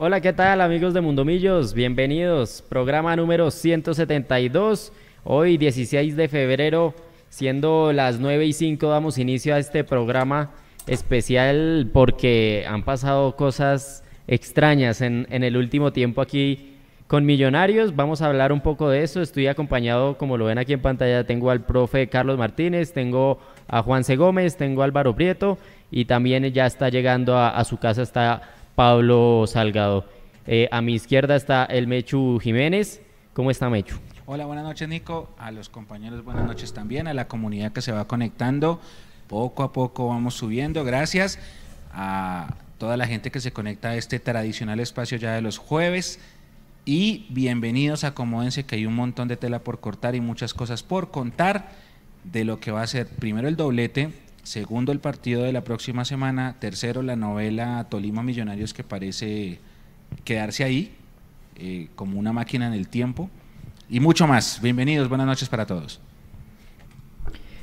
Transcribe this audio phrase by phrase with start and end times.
[0.00, 1.74] Hola, ¿qué tal amigos de Mundomillos?
[1.74, 2.62] Bienvenidos.
[2.68, 4.92] Programa número 172.
[5.24, 6.94] Hoy 16 de febrero,
[7.30, 10.52] siendo las 9 y 5, damos inicio a este programa
[10.86, 16.76] especial porque han pasado cosas extrañas en, en el último tiempo aquí
[17.08, 17.96] con Millonarios.
[17.96, 19.20] Vamos a hablar un poco de eso.
[19.20, 23.82] Estoy acompañado, como lo ven aquí en pantalla, tengo al profe Carlos Martínez, tengo a
[23.82, 24.14] Juan C.
[24.14, 25.58] Gómez, tengo a Álvaro Prieto
[25.90, 28.42] y también ya está llegando a, su casa está
[28.78, 30.04] Pablo Salgado.
[30.46, 33.02] Eh, a mi izquierda está el Mechu Jiménez.
[33.32, 33.96] ¿Cómo está Mechu?
[34.24, 37.90] Hola, buenas noches Nico, a los compañeros buenas noches también, a la comunidad que se
[37.90, 38.80] va conectando.
[39.26, 41.40] Poco a poco vamos subiendo, gracias
[41.92, 46.20] a toda la gente que se conecta a este tradicional espacio ya de los jueves.
[46.84, 51.10] Y bienvenidos, acomódense que hay un montón de tela por cortar y muchas cosas por
[51.10, 51.70] contar
[52.22, 54.12] de lo que va a ser primero el doblete,
[54.48, 59.58] segundo el partido de la próxima semana, tercero la novela Tolima Millonarios que parece
[60.24, 60.94] quedarse ahí
[61.56, 63.28] eh, como una máquina en el tiempo
[63.90, 64.62] y mucho más.
[64.62, 66.00] Bienvenidos, buenas noches para todos.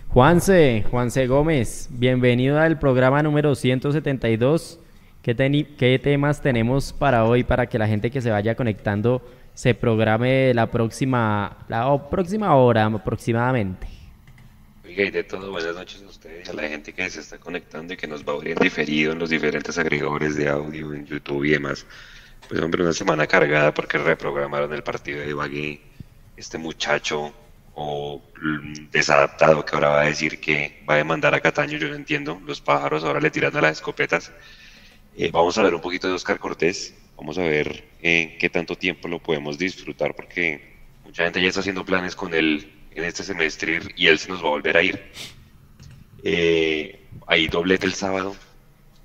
[0.10, 4.80] Juanse, Juanse Gómez, bienvenido al programa número 172
[5.24, 10.54] ¿Qué, temas tenemos para hoy para que la gente que se vaya conectando se programe
[10.54, 13.88] la próxima, la próxima hora aproximadamente?
[14.86, 17.98] Oiga, y de todo, buenas noches ustedes, a la gente que se está conectando y
[17.98, 21.52] que nos va a en diferido en los diferentes agregadores de audio, en YouTube y
[21.52, 21.86] demás.
[22.50, 25.82] Pues hombre, una semana cargada porque reprogramaron el partido de Ibagué.
[26.38, 27.34] Este muchacho
[27.76, 28.22] o
[28.92, 32.42] desadaptado que ahora va a decir que va a demandar a Cataño, yo no entiendo.
[32.46, 34.32] Los pájaros ahora le tiran a las escopetas.
[35.18, 38.76] Eh, vamos a ver un poquito de Oscar Cortés, vamos a ver en qué tanto
[38.76, 43.24] tiempo lo podemos disfrutar, porque mucha gente ya está haciendo planes con él en este
[43.24, 45.12] semestre y él se nos va a volver a ir.
[46.28, 48.36] Eh, hay doblete el sábado,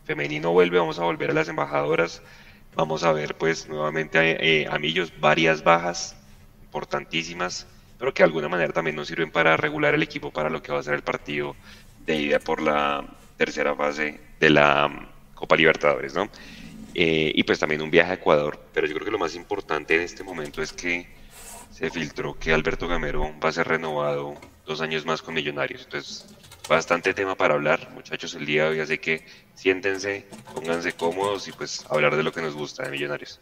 [0.07, 2.23] femenino vuelve, vamos a volver a las embajadoras,
[2.75, 6.17] vamos a ver pues nuevamente eh, a, Millos varias bajas
[6.63, 7.67] importantísimas,
[7.99, 10.73] pero que de alguna manera también nos sirven para regular el equipo para lo que
[10.73, 11.55] va a ser el partido
[12.07, 13.05] de ida por la
[13.37, 16.31] tercera fase de la Copa Libertadores, ¿no?
[16.95, 18.59] Eh, y pues también un viaje a Ecuador.
[18.73, 21.07] Pero yo creo que lo más importante en este momento es que
[21.71, 25.83] se filtró que Alberto Gamero va a ser renovado dos años más con Millonarios.
[25.85, 26.27] Entonces,
[26.69, 28.81] bastante tema para hablar, muchachos, el día de hoy.
[28.81, 33.41] Así que siéntense, pónganse cómodos y pues hablar de lo que nos gusta de Millonarios.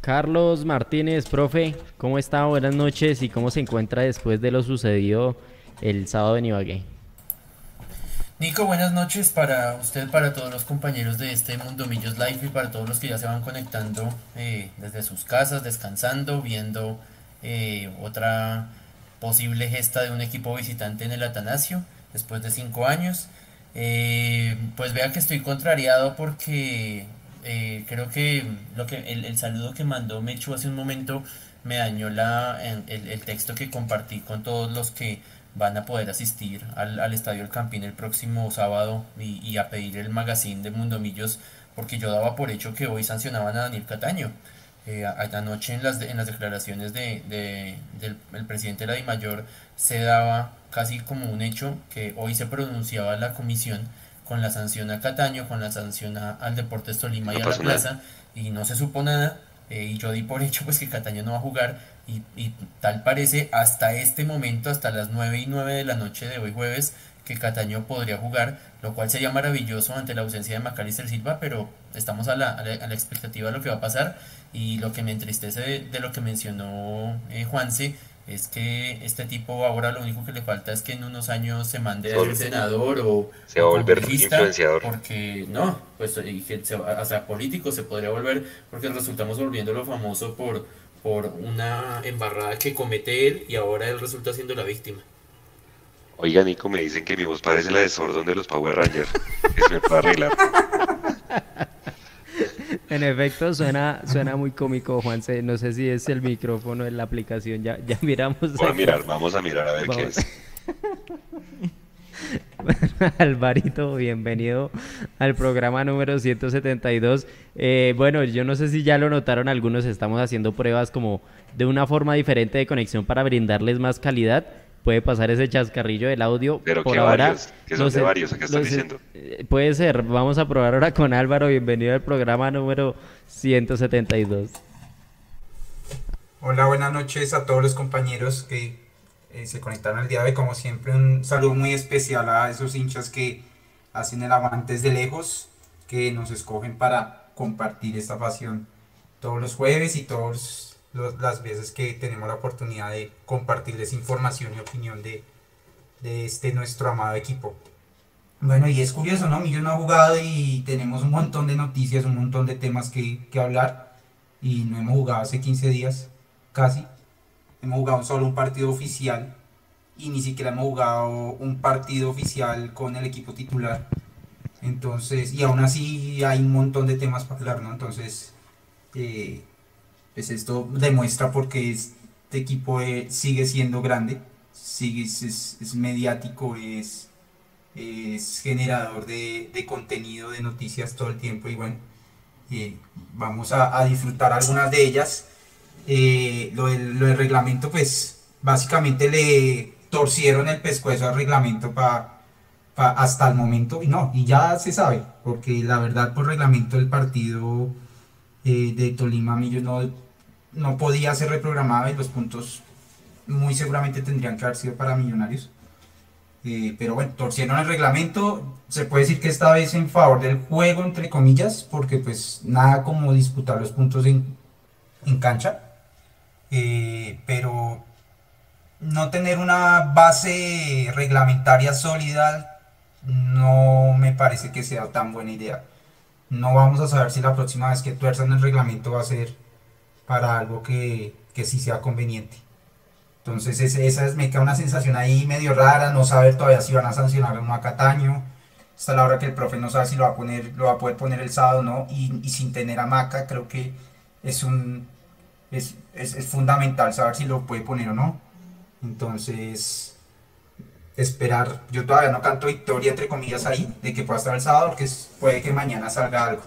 [0.00, 2.44] Carlos Martínez, profe, ¿cómo está?
[2.46, 5.36] Buenas noches y cómo se encuentra después de lo sucedido
[5.80, 6.82] el sábado en Ibagué.
[8.38, 12.48] Nico, buenas noches para usted, para todos los compañeros de este Mundo Millos Live y
[12.48, 17.00] para todos los que ya se van conectando eh, desde sus casas, descansando, viendo
[17.42, 18.68] eh, otra
[19.20, 23.28] posible gesta de un equipo visitante en el Atanasio después de cinco años.
[23.74, 27.06] Eh, pues vea que estoy contrariado porque
[27.86, 28.44] creo que,
[28.76, 31.22] lo que el, saludo que mandó Mechu hace un momento
[31.64, 35.22] me dañó la, el, el texto que compartí con todos los que
[35.58, 39.98] van a poder asistir al, al Estadio El Campín el próximo sábado y, a pedir
[39.98, 41.38] el magazine de Mundomillos
[41.74, 44.30] porque yo daba por hecho que hoy sancionaban a Daniel Cataño.
[44.90, 47.22] Eh, anoche en las, en las declaraciones de,
[48.00, 49.44] del el presidente de la DIMAYOR
[49.76, 53.82] se daba casi como un hecho que hoy se pronunciaba la comisión
[54.26, 58.00] con la sanción a Cataño, con la sanción al Deportes Tolima y a la Plaza,
[58.34, 59.36] y no se supo nada,
[59.68, 62.22] eh, y yo di por hecho pues que Cataño no va a jugar, y,
[62.80, 66.50] tal parece hasta este momento, hasta las 9 y 9 de la noche de hoy
[66.54, 66.94] jueves,
[67.26, 71.68] que Cataño podría jugar, lo cual sería maravilloso ante la ausencia de Macalister Silva, pero
[71.94, 74.16] estamos a la, a la, expectativa de lo que va a pasar
[74.52, 75.60] y lo que me entristece
[75.90, 77.94] de, lo que mencionó eh, Juanse
[78.26, 81.66] es que este tipo ahora lo único que le falta es que en unos años
[81.66, 86.62] se mande a senador o se va a volver influenciador porque no pues y que
[86.64, 90.66] sea político se podría volver porque resultamos volviéndolo famoso por
[91.02, 95.02] por una embarrada que comete él y ahora él resulta siendo la víctima.
[96.16, 99.08] Oiga, Nico, me dicen que mi voz parece la de Sordon de los Power Rangers.
[99.56, 100.36] Eso me puede arreglar.
[102.90, 105.42] En efecto, suena, suena muy cómico, Juanse.
[105.42, 107.62] No sé si es el micrófono en la aplicación.
[107.62, 108.38] Ya, ya miramos.
[108.40, 110.26] Vamos a mirar, vamos a mirar a ver qué es.
[113.18, 114.70] Alvarito, bienvenido
[115.18, 117.26] al programa número 172.
[117.56, 121.20] Eh, bueno, yo no sé si ya lo notaron algunos, estamos haciendo pruebas como
[121.56, 124.46] de una forma diferente de conexión para brindarles más calidad.
[124.84, 126.60] Puede pasar ese chascarrillo del audio.
[126.64, 129.00] Pero por ahora, son de varios, ¿qué están diciendo?
[129.14, 131.48] Eh, puede ser, vamos a probar ahora con Álvaro.
[131.48, 132.94] Bienvenido al programa número
[133.26, 134.50] 172.
[136.40, 138.78] Hola, buenas noches a todos los compañeros que
[139.32, 140.34] eh, se conectaron el día de hoy.
[140.34, 143.42] Como siempre, un saludo muy especial a esos hinchas que
[143.92, 145.48] hacen el aguante desde lejos,
[145.86, 148.66] que nos escogen para compartir esta pasión
[149.20, 150.04] todos los jueves y
[150.92, 155.22] las veces que tenemos la oportunidad de compartirles información y opinión de,
[156.00, 157.54] de este nuestro amado equipo.
[158.40, 159.40] Bueno, y es curioso, ¿no?
[159.40, 163.26] Millo no ha jugado y tenemos un montón de noticias, un montón de temas que,
[163.30, 163.96] que hablar
[164.40, 166.08] y no hemos jugado hace 15 días,
[166.52, 166.86] casi.
[167.62, 169.34] Hemos jugado solo un partido oficial
[169.96, 173.88] y ni siquiera hemos jugado un partido oficial con el equipo titular.
[174.62, 177.72] Entonces, y aún así hay un montón de temas para hablar, ¿no?
[177.72, 178.32] Entonces,
[178.94, 179.42] eh,
[180.18, 181.94] pues esto demuestra porque este
[182.32, 184.18] equipo eh, sigue siendo grande,
[184.52, 187.08] sigue, es, mediático, es,
[188.42, 191.76] generador de, contenido, de noticias todo el tiempo y bueno,
[192.50, 192.74] eh,
[193.14, 195.26] vamos a, disfrutar algunas de ellas.
[195.86, 202.18] lo, del, lo del reglamento, pues básicamente le torcieron el pescuezo al reglamento para
[202.74, 206.88] hasta el momento, y no, y ya se sabe, porque la verdad por reglamento el
[206.88, 207.70] partido
[208.44, 210.07] eh, de Tolima Millos no,
[210.52, 212.62] no podía ser reprogramado y los puntos
[213.26, 215.50] muy seguramente tendrían que haber sido para Millonarios.
[216.44, 220.38] Eh, pero bueno, torcieron el reglamento, se puede decir que esta vez en favor del
[220.38, 224.36] juego, entre comillas, porque pues nada como disputar los puntos en,
[225.04, 225.60] en cancha.
[226.50, 227.84] Eh, pero
[228.80, 232.58] no tener una base reglamentaria sólida
[233.02, 235.64] no me parece que sea tan buena idea.
[236.30, 239.34] No vamos a saber si la próxima vez que tuerzan el reglamento va a ser
[240.08, 242.36] para algo que, que sí sea conveniente.
[243.18, 246.86] Entonces esa es, me queda una sensación ahí medio rara, no saber todavía si van
[246.86, 248.24] a sancionar a un Macataño.
[248.76, 250.72] Hasta la hora que el profe no sabe si lo va a poner, lo va
[250.72, 253.74] a poder poner el sábado o no, y, y, sin tener a Maca, creo que
[254.22, 254.88] es un
[255.50, 258.20] es, es, es fundamental saber si lo puede poner o no.
[258.82, 259.96] Entonces,
[260.96, 261.62] esperar.
[261.70, 264.88] Yo todavía no canto victoria, entre comillas, ahí, de que pueda estar el sábado, porque
[265.20, 266.42] puede que mañana salga algo.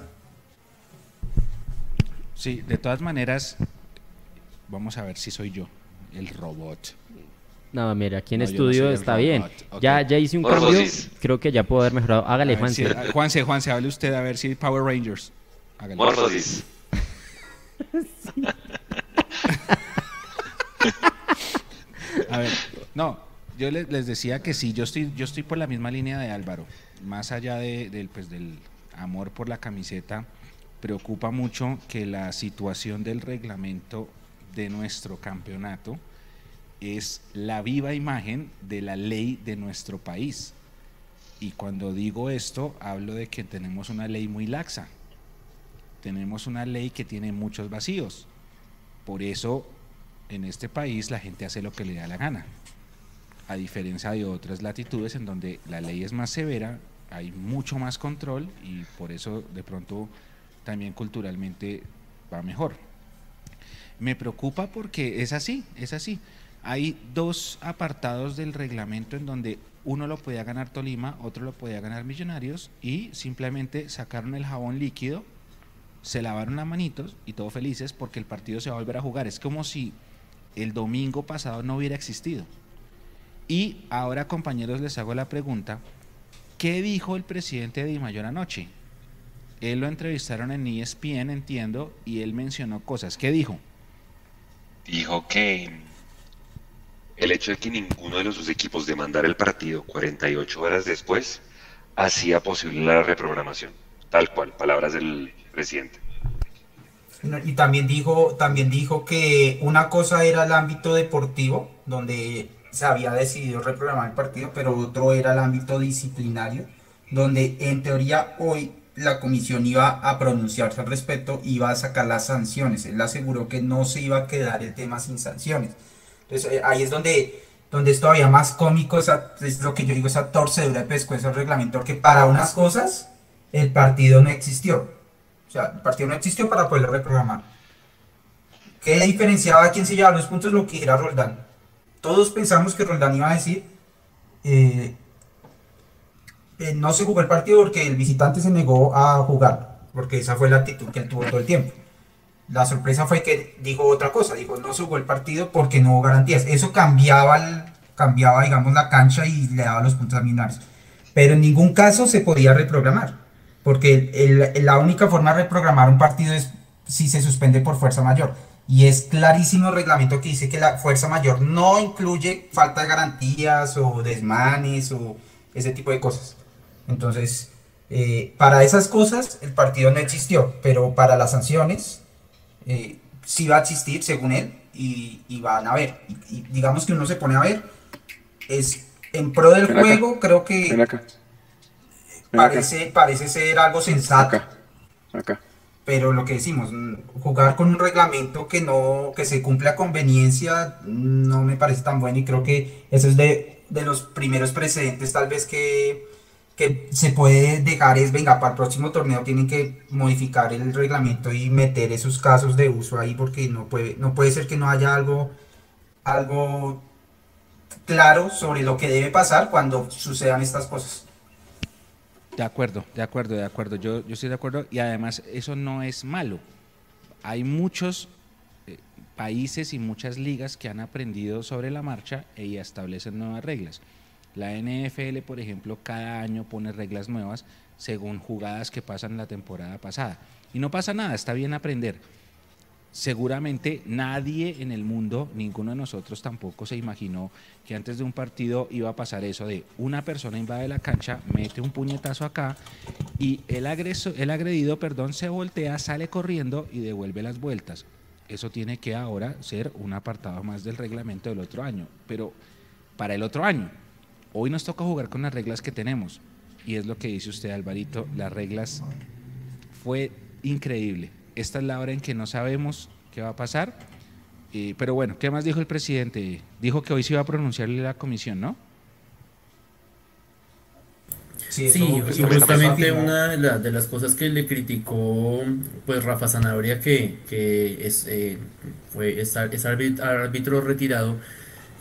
[2.41, 3.55] Sí, de todas maneras,
[4.67, 5.67] vamos a ver si soy yo,
[6.11, 6.95] el robot.
[7.71, 9.43] No, mira, aquí en estudio está bien.
[9.79, 10.83] Ya, ya hice un cambio,
[11.19, 12.25] creo que ya puedo haber mejorado.
[12.25, 12.95] Hágale, Juanse.
[13.13, 15.31] Juanse, Juanse, hable usted a ver si Power Rangers.
[15.77, 15.97] Hágale.
[15.97, 16.63] Morfosis.
[22.27, 22.49] a ver,
[22.95, 23.19] no,
[23.59, 26.65] yo les, decía que sí, yo estoy, yo estoy por la misma línea de Álvaro.
[27.05, 28.57] Más allá de, pues, del
[28.97, 30.25] amor por la camiseta,
[30.81, 34.09] preocupa mucho que la situación del reglamento
[34.55, 35.97] de nuestro campeonato
[36.81, 40.53] es la viva imagen de la ley de nuestro país.
[41.39, 44.87] Y cuando digo esto, hablo de que tenemos una ley muy laxa.
[46.01, 48.27] Tenemos una ley que tiene muchos vacíos.
[49.05, 49.65] Por eso
[50.29, 52.45] en este país la gente hace lo que le da la gana
[53.51, 56.79] a diferencia de otras latitudes en donde la ley es más severa,
[57.09, 60.07] hay mucho más control y por eso de pronto
[60.63, 61.83] también culturalmente
[62.31, 62.75] va mejor.
[63.99, 66.19] Me preocupa porque es así, es así.
[66.63, 71.81] Hay dos apartados del reglamento en donde uno lo podía ganar Tolima, otro lo podía
[71.81, 75.23] ganar Millonarios y simplemente sacaron el jabón líquido,
[76.03, 79.01] se lavaron las manitos y todos felices porque el partido se va a volver a
[79.01, 79.27] jugar.
[79.27, 79.93] Es como si
[80.55, 82.45] el domingo pasado no hubiera existido.
[83.47, 85.79] Y ahora, compañeros, les hago la pregunta,
[86.57, 88.69] ¿qué dijo el presidente de Mayor anoche?
[89.61, 93.15] Él lo entrevistaron en ESPN, entiendo, y él mencionó cosas.
[93.15, 93.59] ¿Qué dijo?
[94.87, 95.69] Dijo que
[97.15, 101.41] el hecho de que ninguno de los sus equipos demandara el partido 48 horas después
[101.95, 103.71] hacía posible la reprogramación.
[104.09, 105.99] Tal cual, palabras del presidente.
[107.45, 113.11] Y también dijo, también dijo que una cosa era el ámbito deportivo, donde se había
[113.11, 116.65] decidido reprogramar el partido, pero otro era el ámbito disciplinario,
[117.11, 122.25] donde en teoría hoy la comisión iba a pronunciarse al respecto, iba a sacar las
[122.25, 122.85] sanciones.
[122.85, 125.71] Él aseguró que no se iba a quedar el tema sin sanciones.
[126.23, 129.93] Entonces eh, ahí es donde, donde es todavía más cómico, esa, es lo que yo
[129.93, 133.09] digo, esa torcedura de pescuezo del reglamento, porque para unas cosas
[133.51, 134.89] el partido no existió.
[135.47, 137.43] O sea, el partido no existió para poderlo reprogramar.
[138.81, 140.51] ¿Qué diferenciaba a quién se llevaba los puntos?
[140.51, 141.51] Lo que era Roldán
[142.01, 143.63] todos pensamos que Roldán iba a decir,
[144.43, 144.95] eh,
[146.61, 150.35] eh, no se jugó el partido porque el visitante se negó a jugar, porque esa
[150.35, 151.73] fue la actitud que él tuvo todo el tiempo.
[152.49, 155.93] La sorpresa fue que dijo otra cosa, dijo no se jugó el partido porque no
[155.93, 156.45] hubo garantías.
[156.47, 157.65] Eso cambiaba,
[157.95, 160.59] cambiaba digamos, la cancha y le daba los puntos a.
[161.13, 163.15] Pero en ningún caso se podía reprogramar,
[163.63, 166.51] porque la única forma de reprogramar un partido es
[166.85, 168.33] si se suspende por fuerza mayor
[168.71, 172.87] y es clarísimo el reglamento que dice que la fuerza mayor no incluye falta de
[172.87, 175.17] garantías o desmanes o
[175.53, 176.37] ese tipo de cosas.
[176.91, 177.51] Entonces,
[177.93, 181.99] Eh, para esas cosas el partido no existió, pero para las sanciones
[182.65, 185.99] eh, sí va a existir según él y, van a ver.
[186.29, 187.63] Y, digamos que uno se pone a ver,
[188.47, 190.87] es en pro del juego, creo que
[192.31, 194.41] parece, parece ser algo sensato.
[195.11, 195.41] acá.
[195.83, 196.69] Pero lo que decimos,
[197.21, 201.99] jugar con un reglamento que no, que se cumple a conveniencia, no me parece tan
[201.99, 206.07] bueno y creo que eso es de, de los primeros precedentes tal vez que,
[206.61, 211.33] que se puede dejar es, venga, para el próximo torneo tienen que modificar el reglamento
[211.33, 214.69] y meter esos casos de uso ahí porque no puede, no puede ser que no
[214.69, 215.31] haya algo,
[216.03, 216.83] algo
[217.85, 221.05] claro sobre lo que debe pasar cuando sucedan estas cosas.
[222.37, 223.75] De acuerdo, de acuerdo, de acuerdo.
[223.77, 226.37] Yo, yo estoy de acuerdo y además eso no es malo.
[227.23, 228.07] Hay muchos
[228.67, 228.77] eh,
[229.15, 233.81] países y muchas ligas que han aprendido sobre la marcha y establecen nuevas reglas.
[234.35, 237.45] La NFL, por ejemplo, cada año pone reglas nuevas
[237.77, 240.19] según jugadas que pasan la temporada pasada.
[240.53, 241.99] Y no pasa nada, está bien aprender
[242.91, 247.31] seguramente nadie en el mundo, ninguno de nosotros tampoco se imaginó
[247.65, 251.21] que antes de un partido iba a pasar eso de una persona invade la cancha,
[251.33, 252.57] mete un puñetazo acá
[253.17, 257.85] y el, agreso, el agredido perdón, se voltea, sale corriendo y devuelve las vueltas.
[258.27, 261.87] Eso tiene que ahora ser un apartado más del reglamento del otro año.
[262.07, 262.31] Pero
[262.95, 263.69] para el otro año,
[264.33, 266.21] hoy nos toca jugar con las reglas que tenemos.
[266.65, 268.83] Y es lo que dice usted, Alvarito, las reglas
[269.83, 270.11] fue
[270.43, 273.77] increíble esta es la hora en que no sabemos qué va a pasar.
[274.53, 276.41] Eh, pero bueno, ¿qué más dijo el presidente?
[276.59, 278.55] Dijo que hoy se iba a pronunciarle la comisión, ¿no?
[281.49, 285.41] Sí, y justamente una de, las cosas que le criticó
[285.85, 288.37] pues Rafa Zanabria, que, que es, eh,
[288.93, 291.17] fue, es, árbitro retirado,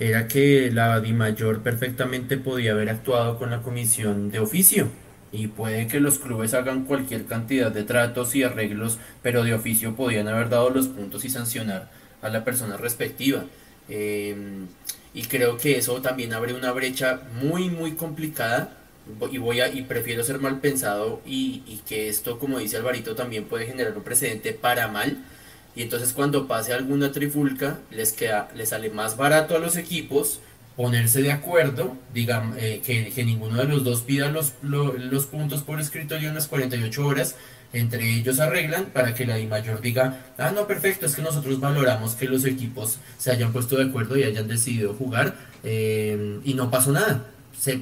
[0.01, 4.89] era que la Mayor perfectamente podía haber actuado con la comisión de oficio
[5.31, 9.95] y puede que los clubes hagan cualquier cantidad de tratos y arreglos, pero de oficio
[9.95, 11.91] podían haber dado los puntos y sancionar
[12.23, 13.45] a la persona respectiva.
[13.91, 14.67] Em,
[15.15, 18.77] y creo que eso también abre una brecha muy, muy complicada.
[19.31, 23.45] Y voy a, y prefiero ser mal pensado y que esto, como dice Alvarito, también
[23.45, 25.19] puede generar un precedente para mal.
[25.75, 30.41] Y entonces cuando pase alguna trifulca, les queda, les sale más barato a los equipos
[30.77, 35.63] ponerse de acuerdo, digamos, eh, que, que, ninguno de los dos pida los, los puntos
[35.63, 37.37] por escrito y unas 48 horas,
[37.73, 41.61] entre ellos arreglan para que la I mayor diga, ah, no, perfecto, es que nosotros
[41.61, 46.55] valoramos que los equipos se hayan puesto de acuerdo y hayan decidido jugar eh, y
[46.55, 47.27] no pasó nada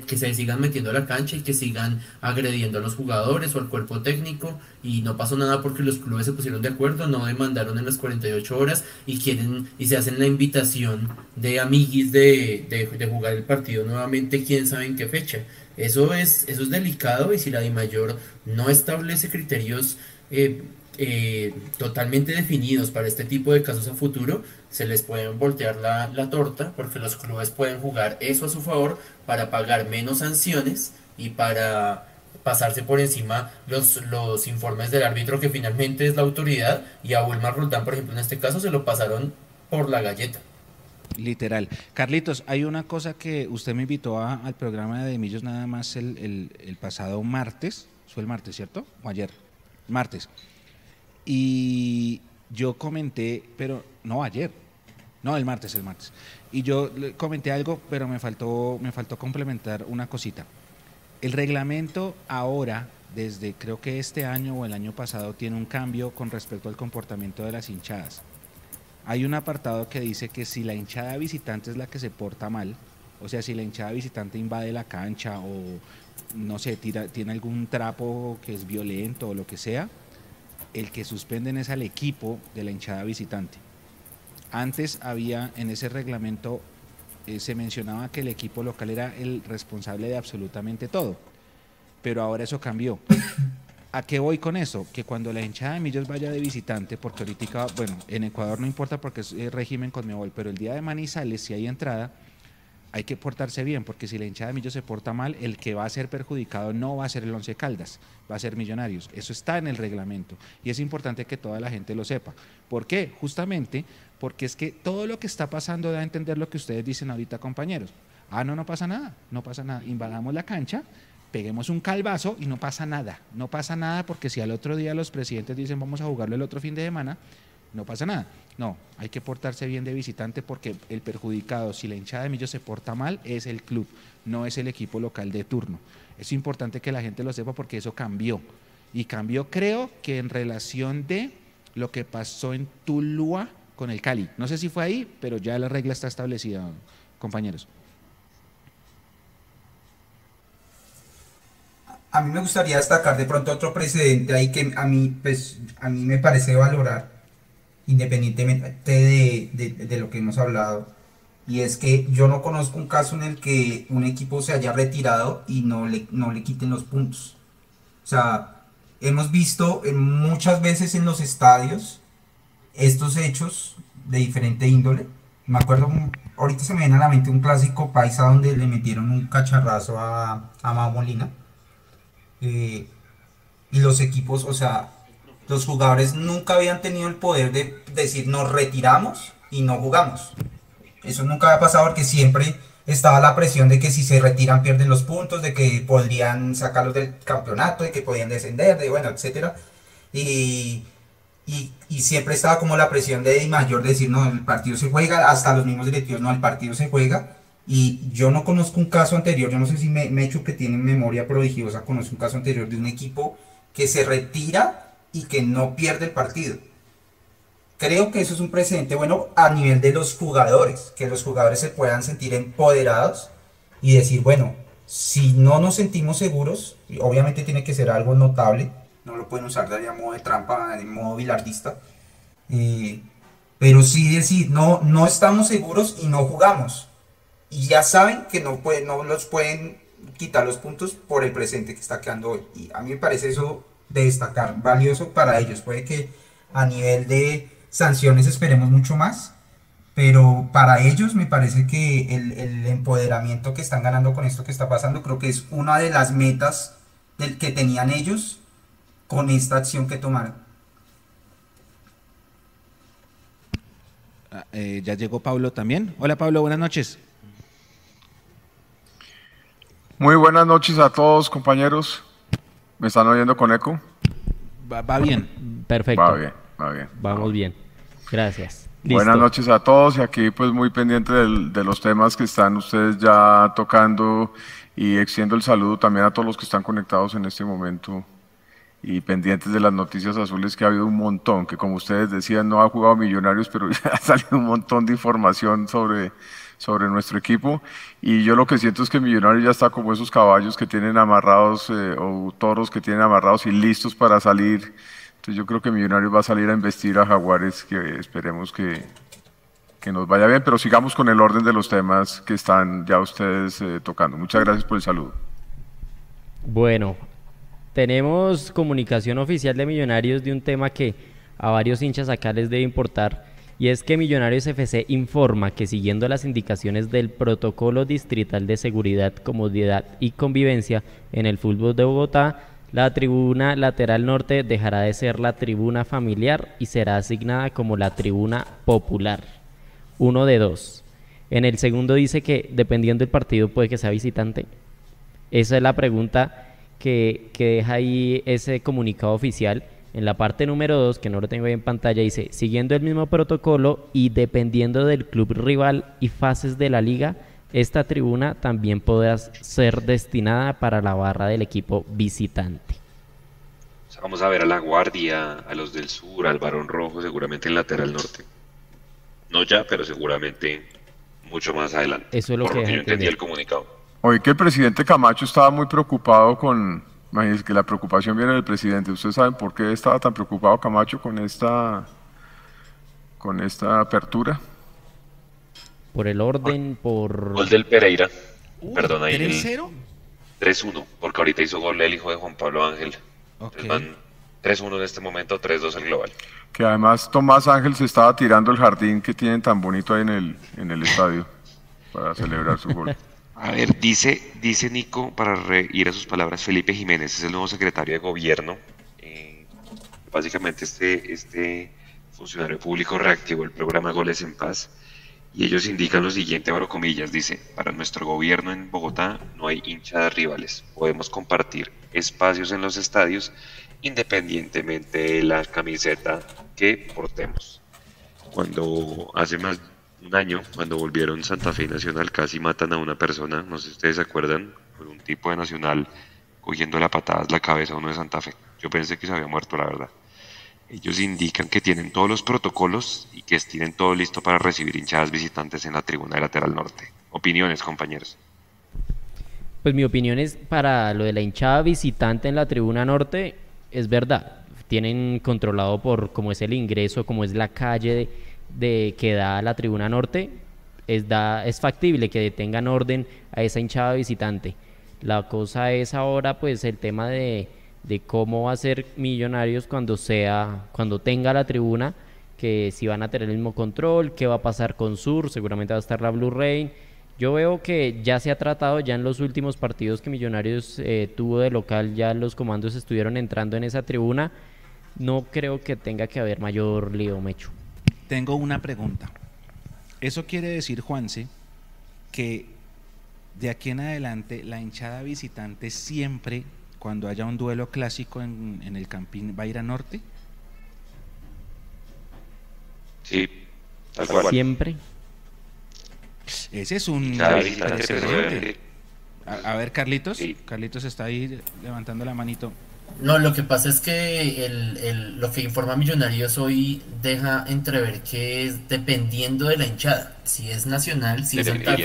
[0.07, 3.61] que se sigan metiendo a la cancha y que sigan agrediendo a los jugadores o
[3.61, 7.27] al cuerpo técnico y no pasó nada porque los clubes se pusieron de acuerdo, no
[7.27, 12.67] demandaron en las 48 horas y quieren y se hacen la invitación de amiguis de,
[12.69, 15.45] de, jugar el partido nuevamente, quién sabe en qué fecha.
[15.77, 19.97] Eso es, eso es delicado y si la mayor no establece criterios
[20.31, 20.63] eh,
[21.01, 26.09] eh, totalmente definidos para este tipo de casos a futuro, se les puede voltear la,
[26.09, 30.93] la, torta porque los clubes pueden jugar eso a su favor para pagar menos sanciones
[31.17, 32.09] y para
[32.43, 37.23] pasarse por encima los, los informes del árbitro que finalmente es la autoridad y a
[37.23, 39.33] Wilmar Roldán, por ejemplo, en este caso se lo pasaron
[39.71, 40.41] por la galleta.
[41.17, 41.69] Literal.
[41.95, 46.51] Carlitos, hay una cosa que usted me invitó al programa de Millos nada más el,
[46.59, 48.85] el pasado martes, fue el martes, ¿cierto?
[49.05, 49.31] O ayer,
[49.87, 50.29] martes.
[51.31, 54.51] Y yo comenté, pero no ayer,
[55.23, 56.11] no el martes, el martes.
[56.53, 60.47] Y yo comenté algo, pero me faltó, me faltó complementar una cosita.
[61.21, 66.13] El reglamento ahora, desde creo que este año o el año pasado, tiene un cambio
[66.13, 68.23] con respecto al comportamiento de las hinchadas.
[69.05, 72.49] Hay un apartado que dice que si la hinchada visitante es la que se porta
[72.49, 72.75] mal,
[73.21, 75.79] o sea, si la hinchada visitante invade la cancha o
[76.35, 79.91] no sé, tira, tiene algún trapo que es violento o lo que sea,
[80.79, 83.59] el que suspenden es al equipo de la hinchada visitante.
[84.51, 86.61] Antes había en ese reglamento,
[87.27, 91.19] eh, se mencionaba que el equipo local era el responsable de absolutamente todo,
[92.03, 92.99] pero ahora eso cambió.
[93.91, 94.87] ¿A qué voy con eso?
[94.93, 98.67] Que cuando la hinchada de Millos vaya de visitante, porque ahorita, bueno, en Ecuador no
[98.67, 102.13] importa porque es eh, régimen con Mebol, pero el día de Manizales, si hay entrada,
[102.93, 105.75] hay que portarse bien, porque si la hinchada de Millos se porta mal, el que
[105.75, 109.11] va a ser perjudicado no va a ser el Once Caldas, va a ser Millonarios.
[109.13, 112.33] Eso está en el reglamento y es importante que toda la gente lo sepa.
[112.69, 113.13] ¿Por qué?
[113.21, 113.85] Justamente
[114.19, 117.11] porque es que todo lo que está pasando da a entender lo que ustedes dicen
[117.11, 117.91] ahorita, compañeros.
[118.31, 119.83] Ah, no, no pasa nada, no pasa nada.
[119.85, 120.83] Invadamos la cancha,
[121.31, 123.21] peguemos un calvazo y no pasa nada.
[123.35, 126.43] No pasa nada porque si al otro día los presidentes dicen vamos a jugarlo el
[126.43, 127.19] otro fin de semana,
[127.73, 128.27] no pasa nada.
[128.57, 132.51] No, hay que portarse bien de visitante porque el perjudicado, si la hinchada de Millos
[132.51, 133.87] se porta mal, es el club,
[134.25, 135.79] no es el equipo local de turno.
[136.19, 138.41] Es importante que la gente lo sepa porque eso cambió.
[138.93, 141.31] Y cambió, creo que en relación de
[141.75, 144.29] lo que pasó en Tuluá con el Cali.
[144.37, 146.69] No sé si fue ahí, pero ya la regla está establecida,
[147.19, 147.69] compañeros.
[152.11, 155.91] A mí me gustaría destacar de pronto otro precedente ahí que a mí, pues, a
[155.91, 157.09] mí me parece valorar,
[157.89, 160.87] independientemente de, de lo que hemos hablado,
[161.49, 164.73] y es que yo no conozco un caso en el que un equipo se haya
[164.73, 167.37] retirado y no le, no le quiten los puntos.
[168.05, 168.67] O sea,
[169.01, 172.01] hemos visto muchas veces en los estadios
[172.75, 175.07] estos hechos de diferente índole.
[175.47, 175.91] Me acuerdo,
[176.37, 179.99] ahorita se me viene a la mente un clásico paisa donde le metieron un cacharrazo
[179.99, 181.31] a, a Mamolina.
[182.43, 182.87] Eh,
[183.71, 184.91] y los equipos, o sea,
[185.49, 190.33] los jugadores nunca habían tenido el poder de decir nos retiramos y no jugamos.
[191.03, 192.55] Eso nunca había pasado porque siempre
[192.87, 196.95] estaba la presión de que si se retiran pierden los puntos, de que podrían sacarlos
[196.95, 199.57] del campeonato, de que podían descender, de bueno, etcétera.
[200.13, 200.85] Y,
[201.47, 205.31] y, siempre estaba como la presión de mayor de decir, no, el partido se juega,
[205.31, 207.37] hasta los mismos directivos, no, el partido se juega.
[207.67, 210.43] Y yo no conozco un caso anterior, yo no sé si me, me he hecho
[210.43, 213.37] que tiene memoria prodigiosa, conozco un caso anterior de un equipo
[213.75, 214.88] que se retira
[215.19, 216.57] y que no pierde el partido.
[217.77, 221.59] Creo que eso es un precedente bueno a nivel de los jugadores, que los jugadores
[221.59, 223.31] se puedan sentir empoderados
[223.83, 224.55] y decir, bueno,
[224.87, 228.71] si no nos sentimos seguros, obviamente tiene que ser algo notable,
[229.05, 231.79] no lo pueden usar de modo de trampa, de modo bilardista,
[233.59, 236.89] pero sí decir, no, no estamos seguros y no jugamos.
[237.51, 239.81] Y ya saben que no, puede, no los pueden
[240.17, 242.43] quitar los puntos por el presente que está quedando hoy.
[242.55, 245.61] Y a mí me parece eso de destacar, valioso para ellos.
[245.61, 246.11] Puede que
[246.53, 249.35] a nivel de sanciones esperemos mucho más,
[249.95, 254.69] pero para ellos me parece que el, empoderamiento que están ganando con esto que está
[254.69, 256.77] pasando, creo que es una de las metas
[257.19, 258.41] del que tenían ellos
[259.09, 260.35] con esta acción que tomaron.
[264.31, 265.95] Ah, eh, ya llegó Pablo también.
[265.99, 266.99] Hola Pablo, buenas noches.
[269.99, 272.05] Muy buenas noches a todos compañeros.
[272.79, 273.81] ¿Me están oyendo con eco?
[274.73, 275.65] Va, bien.
[275.67, 276.01] Perfecto.
[276.01, 276.89] Va bien, va bien.
[277.01, 277.55] Vamos bien.
[278.11, 278.69] Gracias.
[278.85, 282.99] Buenas noches a todos y aquí pues muy pendiente de los temas que están ustedes
[282.99, 284.33] ya tocando
[284.77, 288.05] y extiendo el saludo también a todos los que están conectados en este momento
[288.83, 292.49] y pendientes de las noticias azules que ha habido un montón, que como ustedes decían
[292.49, 296.13] no ha jugado Millonarios, pero ya ha salido un montón de información sobre,
[296.59, 297.63] sobre nuestro equipo
[298.01, 300.97] y yo lo que siento es que Millonarios ya está como esos caballos que tienen
[300.97, 304.75] amarrados eh, o toros que tienen amarrados y listos para salir
[305.35, 308.85] yo creo que Millonarios va a salir a investir a Jaguares, que esperemos que,
[309.81, 312.99] que nos vaya bien, pero sigamos con el orden de los temas que están ya
[312.99, 314.17] ustedes eh, tocando.
[314.17, 315.13] Muchas gracias por el saludo.
[316.45, 316.97] Bueno,
[317.73, 320.95] tenemos comunicación oficial de Millonarios de un tema que
[321.39, 323.25] a varios hinchas acá les debe importar,
[323.59, 329.15] y es que Millonarios FC informa que siguiendo las indicaciones del Protocolo Distrital de Seguridad,
[329.15, 335.19] Comodidad y Convivencia en el fútbol de Bogotá, la tribuna lateral norte dejará de ser
[335.19, 339.25] la tribuna familiar y será asignada como la tribuna popular.
[339.99, 340.85] Uno de dos.
[341.31, 344.47] En el segundo dice que dependiendo del partido puede que sea visitante.
[345.31, 346.48] Esa es la pregunta
[346.79, 349.65] que, deja ahí ese comunicado oficial.
[349.95, 352.83] En la parte número dos, que no lo tengo ahí en pantalla, dice, siguiendo el
[352.83, 357.17] mismo protocolo y dependiendo del club rival y fases de la liga,
[357.53, 362.77] esta tribuna también podrá ser destinada para la barra del equipo visitante.
[364.03, 367.55] vamos a ver a la Guardia, a los del Sur, al Barón Rojo, seguramente en
[367.55, 368.25] lateral norte.
[369.31, 370.63] No ya, pero seguramente
[371.31, 372.07] mucho más adelante.
[372.17, 373.78] Eso es lo que, yo entendí el comunicado.
[374.01, 376.83] Hoy que el presidente Camacho estaba muy preocupado con,
[377.13, 378.93] imagínense que la preocupación viene del presidente.
[378.93, 381.87] ¿Ustedes saben por qué estaba tan preocupado Camacho con esta,
[383.19, 384.41] con esta apertura?
[385.99, 387.33] por el orden, por...
[387.33, 388.09] Gol del Pereira.
[388.73, 389.17] Perdón, ahí.
[389.19, 389.69] ¿3-0?
[390.41, 392.95] 3-1, porque ahorita hizo gol el hijo de Juan Pablo Ángel.
[393.41, 393.97] Okay.
[394.45, 396.13] 3-1 en este momento, 3-2 el global.
[396.53, 400.09] Que además Tomás Ángel se estaba tirando el jardín que tienen tan bonito ahí en
[400.09, 401.27] el, en el estadio
[401.93, 402.97] para celebrar su gol.
[403.41, 405.39] A ver, dice, dice Nico, para
[405.73, 408.59] ir a sus palabras, Felipe Jiménez es el nuevo secretario de gobierno.
[408.99, 409.47] Eh,
[410.11, 411.71] básicamente este, este
[412.11, 414.71] funcionario público reactivó el programa Goles en Paz
[415.33, 419.63] y ellos indican lo siguiente, abro comillas, dice, para nuestro gobierno en Bogotá no hay
[419.65, 423.33] hinchadas rivales, podemos compartir espacios en los estadios
[423.83, 427.63] independientemente de la camiseta que portemos.
[428.33, 429.61] Cuando hace más
[430.03, 433.73] un año, cuando volvieron Santa Fe Nacional, casi matan a una persona, no sé si
[433.73, 435.87] ustedes se acuerdan, por un tipo de Nacional
[436.41, 438.33] cogiendo la patadas la cabeza a uno de Santa Fe.
[438.61, 439.89] Yo pensé que se había muerto, la verdad.
[440.71, 445.11] Ellos indican que tienen todos los protocolos y que tienen todo listo para recibir hinchadas
[445.11, 446.93] visitantes en la tribuna lateral norte.
[447.11, 448.17] Opiniones, compañeros.
[449.63, 453.35] Pues mi opinión es para lo de la hinchada visitante en la tribuna norte,
[453.71, 454.47] es verdad.
[454.69, 458.09] Tienen controlado por cómo es el ingreso, cómo es la calle
[458.59, 460.31] que da la tribuna norte.
[460.87, 464.55] Es, da, es factible que detengan orden a esa hinchada visitante.
[465.03, 467.49] La cosa es ahora pues el tema de,
[467.83, 471.95] de cómo va a ser Millonarios cuando sea, cuando tenga la tribuna,
[472.37, 475.75] que si van a tener el mismo control, qué va a pasar con Sur, seguramente
[475.75, 476.71] va a estar la Blue Rain.
[477.19, 481.13] Yo veo que ya se ha tratado, ya en los últimos partidos que Millonarios eh,
[481.17, 484.31] tuvo de local, ya los comandos estuvieron entrando en esa tribuna.
[484.97, 487.51] No creo que tenga que haber mayor lío, Mecho.
[488.09, 489.09] Tengo una pregunta.
[490.01, 491.29] Eso quiere decir, Juanse,
[492.11, 492.47] que
[493.39, 496.45] de aquí en adelante la hinchada visitante siempre
[496.79, 500.01] cuando haya un duelo clásico en, el Campín, ¿va a ir a norte?
[503.03, 503.29] Sí,
[504.31, 504.77] Siempre.
[506.53, 507.35] Ese es un a,
[509.57, 510.21] ver, Carlitos.
[510.45, 512.53] Carlitos está ahí levantando la manito.
[513.01, 518.45] No, lo que pasa es que el, lo que informa Millonarios hoy deja entrever que
[518.45, 520.17] es dependiendo de la hinchada.
[520.25, 521.77] Si es nacional, si es Santa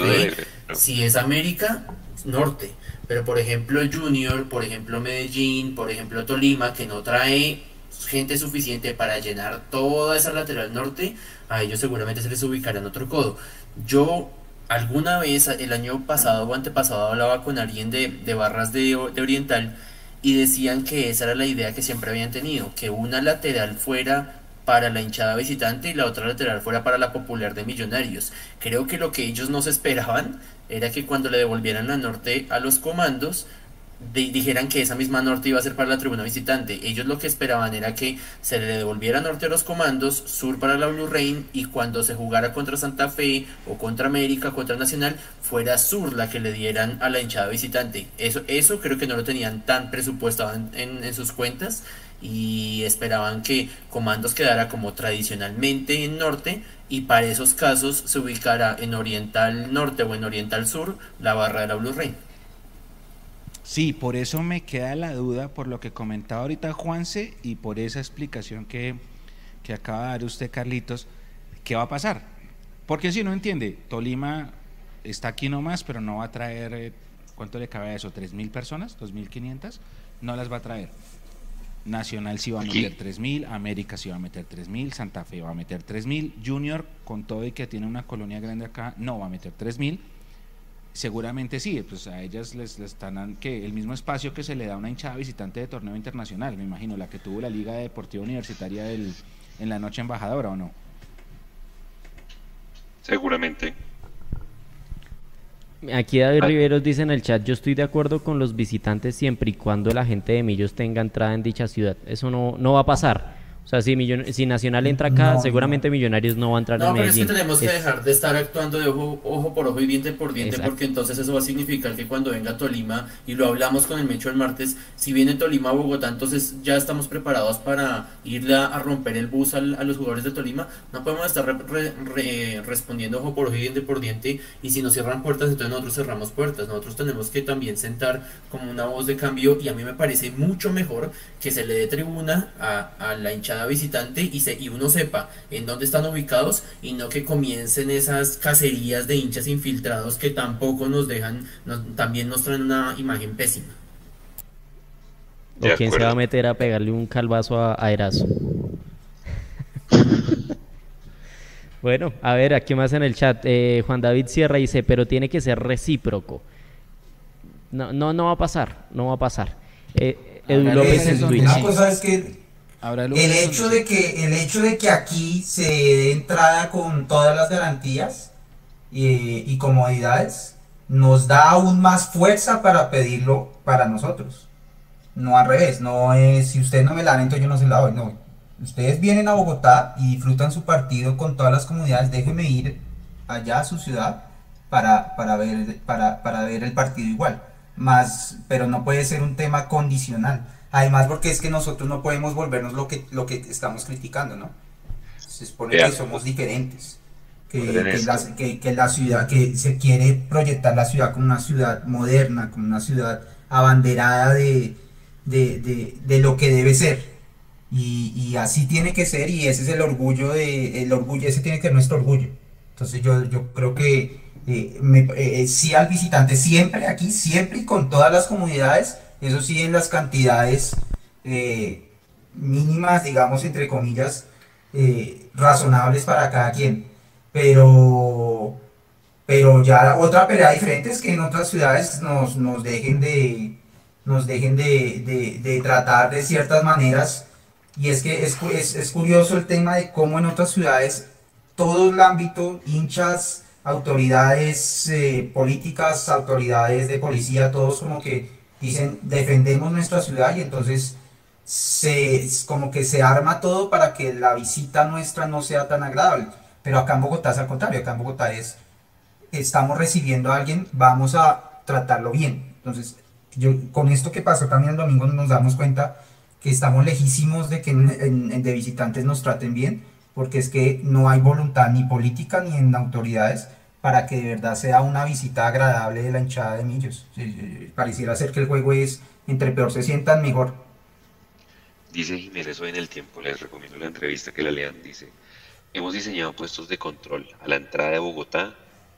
[0.73, 1.83] si es América,
[2.25, 2.71] norte.
[3.07, 7.61] Pero por ejemplo Junior, por ejemplo Medellín, por ejemplo Tolima, que no trae
[8.07, 11.15] gente suficiente para llenar toda esa lateral norte,
[11.47, 13.37] a ellos seguramente se les ubicará en otro codo.
[13.85, 14.31] Yo
[14.67, 18.81] alguna vez, el año pasado o antepasado, hablaba con alguien de, de Barras de,
[19.13, 19.75] de Oriental
[20.23, 24.39] y decían que esa era la idea que siempre habían tenido, que una lateral fuera
[24.65, 28.31] para la hinchada visitante y la otra lateral fuera para la popular de Millonarios.
[28.59, 32.47] Creo que lo que ellos no se esperaban era que cuando le devolvieran la norte
[32.49, 33.47] a los comandos,
[34.13, 36.79] dijeran que esa misma norte iba a ser para la tribuna visitante.
[36.83, 40.77] Ellos lo que esperaban era que se le devolviera norte a los comandos, sur para
[40.77, 45.15] la Blue Rain y cuando se jugara contra Santa Fe o contra América, contra Nacional,
[45.41, 48.07] fuera sur la que le dieran a la hinchada visitante.
[48.17, 51.83] Eso, eso creo que no lo tenían tan presupuestado en, en sus cuentas
[52.23, 58.75] y esperaban que comandos quedara como tradicionalmente en norte y para esos casos se ubicara
[58.79, 62.15] en oriental norte o en oriental sur la barra de la Blue Rain.
[63.63, 67.79] Sí, por eso me queda la duda por lo que comentaba ahorita Juanse y por
[67.79, 68.95] esa explicación que,
[69.63, 71.07] que acaba de dar usted Carlitos,
[71.63, 72.23] ¿qué va a pasar?
[72.85, 74.51] Porque si no entiende, Tolima
[75.05, 76.93] está aquí nomás, pero no va a traer, eh,
[77.35, 78.13] ¿cuánto le cabe a eso?
[78.13, 78.99] ¿3.000 personas?
[78.99, 79.79] ¿2.500?
[80.21, 80.89] No las va a traer.
[81.85, 85.51] Nacional sí va a meter 3.000, América sí va a meter 3.000, Santa Fe va
[85.51, 89.25] a meter 3.000, Junior con todo y que tiene una colonia grande acá no va
[89.25, 89.99] a meter 3.000.
[90.93, 94.75] Seguramente sí, pues a ellas les, están que el mismo espacio que se le da
[94.75, 98.23] a una hinchada visitante de torneo internacional, me imagino, la que tuvo la Liga Deportiva
[98.23, 99.11] Universitaria del,
[99.59, 100.71] en la noche embajadora o no.
[103.01, 103.73] Seguramente.
[105.91, 109.49] Aquí David Riveros dice en el chat, yo estoy de acuerdo con los visitantes siempre
[109.49, 111.97] y cuando la gente de Millos tenga entrada en dicha ciudad.
[112.05, 113.42] Eso no, no va a pasar.
[113.65, 113.95] O sea, si,
[114.33, 117.23] si Nacional entra acá, seguramente Millonarios no va a entrar no, en Medellín.
[117.23, 119.79] No, pero es que tenemos que dejar de estar actuando de ojo, ojo por ojo
[119.79, 123.35] y diente por diente, porque entonces eso va a significar que cuando venga Tolima, y
[123.35, 127.07] lo hablamos con el Mecho el martes, si viene Tolima a Bogotá, entonces ya estamos
[127.07, 130.67] preparados para irle a, romper el bus a los jugadores de Tolima.
[130.91, 131.45] No podemos estar
[132.65, 135.95] respondiendo ojo por ojo y diente por diente, y si nos cierran puertas, entonces nosotros
[135.95, 136.67] cerramos puertas.
[136.67, 140.31] Nosotros tenemos que también sentar como una voz de cambio, y a mí me parece
[140.31, 144.69] mucho mejor que se le dé tribuna a, a la hinchada visitante y, se, y
[144.69, 150.15] uno sepa en dónde están ubicados y no que comiencen esas cacerías de hinchas infiltrados
[150.15, 151.47] que tampoco nos dejan,
[151.95, 153.73] también nos traen una imagen pésima.
[155.61, 158.27] ¿O quién se va a meter a pegarle un calvazo a, a Erazo?
[161.81, 163.41] bueno, a ver, aquí más en el chat.
[163.43, 166.41] Eh, Juan David Sierra dice, pero tiene que ser recíproco.
[167.71, 169.55] No, no, no va a pasar, no va a pasar.
[169.95, 171.49] Eh, Edu López en Twitch.
[171.89, 172.42] es que
[172.83, 177.49] el hecho de que el hecho de que aquí se dé entrada con todas las
[177.49, 178.31] garantías
[178.91, 180.57] y, comodidades
[180.89, 184.49] nos da aún más fuerza para pedirlo para nosotros.
[185.15, 187.67] No al revés, no es si ustedes no me la dan, entonces yo no se
[187.67, 187.93] la doy.
[187.93, 188.13] No,
[188.61, 192.11] ustedes vienen a Bogotá y disfrutan su partido con todas las comodidades.
[192.11, 192.81] Déjenme ir
[193.27, 194.25] allá a su ciudad
[194.69, 197.41] para, para, ver, para, para ver el partido igual.
[197.77, 200.41] Más, pero no puede ser un tema condicional
[200.73, 204.49] Además porque es que nosotros no podemos volvernos lo que, lo que estamos criticando, ¿no?
[205.19, 206.97] Se supone que somos diferentes.
[207.47, 212.65] Que, que, la, ciudad, que se quiere proyectar la ciudad como una ciudad moderna, como
[212.65, 214.75] una ciudad abanderada de,
[215.25, 217.03] de, lo que debe ser.
[217.71, 221.59] Y, así tiene que ser y ese es el orgullo de el orgullo ese tiene
[221.59, 222.29] que ser nuestro orgullo
[222.71, 224.81] entonces yo, yo creo que eh,
[225.15, 229.71] eh, sí al visitante siempre aquí siempre y con todas las comunidades eso sí en
[229.71, 230.75] las cantidades
[231.23, 231.89] eh,
[232.35, 234.25] mínimas digamos entre comillas
[235.35, 236.87] razonables para cada quien
[237.31, 238.57] pero
[239.25, 243.57] pero ya otra pelea diferente es que en otras ciudades nos, nos dejen de
[244.05, 247.25] nos dejen de, de, tratar de ciertas maneras.
[247.77, 248.37] Y es que es,
[248.75, 251.07] es, curioso el tema de cómo en otras ciudades
[251.55, 258.29] todo el ámbito, hinchas, autoridades eh, políticas, autoridades de policía, todos como que
[258.63, 260.95] dicen defendemos nuestra ciudad y entonces
[261.43, 266.27] se, como que se arma todo para que la visita nuestra no sea tan agradable.
[266.63, 268.55] Pero acá en Bogotá es al contrario, acá en Bogotá es,
[269.33, 272.53] estamos recibiendo a alguien, vamos a tratarlo bien.
[272.57, 272.95] Entonces,
[273.35, 275.97] yo, con esto que pasó también el domingo nos damos cuenta
[276.41, 281.09] que estamos lejísimos de que en, de visitantes nos traten bien, porque es que no
[281.09, 283.49] hay voluntad ni política ni en autoridades
[283.83, 287.05] para que de verdad sea una visita agradable de la hinchada de Millos.
[287.75, 290.53] Pareciera ser que el juego es entre peor se sientan, mejor.
[291.91, 295.09] Dice Jiménez hoy en el tiempo, les recomiendo la entrevista que la lean, dice,
[295.73, 298.55] hemos diseñado puestos de control a la entrada de Bogotá,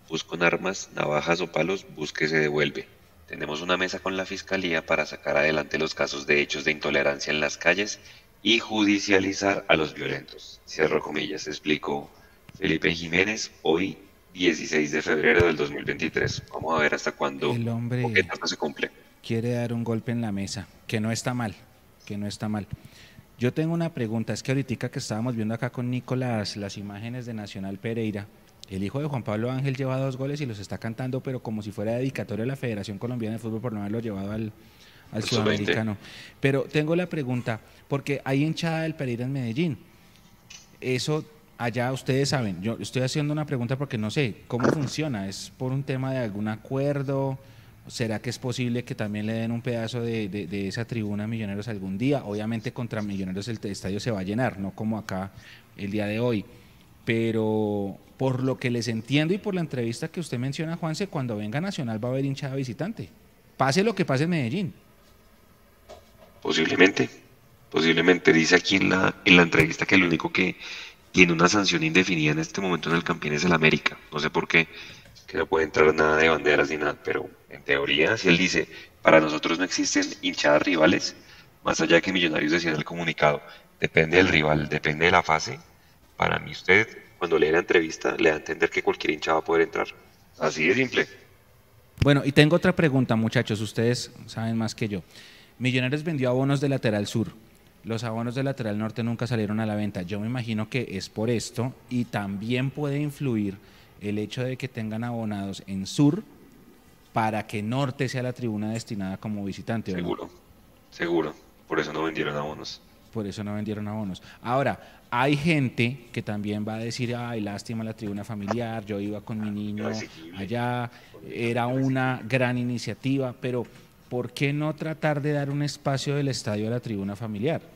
[0.07, 2.87] buscan armas, navajas o palos, busque se devuelve.
[3.27, 7.33] Tenemos una mesa con la Fiscalía para sacar adelante los casos de hechos de intolerancia
[7.33, 7.99] en las calles
[8.43, 10.61] y judicializar a los violentos.
[10.67, 12.07] Cierro comillas, explicó
[12.55, 13.97] Felipe Jiménez hoy
[14.35, 16.43] 16 de febrero del 2023.
[16.53, 18.05] Vamos a ver hasta cuándo el hombre
[18.43, 18.91] se cumple.
[19.25, 21.55] Quiere dar un golpe en la mesa, que no está mal,
[22.05, 22.67] que no está mal.
[23.39, 27.25] Yo tengo una pregunta, es que ahorita que estábamos viendo acá con Nicolás las imágenes
[27.25, 28.27] de Nacional Pereira,
[28.69, 31.61] el hijo de Juan Pablo Ángel lleva dos goles y los está cantando, pero como
[31.61, 34.51] si fuera dedicatoria a la Federación Colombiana de Fútbol por no haberlo llevado al,
[35.23, 35.97] sudamericano.
[36.41, 39.77] Pero tengo la pregunta, porque hay hinchada del Pereira en Medellín.
[40.81, 41.23] Eso
[41.57, 45.71] allá ustedes saben, yo estoy haciendo una pregunta porque no sé cómo funciona, ¿es por
[45.71, 47.37] un tema de algún acuerdo?
[47.87, 51.27] ¿Será que es posible que también le den un pedazo de, de esa tribuna a
[51.27, 52.23] Millonarios algún día?
[52.25, 55.31] Obviamente contra Millonarios el estadio se va a llenar, no como acá
[55.77, 56.45] el día de hoy.
[57.05, 61.37] Pero por lo que les entiendo y por la entrevista que usted menciona, Juanse, cuando
[61.37, 63.09] venga Nacional va a haber hinchada visitante.
[63.57, 64.73] Pase lo que pase en Medellín.
[66.41, 67.09] Posiblemente,
[67.69, 68.33] posiblemente.
[68.33, 70.55] Dice aquí en la, en la entrevista que el único que
[71.15, 73.97] tiene una sanción indefinida en este momento en el Campín es el América.
[74.11, 74.67] No sé por qué,
[75.25, 78.67] que no puede entrar nada de banderas ni nada, pero en teoría, si él dice,
[79.01, 81.15] para nosotros no existen hinchadas rivales,
[81.63, 83.41] más allá de que Millonarios decía en el comunicado,
[83.79, 85.57] depende del rival, depende de la fase,
[86.17, 86.85] para mí usted
[87.17, 89.87] cuando lee la entrevista le da a entender que cualquier hincha va a poder entrar.
[90.37, 91.07] Así de simple.
[92.01, 93.61] Bueno, y tengo otra pregunta, muchachos.
[93.61, 95.01] Ustedes saben más que yo.
[95.59, 97.29] Millonarios vendió abonos de lateral sur.
[97.85, 100.01] Los abonos de lateral norte nunca salieron a la venta.
[100.01, 103.57] Yo me imagino que es por esto y también puede influir
[104.01, 106.23] el hecho de que tengan abonados en sur
[107.13, 109.91] para que norte sea la tribuna destinada como visitante.
[109.91, 110.31] Seguro,
[110.89, 111.33] seguro.
[111.67, 112.81] Por eso no vendieron abonos.
[113.13, 114.21] Por eso no vendieron abonos.
[114.41, 119.21] Ahora, hay gente que también va a decir, ay, lástima la tribuna familiar, yo iba
[119.21, 119.91] con mi niño
[120.35, 120.89] allá,
[121.31, 123.65] era una gran iniciativa, pero
[124.09, 127.74] ¿por qué no tratar de dar un espacio del estadio a la tribuna familiar?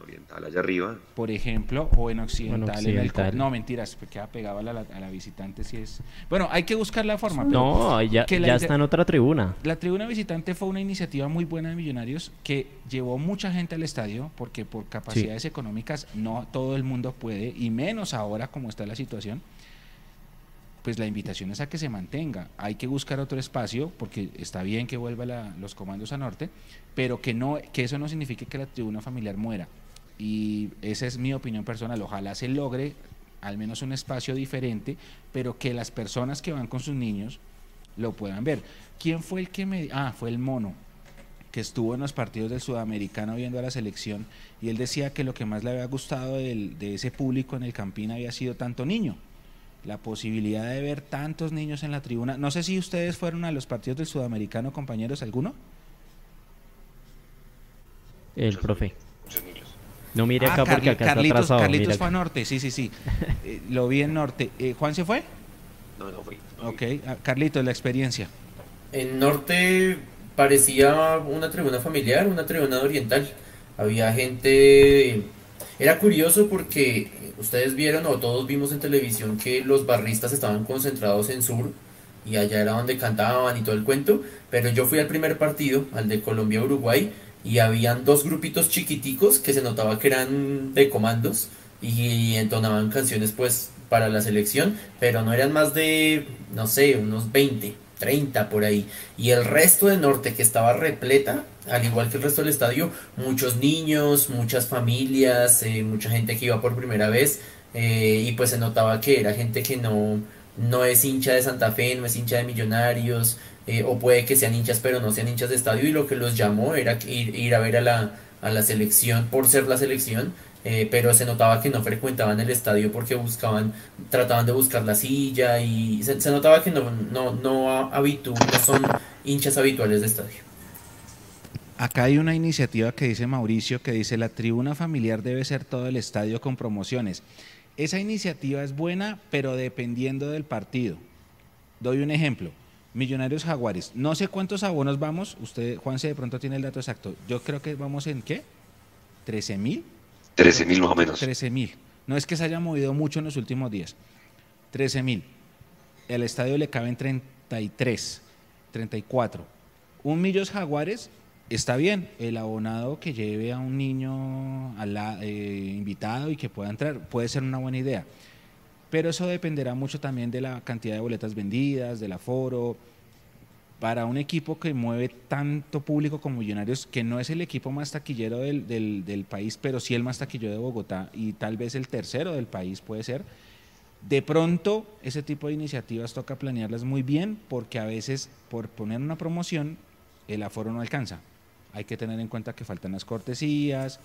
[0.00, 0.96] Oriental allá arriba.
[1.14, 2.86] Por ejemplo, o en occidental.
[2.86, 6.00] En el, no, mentiras, porque queda pegado a la, a la, visitante si es...
[6.30, 7.44] Bueno, hay que buscar la forma.
[7.44, 9.54] no, ya, ya está en otra tribuna.
[9.62, 13.82] La tribuna visitante fue una iniciativa muy buena de Millonarios que llevó mucha gente al
[13.82, 18.86] estadio porque por capacidades económicas no todo el mundo puede, y menos ahora como está
[18.86, 19.42] la situación
[20.82, 22.48] pues la invitación es a que se mantenga.
[22.56, 26.48] Hay que buscar otro espacio, porque está bien que vuelva los comandos a norte,
[26.94, 29.68] pero que, no, que eso no signifique que la tribuna familiar muera
[30.18, 32.02] y esa es mi opinión personal.
[32.02, 32.94] Ojalá se logre
[33.40, 34.96] al menos un espacio diferente,
[35.32, 37.38] pero que las personas que van con sus niños
[37.96, 38.60] lo puedan ver.
[38.98, 39.88] ¿Quién fue el que me...
[39.92, 40.74] Ah, fue el mono,
[41.52, 44.26] que estuvo en los partidos del Sudamericano viendo a la selección
[44.60, 47.72] y él decía que lo que más le había gustado de ese público en el
[47.72, 49.16] Campín había sido tanto niño.
[49.84, 52.36] La posibilidad de ver tantos niños en la tribuna.
[52.36, 55.54] No sé si ustedes fueron a los partidos del Sudamericano, compañeros, ¿alguno?
[58.34, 58.94] El profe.
[60.14, 61.60] No mire ah, acá porque acá Carlitos, está atrasado.
[61.60, 62.90] Carlitos fue a norte, sí, sí, sí.
[63.44, 64.50] Eh, lo vi en norte.
[64.58, 65.22] Eh, ¿Juan se fue?
[65.98, 66.36] No, no fui.
[66.62, 68.28] ok, ah, Carlitos, la experiencia.
[68.92, 69.98] En norte,
[70.36, 73.28] parecía una tribuna familiar, una tribuna oriental.
[73.76, 75.22] Había gente...
[75.78, 81.30] Era curioso porque ustedes vieron o todos vimos en televisión que los barristas estaban concentrados
[81.30, 81.72] en sur
[82.26, 85.84] y allá era donde cantaban y todo el cuento, pero yo fui al primer partido,
[85.94, 87.12] al de Colombia-Uruguay,
[87.44, 91.48] y habían dos grupitos chiquiticos que se notaba que eran de comandos
[91.80, 97.32] y entonaban canciones pues para la selección, pero no eran más de, no sé, unos
[97.32, 98.86] 20, 30 por ahí.
[99.16, 102.90] Y el resto del norte que estaba repleta, al igual que el resto del estadio,
[103.16, 107.40] muchos niños, muchas familias, eh, mucha gente que iba por primera vez,
[107.74, 110.20] eh, y pues se notaba que era gente que no,
[110.56, 114.34] no es hincha de Santa Fe, no es hincha de Millonarios, eh, o puede que
[114.34, 117.36] sean hinchas pero no sean hinchas de estadio, y lo que los llamó era ir,
[117.36, 120.32] ir a ver a la, a la selección por ser la selección
[120.64, 123.72] eh, pero se notaba que no frecuentaban el estadio porque buscaban,
[124.10, 128.82] trataban de buscar la silla y se, notaba que no, no, no, no son
[129.24, 130.48] hinchas habituales de estadio.
[131.76, 135.86] Acá hay una iniciativa que dice Mauricio, que dice la tribuna familiar debe ser todo
[135.86, 137.22] el estadio con promociones.
[137.76, 140.96] Esa iniciativa es buena, pero dependiendo del partido.
[141.78, 142.50] Doy un ejemplo.
[142.98, 143.92] Millonarios Jaguares.
[143.94, 145.36] No sé cuántos abonos vamos.
[145.40, 147.14] Usted, Juan, de pronto tiene el dato exacto.
[147.28, 148.42] Yo creo que vamos en qué?
[149.24, 149.84] ¿13 mil?
[150.34, 151.20] 13 mil más o menos.
[151.20, 151.76] 13 mil.
[152.08, 153.94] No es que se haya movido mucho en los últimos días.
[154.72, 155.22] 13 mil.
[156.08, 158.20] El estadio le caben 33,
[158.72, 159.46] 34.
[160.02, 161.08] Un Millos Jaguares
[161.50, 162.10] está bien.
[162.18, 164.74] El abonado que lleve a un niño
[165.20, 168.04] eh, invitado y que pueda entrar puede ser una buena idea.
[168.90, 172.76] Pero eso dependerá mucho también de la cantidad de boletas vendidas, del aforo,
[173.80, 177.92] para un equipo que mueve tanto público como Millonarios, que no es el equipo más
[177.92, 181.86] taquillero del, del, país, pero sí el más taquillero de Bogotá y tal vez el
[181.86, 183.24] tercero del país puede ser,
[184.08, 189.00] de pronto ese tipo de iniciativas toca planearlas muy bien porque a veces por poner
[189.00, 189.76] una promoción
[190.28, 191.20] el aforo no alcanza.
[191.72, 194.00] Hay que tener en cuenta que faltan las cortesías,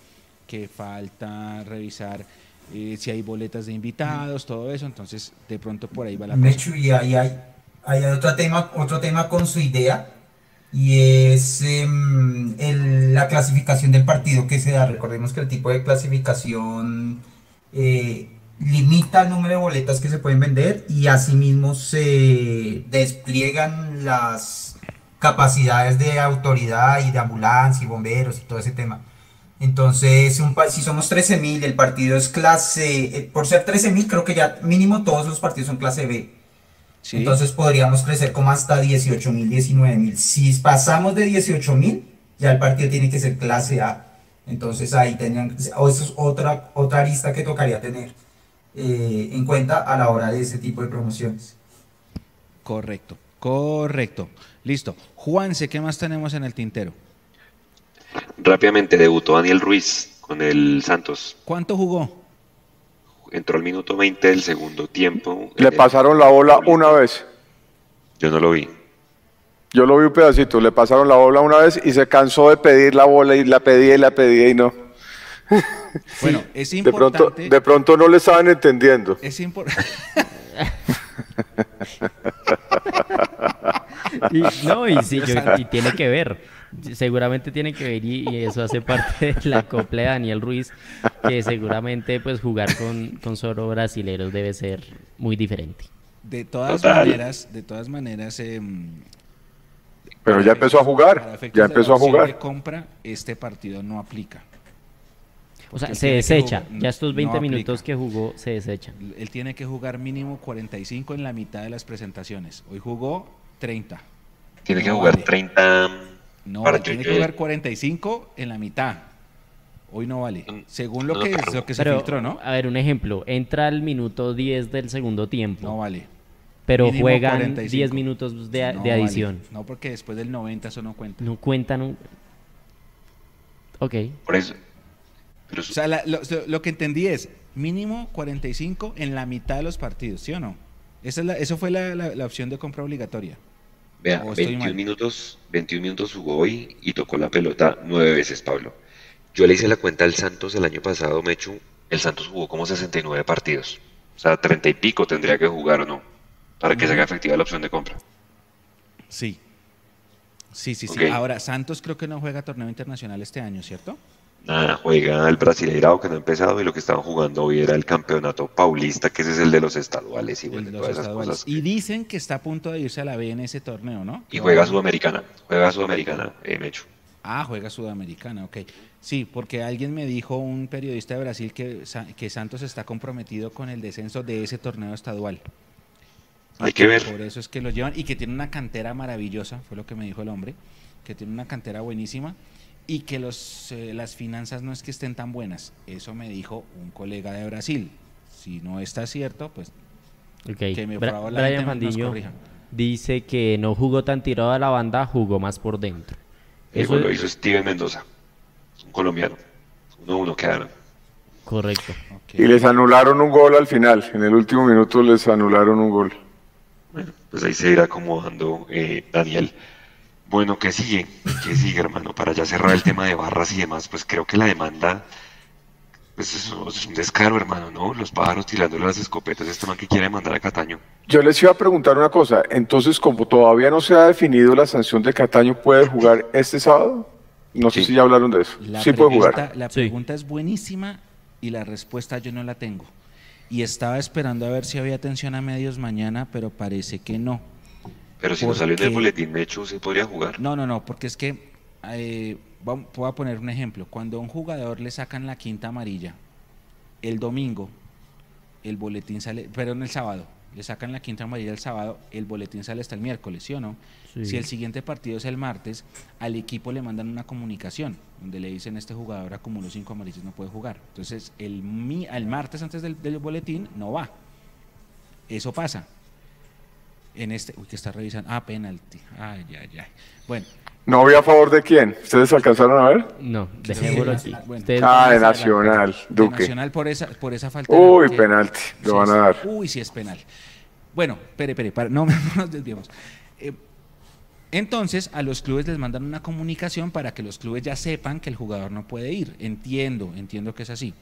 [0.46, 2.26] que falta revisar
[2.72, 6.36] eh, si hay boletas de invitados, todo eso, entonces de pronto por ahí va la
[6.36, 6.76] cosa.
[6.76, 7.38] y ahí hay
[7.86, 10.08] hay otro tema, otro tema con su idea
[10.72, 12.56] y es em,
[13.12, 14.86] la clasificación del partido que se da.
[14.86, 17.20] Recordemos que el tipo de clasificación
[17.72, 24.76] eh, limita el número de boletas que se pueden vender y asimismo se despliegan las
[25.18, 29.00] capacidades de autoridad y de ambulancia y bomberos y todo ese tema.
[29.64, 34.34] Entonces, un, si somos 13.000, el partido es clase, eh, por ser 13.000 creo que
[34.34, 36.30] ya mínimo todos los partidos son clase B.
[37.12, 40.18] Entonces podríamos crecer como hasta 18 mil, 19 mil.
[40.18, 42.04] Si pasamos de 18 mil,
[42.38, 44.06] ya el partido tiene que ser clase A.
[44.46, 48.12] Entonces ahí tendrían, o eso es otra, otra lista que tocaría tener
[48.74, 51.56] eh, en cuenta a la hora de ese tipo de promociones.
[52.62, 54.28] Correcto, correcto.
[54.62, 54.94] Listo.
[55.16, 56.92] Juanse, ¿qué más tenemos en el tintero?
[58.38, 61.36] Rápidamente debutó Daniel Ruiz con el Santos.
[61.44, 62.24] ¿Cuánto jugó?
[63.34, 65.50] entró al minuto 20 del segundo tiempo.
[65.56, 67.26] Le pasaron la bola una vez.
[68.18, 68.68] Yo no lo vi.
[69.72, 72.56] Yo lo vi un pedacito, le pasaron la bola una vez y se cansó de
[72.56, 74.72] pedir la bola y la pedía y la pedía y no.
[76.22, 77.18] Bueno, es importante.
[77.18, 79.18] De pronto, de pronto no le estaban entendiendo.
[79.20, 79.84] Es importante.
[84.64, 85.20] no, y sí,
[85.58, 86.53] y tiene que ver
[86.92, 90.72] seguramente tiene que ver y, eso hace parte de la copla de Daniel Ruiz,
[91.26, 94.84] que seguramente pues jugar con, con solo brasileros debe ser
[95.18, 95.84] muy diferente.
[96.22, 99.02] De todas maneras, de todas maneras, em,
[100.22, 102.26] pero ya empezó a jugar, ya empezó a jugar.
[102.26, 104.42] De compra, este partido no aplica.
[105.70, 106.64] O sea, se desecha.
[106.78, 108.94] ya estos 20 minutos que jugó se desechan.
[109.18, 112.64] Él tiene que jugar mínimo 45 en la mitad de las presentaciones.
[112.70, 114.00] Hoy jugó 30.
[114.62, 116.13] Tiene que jugar 30
[116.44, 118.96] no, tiene que jugar 45 en la mitad.
[119.92, 120.44] Hoy no vale.
[120.48, 122.38] Mm, Según lo que, lo que se filtró, ¿no?
[122.42, 123.22] A ver, un ejemplo.
[123.26, 125.62] Entra al minuto 10 del segundo tiempo.
[125.62, 126.06] No vale.
[126.66, 129.40] Pero juegan 10 minutos de, adición.
[129.50, 131.22] No, porque después del 90 eso no cuenta.
[131.22, 131.82] No cuentan.
[131.82, 131.96] Un...
[133.78, 133.94] Ok.
[134.24, 134.54] Por eso.
[135.56, 140.32] O sea, lo, que entendí es mínimo 45 en la mitad de los partidos, ¿sí
[140.32, 140.56] o no?
[141.02, 143.36] Esa es la, eso fue la opción de compra obligatoria.
[144.04, 148.74] Vea, 21 minutos, 21 minutos jugó hoy y tocó la pelota nueve veces, Pablo.
[149.32, 151.58] Yo le hice la cuenta al Santos el año pasado, Mechu.
[151.88, 153.80] El Santos jugó como 69 partidos.
[154.14, 156.02] O sea, 30 y pico tendría que jugar o no,
[156.60, 157.96] para que se haga efectiva la opción de compra.
[159.08, 159.40] Sí.
[160.52, 161.06] Sí, sí, sí.
[161.06, 163.96] Ahora, Santos creo que no juega torneo internacional este año, ¿cierto?
[164.46, 167.74] Nada, juega el Brasileirao que no ha empezado y lo que estaban jugando hoy era
[167.74, 171.44] el campeonato paulista, que ese es el de los estaduales y bueno, todas esas cosas.
[171.46, 174.24] Y dicen que está a punto de irse a la B en ese torneo, ¿no?
[174.30, 176.84] Y juega Sudamericana, juega Sudamericana, eh, Mecho.
[177.22, 178.58] Ah, juega Sudamericana, ok.
[179.00, 181.84] Sí, porque alguien me dijo, un periodista de Brasil, que,
[182.14, 185.40] que Santos está comprometido con el descenso de ese torneo estadual.
[186.58, 187.02] Hay que ver.
[187.02, 189.94] Por eso es que lo llevan y que tiene una cantera maravillosa, fue lo que
[189.94, 190.54] me dijo el hombre,
[191.02, 192.34] que tiene una cantera buenísima
[192.86, 195.72] y que los, eh, las finanzas no es que estén tan buenas.
[195.86, 197.90] Eso me dijo un colega de Brasil.
[198.36, 199.72] Si no está cierto, pues
[200.46, 200.58] Ok.
[200.58, 202.30] Que me- Bra- la Brian gente nos Fandiño corrija.
[202.70, 206.16] dice que no jugó tan tirado a la banda, jugó más por dentro.
[206.72, 208.04] Eso lo hizo Steven Mendoza,
[208.84, 209.36] un colombiano.
[210.04, 210.68] Uno uno quedaron.
[211.44, 211.94] correcto.
[212.34, 214.10] Y les anularon un gol al final.
[214.12, 216.12] En el último minuto les anularon un gol.
[216.92, 219.52] Bueno, pues ahí se irá acomodando eh, Daniel.
[220.28, 221.06] Bueno, ¿qué sigue?
[221.44, 222.14] ¿Qué sigue, hermano?
[222.14, 225.04] Para ya cerrar el tema de barras y demás, pues creo que la demanda,
[226.16, 227.94] pues es un descaro, hermano, ¿no?
[227.94, 230.80] Los pájaros tirándole las escopetas, este man que quiere mandar a Cataño.
[231.06, 232.42] Yo les iba a preguntar una cosa.
[232.50, 237.08] Entonces, como todavía no se ha definido la sanción de Cataño, ¿puede jugar este sábado?
[237.52, 238.56] No sé si ya hablaron de eso.
[238.60, 239.52] La sí puede jugar.
[239.54, 239.74] La Sí.
[239.80, 240.98] pregunta es buenísima
[241.40, 242.84] y la respuesta yo no la tengo.
[243.50, 247.40] Y estaba esperando a ver si había atención a medios mañana, pero parece que no.
[248.24, 250.40] Pero si no ¿Por salió en el boletín de hecho, se podría jugar.
[250.40, 251.50] No, no, no, porque es que,
[251.90, 253.86] eh, voy a poner un ejemplo.
[253.90, 256.14] Cuando a un jugador le sacan la quinta amarilla,
[257.02, 257.68] el domingo,
[258.62, 262.64] el boletín sale, perdón, el sábado, le sacan la quinta amarilla el sábado, el boletín
[262.64, 263.76] sale hasta el miércoles, ¿sí o no?
[264.14, 264.24] Sí.
[264.24, 265.84] Si el siguiente partido es el martes,
[266.18, 270.30] al equipo le mandan una comunicación donde le dicen este jugador acumuló cinco amarillas, no
[270.30, 270.78] puede jugar.
[270.88, 274.08] Entonces, el, mi, al martes antes del, del boletín no va.
[275.28, 275.86] Eso pasa.
[277.14, 278.28] En este, uy, que está revisando.
[278.32, 278.98] Ah, penalti.
[279.18, 279.86] Ay, ay, ay.
[280.26, 280.46] Bueno,
[280.86, 281.96] ¿No había a favor de quién?
[282.02, 283.06] ¿Ustedes alcanzaron a ver?
[283.20, 284.34] No, dejémoslo aquí.
[284.46, 284.64] Bueno.
[284.82, 286.40] Ah, de Nacional, de Duque.
[286.40, 287.72] Nacional por esa, por esa falta.
[287.74, 289.36] de- Uy, penalti, lo Sí, van a dar.
[289.44, 290.18] Uy, sí es penal.
[290.94, 292.90] Bueno, espere, espere, para, no, no nos desviemos.
[293.38, 293.52] Eh,
[294.50, 298.28] entonces, a los clubes les mandan una comunicación para que los clubes ya sepan que
[298.28, 299.34] el jugador no puede ir.
[299.38, 300.92] Entiendo, entiendo que es así.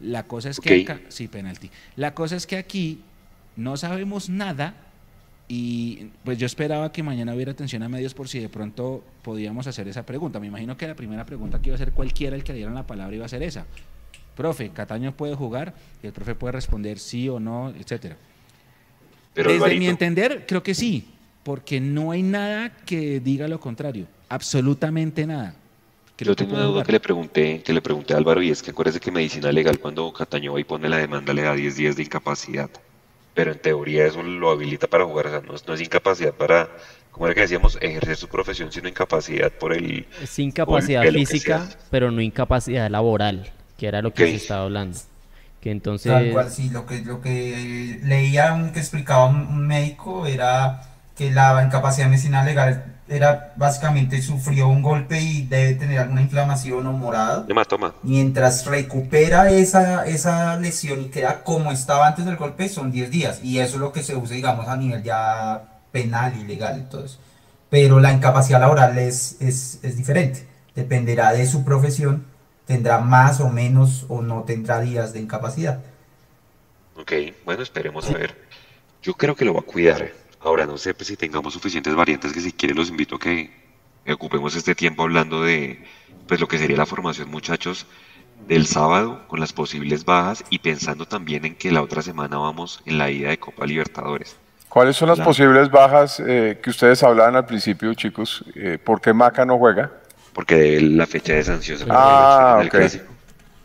[0.00, 1.70] La cosa es que acá, sí, penalti.
[1.96, 3.00] La cosa es que aquí
[3.56, 4.74] no sabemos nada
[5.52, 9.66] y pues yo esperaba que mañana hubiera atención a medios por si de pronto podíamos
[9.66, 10.38] hacer esa pregunta.
[10.38, 12.76] Me imagino que la primera pregunta que iba a hacer cualquiera el que le dieran
[12.76, 13.66] la palabra iba a ser esa.
[14.36, 15.74] Profe, ¿Cataño puede jugar?
[16.04, 18.16] Y el profe puede responder sí o no, etcétera.
[19.34, 21.08] Pero Desde mi entender, creo que sí,
[21.42, 25.56] porque no hay nada que diga lo contrario, absolutamente nada.
[26.14, 26.86] Creo yo tengo una duda jugar.
[26.86, 29.80] que le pregunté, que le pregunté a Álvaro y es que acuérdese que medicina legal
[29.80, 32.70] cuando Cataño va y pone la demanda le da 10 días de incapacidad.
[33.40, 36.34] Pero en teoría eso lo habilita para jugar, o sea, no es, no es incapacidad
[36.34, 36.68] para,
[37.10, 40.06] como era que decíamos, ejercer su profesión, sino incapacidad por el...
[40.22, 44.98] Es incapacidad física, pero no incapacidad laboral, que era lo que se estaba hablando.
[45.62, 46.12] Que entonces...
[46.12, 50.82] Tal cual, sí, lo que, lo que leía un, que explicaba un, un médico era
[51.16, 56.86] que la incapacidad medicinal legal era básicamente sufrió un golpe y debe tener alguna inflamación
[56.86, 57.44] o morado.
[57.48, 57.92] Hematoma.
[58.02, 63.40] Mientras recupera esa, esa lesión y queda como estaba antes del golpe, son 10 días.
[63.42, 67.18] Y eso es lo que se usa, digamos, a nivel ya penal y legal eso.
[67.68, 70.46] Pero la incapacidad laboral es, es, es diferente.
[70.76, 72.24] Dependerá de su profesión.
[72.64, 75.80] Tendrá más o menos o no tendrá días de incapacidad.
[76.96, 77.12] Ok,
[77.44, 78.36] bueno, esperemos a ver.
[79.02, 80.12] Yo creo que lo va a cuidar.
[80.40, 83.50] Ahora no sé pues, si tengamos suficientes variantes que si quiere los invito a que
[84.08, 85.84] ocupemos este tiempo hablando de
[86.26, 87.86] pues lo que sería la formación, muchachos,
[88.48, 92.80] del sábado con las posibles bajas y pensando también en que la otra semana vamos
[92.86, 94.36] en la ida de Copa Libertadores.
[94.68, 98.44] ¿Cuáles son las posibles bajas eh, que ustedes hablaban al principio, chicos?
[98.54, 99.90] Eh, ¿Por qué Maca no juega?
[100.32, 102.74] Porque de la fecha de sanción se Ah, el ok.
[102.74, 103.12] clásico.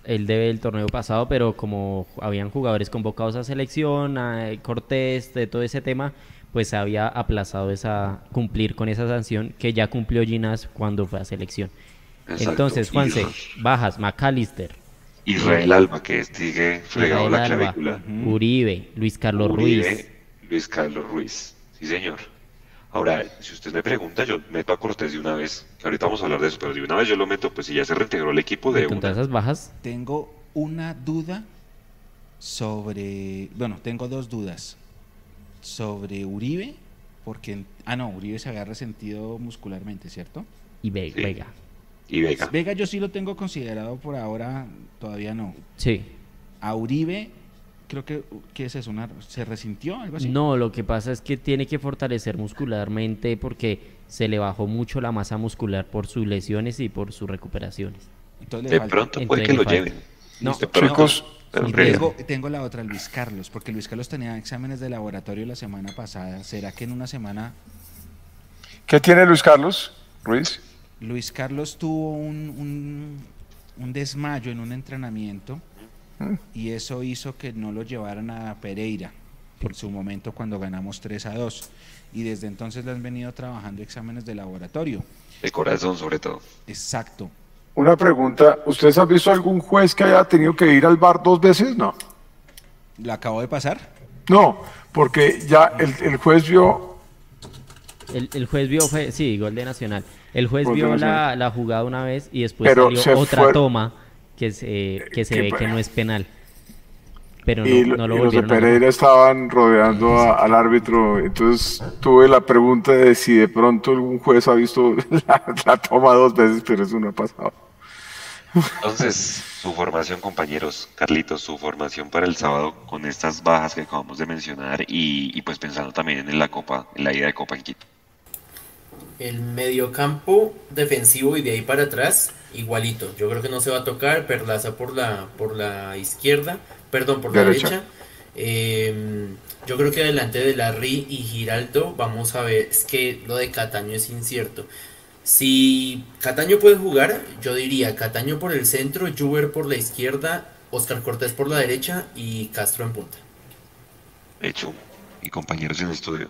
[0.03, 5.47] Él debe el torneo pasado, pero como habían jugadores convocados a selección, a Cortés, de
[5.47, 6.13] todo ese tema,
[6.55, 11.19] pues se había aplazado esa cumplir con esa sanción que ya cumplió Ginás cuando fue
[11.19, 11.69] a selección.
[12.29, 12.49] Exacto.
[12.49, 13.25] Entonces, Juanse,
[13.57, 14.73] bajas, McAllister,
[15.25, 18.01] Israel Alba, que sigue fregado Israel la Alba, clavícula.
[18.25, 20.07] Uribe, Luis Carlos Uribe, Ruiz.
[20.49, 21.55] Luis Carlos Ruiz.
[21.77, 22.19] Sí, señor.
[22.93, 26.21] Ahora, si usted me pregunta, yo meto a Cortés de una vez, que ahorita vamos
[26.21, 27.93] a hablar de eso, pero de una vez yo lo meto, pues si ya se
[27.93, 31.43] reintegró el equipo de Con todas esas bajas, Tengo una duda
[32.39, 34.77] sobre, bueno, tengo dos dudas
[35.65, 36.75] sobre Uribe,
[37.23, 40.45] porque, ah, no, Uribe se había resentido muscularmente, ¿cierto?
[40.83, 41.21] y Ve- Sí.
[41.23, 41.47] Vega.
[42.07, 42.47] Y Vega.
[42.51, 44.67] Vega yo sí lo tengo considerado por ahora,
[44.99, 45.55] todavía no.
[45.77, 46.03] Sí.
[46.61, 47.31] A Uribe,
[47.87, 48.91] creo que, ¿qué es eso?
[48.91, 49.99] Una- ¿Se resintió?
[49.99, 50.29] ¿Algo así?
[50.29, 55.01] No, lo que pasa es que tiene que fortalecer muscularmente porque se le bajó mucho
[55.01, 58.01] la masa muscular por sus lesiones y por sus recuperaciones.
[58.41, 59.73] Entonces le De falta- pronto Entonces puede que lo falta.
[59.73, 59.93] lleven.
[60.41, 64.09] No, De pronto, chicos, pero Y tengo, tengo la otra, Luis Carlos, porque Luis Carlos
[64.09, 66.43] tenía exámenes de laboratorio la semana pasada.
[66.43, 67.53] ¿Será que en una semana
[68.85, 69.93] ¿Qué tiene Luis Carlos
[70.23, 70.59] Ruiz?
[70.99, 73.17] Luis Carlos tuvo un, un-
[73.77, 75.59] un desmayo en un entrenamiento
[76.53, 79.11] y eso hizo que no lo llevaran a Pereira
[79.59, 81.69] en su momento cuando ganamos 3 a 2.
[82.13, 85.03] Y desde entonces le han venido trabajando exámenes de laboratorio.
[85.41, 86.41] de corazón sobre todo.
[86.67, 87.29] Exacto.
[87.75, 91.39] Una pregunta, ¿ustedes han visto algún juez que haya tenido que ir al bar dos
[91.41, 91.75] veces?
[91.75, 91.93] No.
[92.99, 93.77] ¿Lo acabo de pasar?
[94.29, 94.61] No,
[94.93, 96.95] porque ya el, el juez vio,
[98.13, 100.03] El, el juez vio, fue, sí, gol de Nacional.
[100.33, 103.43] El juez Gol vio la, la jugada una vez y después Pero salió se otra
[103.43, 103.93] fue- toma
[104.37, 106.25] que se, que se que ve que no es penal.
[107.45, 111.19] Pero no, y, no lo- y los de Pereira estaban rodeando a- al árbitro.
[111.19, 114.95] Entonces tuve la pregunta de si de pronto algún juez ha visto
[115.27, 117.53] la, la toma dos veces, pero eso no ha pasado.
[118.55, 124.17] Entonces, su formación, compañeros, Carlitos, su formación para el sábado con estas bajas que acabamos
[124.17, 127.55] de mencionar y, y pues pensando también en la Copa, en la ida de Copa
[127.55, 127.85] en Quito.
[129.19, 133.15] El mediocampo defensivo y de ahí para atrás, igualito.
[133.17, 134.27] Yo creo que no se va a tocar.
[134.27, 136.59] Perlaza por la, por la izquierda,
[136.91, 137.69] perdón, por la Derecha.
[137.69, 137.83] derecha.
[138.35, 139.27] Eh,
[139.65, 143.51] yo creo que delante de Larry y Giraldo, vamos a ver, es que lo de
[143.51, 144.67] Cataño es incierto.
[145.25, 151.01] Si Cataño puede jugar, yo diría Cataño por el centro, Juber por la izquierda, Oscar
[151.01, 153.17] Cortés por la derecha y Castro en punta.
[154.39, 154.71] Hecho,
[155.23, 156.29] y compañeros en el estudio.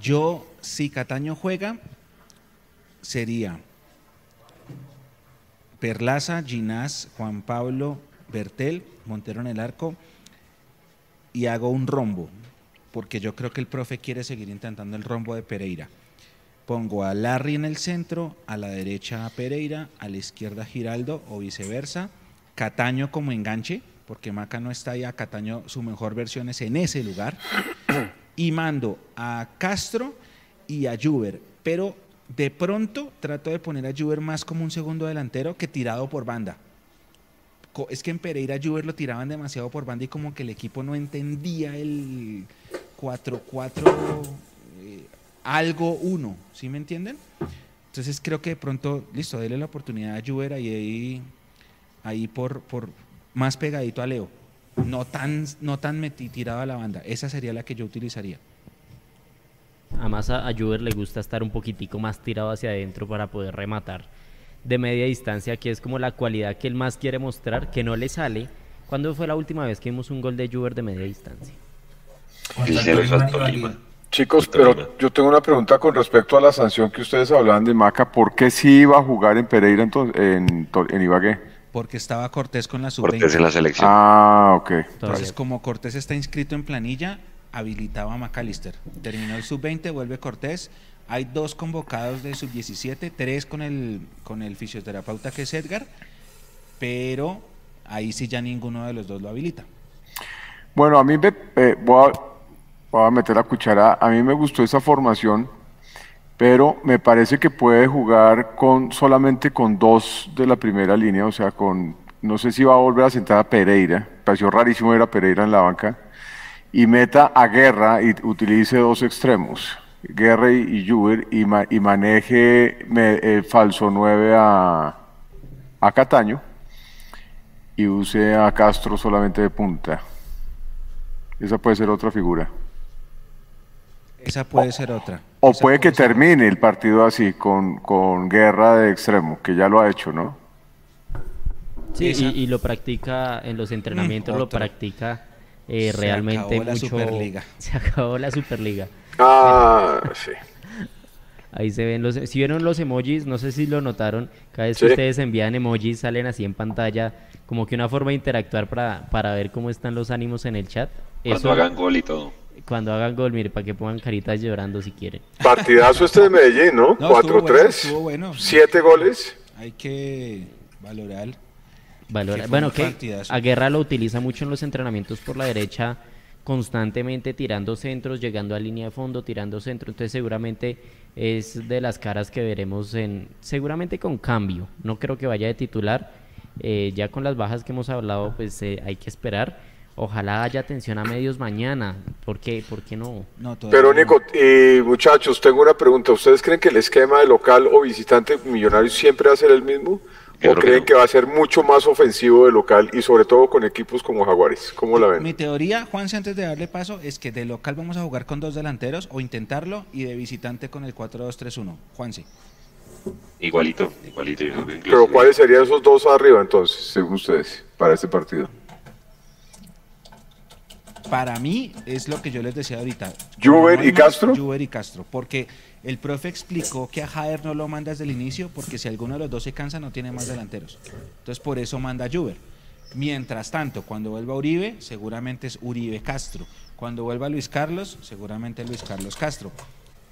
[0.00, 1.78] Yo, si Cataño juega,
[3.02, 3.60] sería
[5.80, 8.00] Perlaza, Ginás, Juan Pablo,
[8.32, 9.94] Bertel, Montero en el arco
[11.34, 12.30] y hago un rombo,
[12.90, 15.90] porque yo creo que el profe quiere seguir intentando el rombo de Pereira.
[16.70, 20.64] Pongo a Larry en el centro, a la derecha a Pereira, a la izquierda a
[20.64, 22.10] Giraldo o viceversa,
[22.54, 26.76] Cataño como enganche, porque Maca no está ahí, a Cataño su mejor versión es en
[26.76, 27.36] ese lugar.
[28.36, 30.14] Y mando a Castro
[30.68, 31.96] y a Juber, pero
[32.36, 36.24] de pronto trato de poner a Juber más como un segundo delantero que tirado por
[36.24, 36.56] banda.
[37.88, 40.84] Es que en Pereira Juber lo tiraban demasiado por banda y como que el equipo
[40.84, 42.44] no entendía el
[42.96, 44.49] 4-4 eh,
[45.44, 47.16] algo 1, ¿sí me entienden?
[47.86, 51.22] Entonces creo que de pronto, listo, dele la oportunidad a Juber ahí, ahí,
[52.04, 52.88] ahí por, por
[53.34, 54.28] más pegadito a Leo.
[54.86, 57.02] No tan, no tan meti- tirado a la banda.
[57.04, 58.38] Esa sería la que yo utilizaría.
[59.98, 63.54] Además a, a Juber le gusta estar un poquitico más tirado hacia adentro para poder
[63.56, 64.04] rematar
[64.62, 67.96] de media distancia, que es como la cualidad que él más quiere mostrar, que no
[67.96, 68.48] le sale.
[68.86, 71.54] ¿Cuándo fue la última vez que vimos un gol de Juber de media distancia?
[72.66, 73.78] El Tolima
[74.10, 77.72] Chicos, pero yo tengo una pregunta con respecto a la sanción que ustedes hablaban de
[77.72, 78.10] Maca.
[78.10, 80.68] ¿Por qué sí iba a jugar en Pereira entonces, en,
[81.00, 81.38] Ibagué?
[81.70, 83.40] Porque estaba Cortés con la Cortés en sub-20.
[83.40, 83.88] la selección.
[83.88, 84.70] Ah, ok.
[84.70, 87.20] Entonces, como Cortés está inscrito en planilla,
[87.52, 88.74] habilitaba a McAllister.
[89.00, 90.72] Terminó el sub-20, vuelve Cortés.
[91.06, 95.86] Hay dos convocados de sub-17, tres con el, con el fisioterapeuta que es Edgar,
[96.80, 97.40] pero
[97.84, 99.64] ahí sí ya ninguno de los dos lo habilita.
[100.74, 102.29] Bueno, a mí me, eh, voy, a,
[102.90, 103.98] voy a meter la cuchara.
[104.00, 105.48] A mí me gustó esa formación,
[106.36, 111.32] pero me parece que puede jugar con solamente con dos de la primera línea, o
[111.32, 114.06] sea, con no sé si va a volver a sentar a Pereira.
[114.24, 115.96] Pareció rarísimo ver a Pereira en la banca
[116.72, 122.78] y meta a Guerra y utilice dos extremos, Guerra y, Juber, y, ma- y maneje
[122.88, 124.94] me- eh, falso 9 a,
[125.80, 126.40] a Cataño
[127.76, 130.00] y use a Castro solamente de punta.
[131.40, 132.48] Esa puede ser otra figura.
[134.24, 135.20] Esa puede ser otra.
[135.40, 139.54] O Esa puede que ser- termine el partido así, con, con guerra de extremo, que
[139.56, 140.36] ya lo ha hecho, ¿no?
[141.94, 145.24] Sí, y, y lo practica en los entrenamientos, lo practica
[145.68, 146.86] eh, Se realmente acabó la mucho.
[146.88, 147.42] Superliga.
[147.58, 148.86] Se acabó la Superliga.
[149.18, 150.30] Ah, sí.
[151.52, 154.78] Ahí se ven los, si vieron los emojis, no sé si lo notaron, cada vez
[154.78, 154.86] Sí.
[154.86, 157.12] que ustedes envían emojis salen así en pantalla,
[157.46, 160.68] como que una forma de interactuar para, para ver cómo están los ánimos en el
[160.68, 160.90] chat.
[161.24, 162.32] Cuando Eso, hagan gol y todo.
[162.70, 165.20] Cuando hagan gol, mire, para que pongan caritas llorando si quieren.
[165.42, 166.96] Partidazo este de Medellín, ¿no?
[167.00, 168.32] No, estuvo bueno, 4-3, estuvo bueno.
[168.38, 169.36] siete goles.
[169.58, 170.46] Hay que
[170.80, 171.30] valorar.
[172.08, 173.32] Valora- Que Bueno, que partidazo.
[173.34, 175.96] a Guerra lo utiliza mucho en los entrenamientos por la derecha,
[176.44, 179.90] constantemente tirando centros, llegando a línea de fondo, tirando centro.
[179.90, 180.78] Entonces seguramente
[181.16, 184.68] es de las caras que veremos en, seguramente con cambio.
[184.84, 186.12] No creo que vaya de titular.
[186.60, 189.58] Eh, ya con las bajas que hemos hablado, pues eh, hay que esperar.
[189.96, 191.96] Ojalá haya atención a medios mañana.
[192.24, 192.64] ¿Por qué?
[192.66, 193.26] ¿Por qué no?
[193.38, 194.00] No, Pero no.
[194.00, 196.12] Nico, y muchachos, tengo una pregunta.
[196.12, 199.62] ¿Ustedes creen que el esquema de local o visitante millonario siempre va a ser el
[199.62, 200.00] mismo?
[200.36, 200.84] ¿O que creen no.
[200.86, 204.24] que va a ser mucho más ofensivo de local y sobre todo con equipos como
[204.24, 204.72] Jaguares?
[204.74, 205.22] ¿Cómo la ven?
[205.22, 208.40] Mi teoría, Juanse, antes de darle paso, es que de local vamos a jugar con
[208.40, 211.76] dos delanteros o intentarlo y de visitante con el 4-2-3-1.
[211.94, 212.24] Juanse.
[213.38, 214.44] Igualito, igualito.
[214.82, 218.48] Pero ¿cuáles serían esos dos arriba entonces, según ustedes, para este partido?
[221.08, 223.12] Para mí es lo que yo les decía ahorita.
[223.42, 224.34] ¿Juber y Castro?
[224.34, 225.04] Juber y Castro.
[225.10, 225.48] Porque
[225.82, 229.14] el profe explicó que a Jader no lo manda desde el inicio porque si alguno
[229.14, 230.78] de los dos se cansa no tiene más delanteros.
[231.20, 232.36] Entonces por eso manda a Juber.
[232.94, 236.44] Mientras tanto, cuando vuelva Uribe, seguramente es Uribe Castro.
[236.76, 239.52] Cuando vuelva Luis Carlos, seguramente Luis Carlos Castro.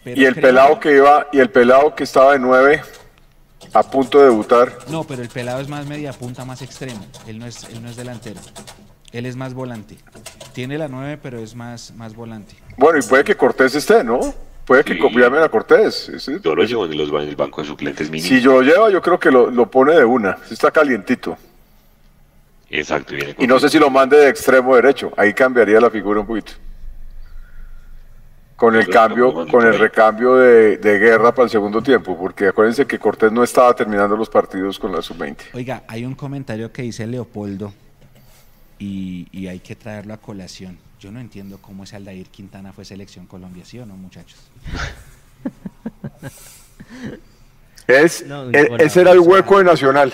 [0.05, 2.83] Pero Y el pelado que iba, y el pelado que estaba de nueve,
[3.73, 7.05] a punto de debutar, No, pero el pelado es más media punta, más extremo.
[7.27, 8.41] Él no es, él no es delantero.
[9.13, 9.97] Él es más volante.
[10.53, 12.55] Tiene la 9, pero es más, más volante.
[12.77, 14.21] bueno, y puede que Cortés esté, ¿no?
[14.67, 15.01] Puede que Sí.
[15.17, 16.13] llamen a Cortés.
[16.43, 18.29] Yo lo llevo en, los, en el banco de suplentes mínimo.
[18.29, 20.37] si yo lo lleva, yo creo que lo, lo pone de una.
[20.51, 21.39] Está calientito.
[22.69, 23.15] Exacto.
[23.15, 25.11] y viene Y no sé si lo mande de extremo derecho.
[25.17, 26.53] Ahí cambiaría la figura un poquito.
[28.57, 32.87] Con el cambio, con el recambio de, de guerra para el segundo tiempo, porque acuérdense
[32.87, 35.37] que Cortés no estaba terminando los partidos con la sub-20.
[35.55, 37.73] Oiga, hay un comentario que dice Leopoldo
[38.79, 40.79] y, y hay que traerlo a colación.
[41.01, 44.39] Yo no entiendo cómo ese Aldair Quintana fue selección Colombia, ¿sí o no, muchachos?
[47.87, 50.13] Es, No, e- ese era el hueco de Nacional.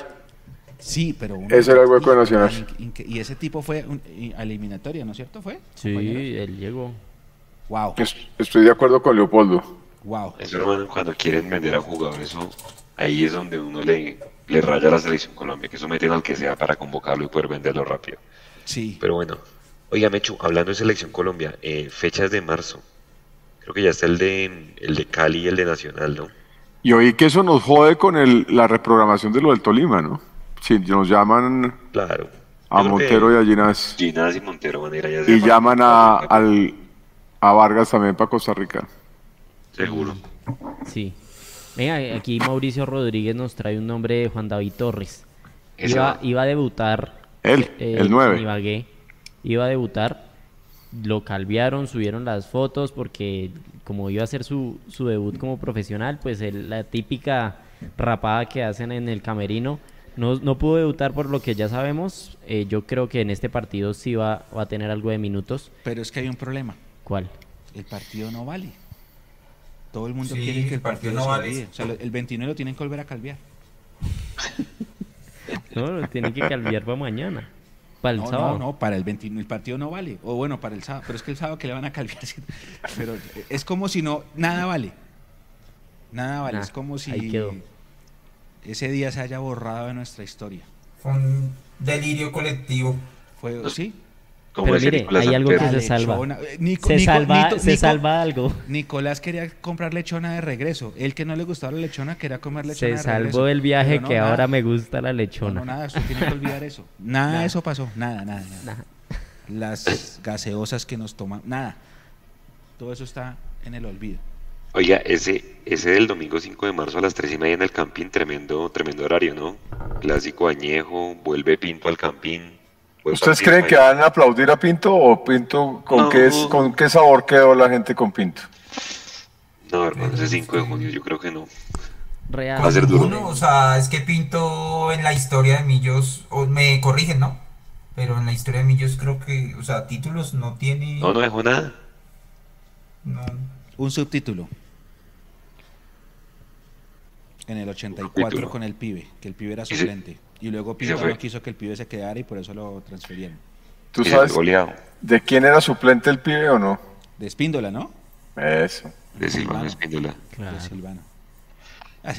[0.78, 1.36] Sí, pero...
[1.36, 2.66] uno- Ese era el hueco de Nacional.
[2.98, 4.00] Y ese tipo fue un-
[4.38, 5.42] eliminatoria, ¿no es cierto?
[5.42, 5.60] ¿Fue?
[5.74, 6.48] Sí, compañeros?
[6.48, 6.92] él llegó.
[7.68, 9.62] Wow, Es- Estoy de acuerdo con Leopoldo.
[10.04, 10.34] wow.
[10.38, 12.48] Eso, hermano, cuando quieren vender a jugadores, eso,
[12.96, 16.22] ahí es donde uno le, le raya a la selección Colombia, que eso meten al
[16.22, 18.18] que sea para convocarlo y poder venderlo rápido.
[18.64, 18.96] Sí.
[19.00, 19.38] Pero bueno,
[19.90, 22.82] oiga, Mechu, hablando de selección Colombia, eh, fechas de marzo.
[23.60, 26.28] Creo que ya está el de, el de Cali y el de Nacional, ¿no?
[26.82, 30.20] Y oí que eso nos jode con el, la reprogramación de lo del Tolima, ¿no?
[30.60, 32.28] Si nos llaman Claro.
[32.68, 35.22] a Montero y a Ginás Ginás y Montero van a ir allá.
[35.26, 36.74] y llaman a, al,
[37.40, 38.86] a Vargas también para Costa Rica.
[39.72, 40.14] Seguro.
[40.86, 41.14] Sí.
[41.76, 45.24] Venga, aquí Mauricio Rodríguez nos trae un nombre de Juan David Torres.
[45.78, 47.23] Iba, iba a debutar.
[47.44, 48.36] Él, eh, el 9.
[48.36, 48.86] en Ibagué.
[49.44, 50.24] Iba a debutar.
[51.04, 53.50] Lo calviaron, subieron las fotos porque
[53.84, 57.56] como iba a hacer su, su debut como profesional, pues el- la típica
[57.98, 59.78] rapada que hacen en el camerino.
[60.16, 62.38] No, no pudo debutar por lo que ya sabemos.
[62.46, 65.72] Eh, yo creo que en este partido sí va, va a tener algo de minutos.
[65.82, 66.76] Pero es que hay un problema.
[67.02, 67.28] ¿Cuál?
[67.74, 68.70] El partido no vale.
[69.92, 71.66] Todo el mundo Sí, quiere que el partido partido, no vale.
[71.70, 73.36] O sea, el 29 lo tienen que volver a calviar.
[75.74, 77.48] No, lo tienen que calviar para mañana.
[78.00, 78.58] Para el No, sábado.
[78.58, 80.18] no, no, para el 29 el partido no vale.
[80.22, 81.04] O bueno, para el sábado.
[81.06, 82.18] Pero es que el sábado que le van a calviar.
[82.96, 83.16] Pero
[83.48, 84.92] es como si no, nada vale.
[86.12, 86.58] Nada vale.
[86.58, 87.54] Nah, es como si ahí quedó.
[88.64, 90.62] ese día se haya borrado de nuestra historia.
[91.02, 92.94] Fue un delirio colectivo.
[93.40, 93.94] Fue, ¿sí?
[94.54, 96.16] Como Pero mire, Nicolás hay algo que se salva.
[96.40, 98.52] Eh, Nico- se Nico- salva, Nito- se salva algo.
[98.68, 100.94] Nicolás quería comprar lechona de regreso.
[100.96, 103.32] Él que no le gustaba la lechona quería comer lechona Se de regreso.
[103.32, 104.30] salvó del viaje no, que nada.
[104.30, 105.58] ahora me gusta la lechona.
[105.60, 106.86] no, nada, usted tiene que olvidar eso.
[107.00, 107.90] Nada de eso pasó.
[107.96, 108.84] Nada, nada, nada.
[109.48, 111.42] Las gaseosas que nos toman.
[111.44, 111.76] Nada.
[112.78, 114.18] Todo eso está en el olvido.
[114.72, 117.70] Oiga, ese, ese del domingo 5 de marzo a las 3 y media en el
[117.72, 119.56] Campín, tremendo, tremendo horario, ¿no?
[120.00, 122.52] Clásico añejo, vuelve Pinto al Campín.
[123.04, 126.08] Buen ¿Ustedes creen que van a aplaudir a Pinto o Pinto con No.
[126.08, 128.42] qué es, con qué sabor quedó la gente con Pinto?
[129.70, 131.46] No, hermano, ese 5 de junio yo creo que no.
[132.30, 132.62] Real.
[132.64, 133.04] Va a ser duro.
[133.04, 137.36] Ninguno, o sea, es que Pinto en la historia de Millos, o me corrigen, ¿no?
[137.94, 140.98] Pero en la historia de Millos creo que, o sea, títulos no tiene.
[141.00, 141.72] No, no dejó nada.
[143.04, 143.20] no.
[143.76, 144.48] Un subtítulo.
[147.46, 148.50] En el 84 Subtítulo.
[148.50, 150.18] con el pibe, que el pibe era suplente.
[150.40, 153.36] Y luego Pinto no quiso que el pibe se quedara y por eso lo transfirieron.
[153.92, 154.72] ¿Tú sabes goleado.
[155.00, 156.80] de quién era suplente el pibe o no?
[157.18, 157.92] De Espíndola, ¿no?
[158.36, 158.90] Eso.
[159.14, 159.64] De Silvano.
[159.66, 160.14] Espíndola.
[160.34, 160.56] Claro.
[160.56, 161.00] De Silvano.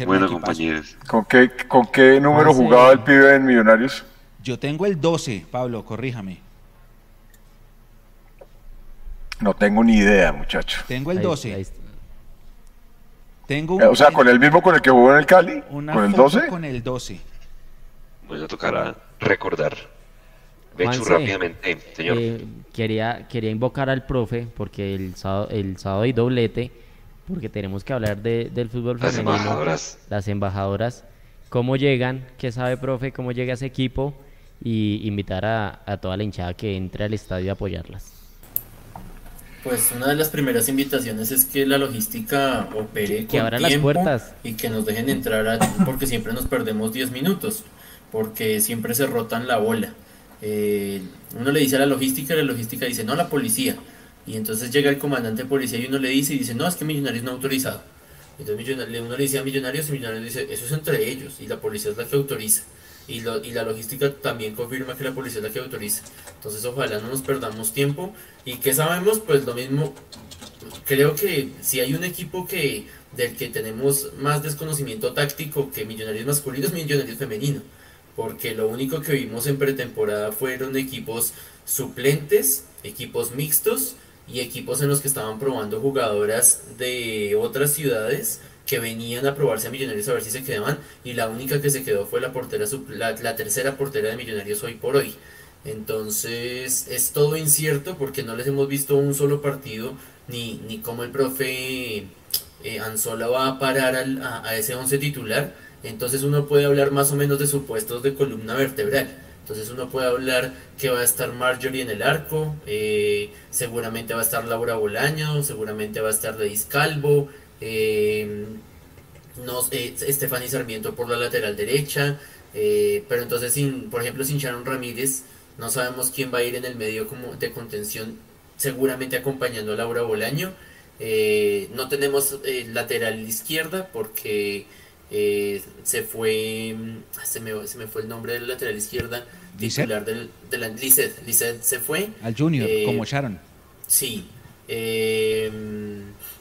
[0.06, 0.96] Bueno, compañeros.
[1.08, 2.64] ¿Con qué, con qué número Once.
[2.64, 4.04] jugaba el pibe en Millonarios?
[4.42, 6.40] Yo tengo el 12, Pablo, corríjame.
[9.42, 10.82] No tengo ni idea, muchacho.
[10.88, 11.54] Tengo el Ahí- 12.
[11.56, 11.76] ahí está.
[13.48, 15.64] Tengo un- Eh, O sea, con el mismo con el que jugó en el Cali,
[15.70, 16.48] una con el foto 12.
[16.48, 17.20] con el 12.
[18.28, 19.76] Bueno, tocará recordar.
[20.78, 22.18] Juanse, rápidamente, señor.
[22.20, 26.72] Eh, quería, quería invocar al profe porque el sábado, el sábado hay doblete,
[27.28, 29.38] porque tenemos que hablar de- del fútbol Las femenino.
[29.38, 30.00] embajadoras.
[30.10, 31.06] Las embajadoras.
[31.50, 32.26] ¿Cómo llegan?
[32.38, 33.14] ¿Qué sabe, profe?
[33.14, 34.14] ¿Cómo llega ese equipo?
[34.62, 38.15] Y invitar a, a toda la hinchada que entre al estadio a apoyarlas.
[39.66, 43.76] Pues una de las primeras invitaciones es que la logística opere Que con abran las
[43.78, 44.34] puertas.
[44.44, 47.64] y que nos dejen entrar a- porque siempre nos perdemos 10 minutos.
[48.12, 49.90] porque siempre se rotan la bola.
[50.42, 51.02] Eh,
[51.38, 53.76] uno le dice a la logística y la logística dice, no, la policía.
[54.26, 56.76] Y entonces llega el comandante de policía y uno le dice y dice, no, es
[56.76, 57.82] que Millonarios no ha autorizado.
[58.40, 58.70] Entonces
[59.02, 61.92] uno le dice a Millonarios y Millonarios dice, eso es entre ellos y la policía
[61.92, 62.62] es la que autoriza.
[63.08, 66.04] Y, y la logística también confirma que la policía es la que autoriza.
[66.36, 68.14] Entonces ojalá no nos perdamos tiempo.
[68.46, 69.20] ¿Y que sabemos?
[69.20, 69.94] Pues lo mismo,
[70.86, 76.26] creo que si hay un equipo que del que tenemos más desconocimiento táctico que Millonarios
[76.26, 77.62] masculinos, Millonarios femenino.
[78.16, 81.34] Porque lo único que vimos en pretemporada fueron equipos
[81.66, 83.96] suplentes, equipos mixtos
[84.28, 89.68] y equipos en los que estaban probando jugadoras de otras ciudades que venían a probarse
[89.68, 92.34] a Millonarios a ver si se quedaban y la única que se quedó fue la
[92.34, 95.16] portera la, la tercera portera de Millonarios hoy por hoy.
[95.66, 99.94] Entonces es todo incierto porque no les hemos visto un solo partido
[100.28, 102.06] ni, ni cómo el profe
[102.64, 105.54] eh, Anzola va a parar al, a, ese 11 titular.
[105.84, 109.08] Entonces uno puede hablar más o menos de supuestos de columna vertebral.
[109.42, 114.22] Entonces uno puede hablar que va a estar Marjorie en el arco, eh, seguramente va
[114.22, 117.30] a estar Laura Bolaño, seguramente va a estar Deis Calvo,
[117.62, 118.46] eh,
[120.48, 122.20] Sarmiento por la lateral derecha,
[122.54, 125.24] pero entonces sin, por ejemplo sin Sharon Ramírez,
[125.58, 128.18] no sabemos quién va a ir en el medio como de contención,
[128.58, 130.52] seguramente acompañando a Laura Bolaño.
[131.00, 134.66] Eh, no tenemos eh, lateral izquierda porque
[135.12, 136.76] eh, se fue
[137.24, 139.26] se me, se me, fue el nombre del lateral izquierda
[139.60, 142.10] titular del, de la Lizeth, se fue.
[142.22, 143.40] Al Junior como Sharon.
[143.88, 144.26] sí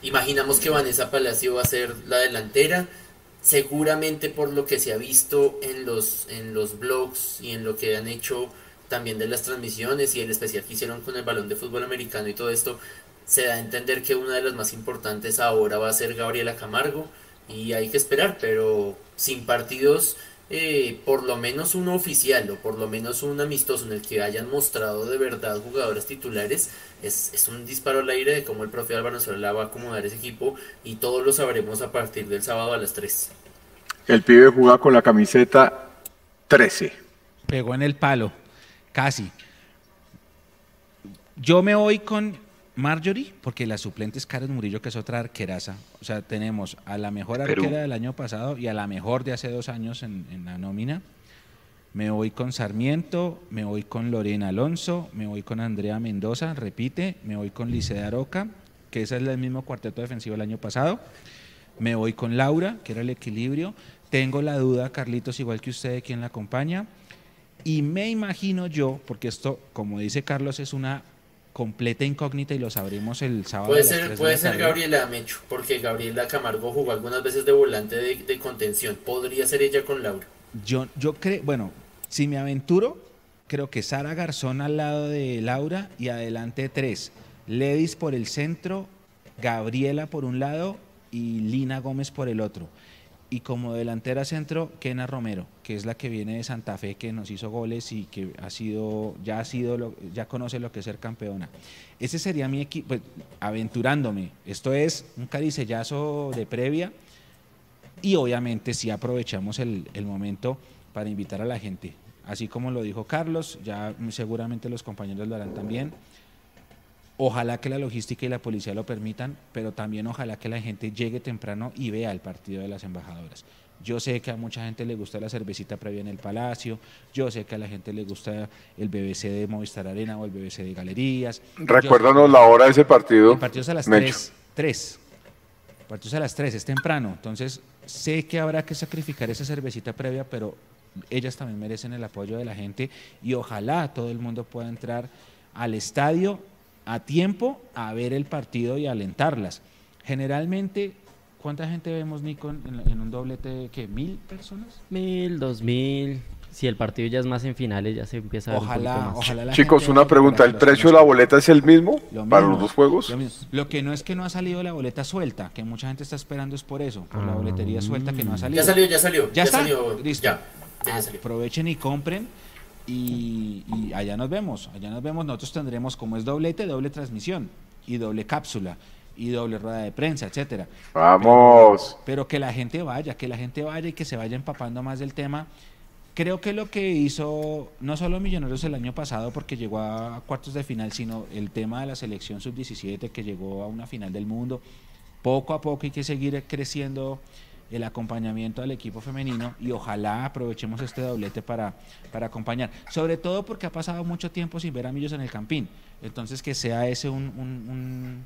[0.03, 2.89] imaginamos que Vanessa Palacio va a ser la delantera.
[3.43, 7.77] Seguramente por lo que se ha visto en los en los blogs y en lo
[7.77, 8.49] que han hecho
[8.89, 12.29] también de las transmisiones y el especial que hicieron con el balón de fútbol americano
[12.29, 12.79] y todo esto
[13.27, 16.57] se da a entender que una de las más importantes ahora va a ser Gabriela
[16.57, 17.09] Camargo
[17.49, 20.17] y hay que esperar, pero sin partidos,
[20.57, 24.23] eh, por lo menos uno oficial o por lo menos un amistoso en el que
[24.23, 26.71] hayan mostrado de verdad jugadores titulares,
[27.03, 30.07] es, es un disparo al aire de cómo el profe Álvaro Sola va a acomodar
[30.07, 33.31] ese equipo y todos lo sabremos a partir del sábado a las 3.
[34.07, 35.89] El pibe juega con la camiseta
[36.47, 36.93] 13.
[37.49, 38.31] Pegó en el palo,
[38.93, 39.33] casi.
[41.35, 42.39] Yo me voy con
[42.77, 45.77] Marjorie, porque la suplente es Karen Murillo, que es otra arqueraza.
[46.01, 49.33] O sea, tenemos a la mejor arquera del año pasado y a la mejor de
[49.33, 51.01] hace dos años en, la nómina.
[51.93, 57.17] Me voy con Sarmiento, me voy con Lorena Alonso, me voy con Andrea Mendoza, repite,
[57.23, 58.49] me voy con Licea Aroca,
[58.91, 60.99] que ese es el mismo cuarteto defensivo del año pasado.
[61.79, 63.75] Me voy con Laura, que era el equilibrio.
[64.11, 66.87] Tengo la duda, Carlitos, igual que usted, quien la acompaña.
[67.63, 71.03] Y me imagino yo, porque esto, como dice Carlos, es una
[71.55, 73.71] completa incógnita y lo sabremos el sábado.
[73.71, 78.39] Puede ser, puede ser Gabriela Mecho, porque Gabriela Camargo jugó algunas veces de volante de,
[78.39, 78.97] contención.
[78.97, 80.27] Podría ser ella con Laura.
[80.67, 81.71] Yo, yo creo, bueno,
[82.09, 82.99] si me aventuro,
[83.47, 87.13] creo que Sara Garzón al lado de Laura y adelante tres.
[87.47, 88.89] Ledis por el centro,
[89.41, 90.77] Gabriela por un lado
[91.13, 92.69] y Lina Gómez por el otro
[93.35, 97.13] y como delantera centro Kena Romero, que es la que viene de Santa Fe, que
[97.13, 100.85] nos hizo goles y que ha sido, ya ha sido, ya conoce lo que es
[100.85, 101.49] ser campeona.
[101.99, 103.01] Ese sería mi equipo, pues,
[103.41, 104.31] aventurándome.
[104.47, 106.93] Esto es un caricellazo de previa
[108.03, 110.57] y obviamente si aprovechamos el, el momento
[110.93, 111.93] para invitar a la gente.
[112.29, 115.93] Así como lo dijo Carlos, ya seguramente los compañeros lo harán también
[117.17, 120.91] Ojalá que la logística y la policía lo permitan, pero también ojalá que la gente
[120.91, 123.45] llegue temprano y vea el partido de las embajadoras.
[123.83, 126.79] Yo sé que a mucha gente le gusta la cervecita previa en el Palacio,
[127.13, 128.49] yo sé que a la gente le gusta
[128.79, 131.41] el BBC de Movistar Arena o el BBC de Galerías.
[131.57, 133.33] Recuérdanos la hora de ese partido.
[133.33, 134.99] El partido es a las 3, 3.
[135.81, 137.11] El partido es a las 3, es temprano.
[137.11, 140.57] Entonces, sé que habrá que sacrificar esa cervecita previa, pero
[141.11, 142.91] ellas también merecen el apoyo de la gente
[143.23, 145.11] y ojalá todo el mundo pueda entrar
[145.53, 146.41] al estadio
[146.87, 149.63] a tiempo a ver el partido y alentarlas.
[150.05, 150.93] Generalmente,
[151.41, 153.71] ¿cuánta gente vemos, Nico, en, un doblete?
[153.73, 153.89] ¿Qué?
[153.89, 154.81] ¿Mil personas?
[154.91, 156.21] Mil, dos mil.
[156.51, 159.05] Si el partido ya es más en finales, ya se empieza a ver ojalá, un
[159.07, 159.17] más.
[159.17, 160.45] Ojalá Chicos, una pregunta.
[160.45, 163.13] ¿El precio de la boleta es el mismo, para los dos juegos?
[163.51, 166.15] Lo, que no es que no ha salido la boleta suelta, que mucha gente está
[166.15, 168.63] esperando es por eso, por la boletería suelta que no ha salido.
[168.63, 169.33] Ya salió, ya salió.
[169.33, 169.59] ¿Ya, está?
[169.59, 170.29] Salió, Listo.
[171.19, 172.29] Aprovechen y compren
[172.87, 177.49] y, allá nos vemos, allá nos vemos, nosotros tendremos como es doblete, doble transmisión
[177.87, 178.77] y doble cápsula
[179.17, 180.67] y doble rueda de prensa, etcétera.
[180.93, 181.97] Vamos.
[182.05, 184.99] Pero, que la gente vaya, que la gente vaya y que se vaya empapando más
[184.99, 185.47] del tema.
[186.15, 190.55] Creo que lo que hizo no solo Millonarios el año pasado porque llegó a cuartos
[190.55, 194.27] de final, sino el tema de la selección sub-17 que llegó a una final del
[194.27, 194.61] mundo.
[195.23, 197.19] Poco a poco hay que seguir creciendo
[197.71, 201.75] el acompañamiento al equipo femenino y ojalá aprovechemos este doblete para,
[202.13, 202.71] para acompañar.
[202.91, 205.69] Sobre todo porque ha pasado mucho tiempo sin ver a Millos en el Campín.
[206.03, 208.25] Entonces que sea ese un, un,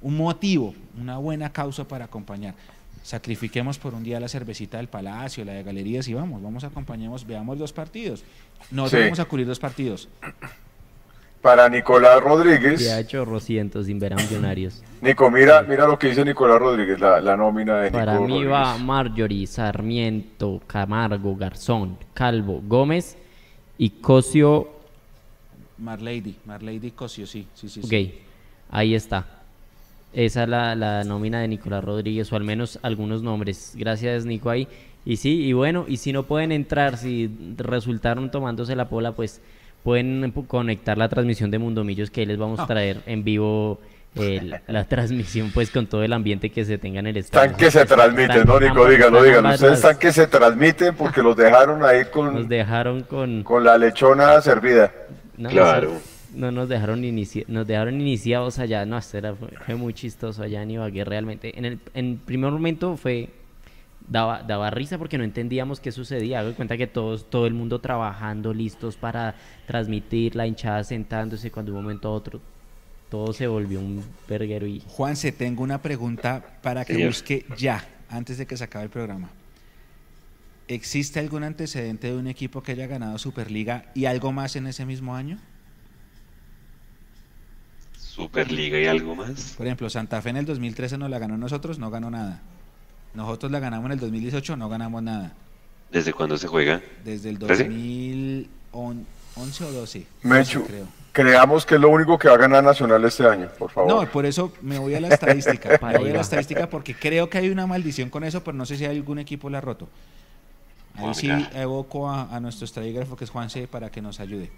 [0.00, 2.54] un, motivo, una buena causa para acompañar.
[3.02, 7.26] Sacrifiquemos por un día la cervecita del Palacio, la de Galerías y vamos, vamos, acompañemos,
[7.26, 8.24] veamos dos partidos.
[8.70, 10.08] No vamos a cubrir dos partidos
[11.44, 12.80] para Nicolás Rodríguez.
[12.80, 14.82] Ya ha hecho rocientos sin ver a Millonarios.
[15.02, 19.46] Nico, mira, mira lo que dice Nicolás Rodríguez, la, nómina de Para mí va Marjorie,
[19.46, 23.18] Sarmiento, Camargo, Garzón, Calvo, Gómez
[23.76, 24.70] y Cosio.
[25.76, 27.80] Marlady, Marlady Cosio, sí, sí, sí.
[27.84, 28.14] Ok,
[28.70, 29.26] ahí está.
[30.14, 33.74] Esa es la, la nómina de Nicolás Rodríguez, o al menos algunos nombres.
[33.76, 34.66] Gracias, Nico, ahí.
[35.04, 39.42] Y sí, y bueno, y si no pueden entrar, si resultaron tomándose la pola, pues
[39.84, 42.66] pueden conectar la transmisión de Mundo Millos que les vamos a ah.
[42.66, 43.78] traer en vivo
[44.66, 47.52] la transmisión pues con todo el ambiente que se tenga en el estadio.
[47.52, 49.50] Están que se transmiten, no Nico, díganlo, díganlo.
[49.50, 52.34] Ustedes están que se transmiten porque los dejaron ahí con...
[52.34, 53.42] Nos dejaron con...
[53.42, 54.92] Con la lechona servida.
[55.48, 55.92] claro.
[56.32, 60.72] No nos dejaron inici nos dejaron iniciados allá, no, era, fue, muy chistoso allá en
[60.72, 61.56] Ibagué realmente.
[61.56, 63.28] En el en primer momento fue
[64.08, 66.40] daba, daba risa porque no entendíamos qué sucedía.
[66.40, 69.34] Hago cuenta que todos, todo el mundo trabajando, listos para
[69.66, 72.40] transmitir, la hinchada sentándose cuando de un momento a otro
[73.14, 74.82] todo se volvió un verguero y...
[74.88, 79.30] Juanse, tengo una pregunta para que busque ya, antes de que se acabe el programa.
[80.66, 84.84] ¿Existe algún antecedente de un equipo que haya ganado Superliga y algo más en ese
[84.84, 85.38] mismo año?
[87.96, 89.54] Superliga y algo más.
[89.56, 92.42] Por ejemplo, Santa Fe en el 2013 no la ganó nosotros, no ganó nada.
[93.14, 95.32] Nosotros la ganamos en el 2018, no ganamos nada.
[95.90, 96.82] ¿Desde cuándo se juega?
[97.04, 98.48] Desde el 2011
[99.64, 100.06] o 12.
[100.22, 100.88] Mechu, creo.
[101.12, 103.90] creamos que es lo único que va a ganar Nacional este año, por favor.
[103.90, 105.78] No, por eso me voy a la estadística.
[105.82, 108.66] me voy a la estadística porque creo que hay una maldición con eso, pero no
[108.66, 109.88] sé si algún equipo la ha roto.
[110.96, 114.50] Ahí oh, sí evoco a, nuestro estadígrafo que es Juanse para que nos ayude.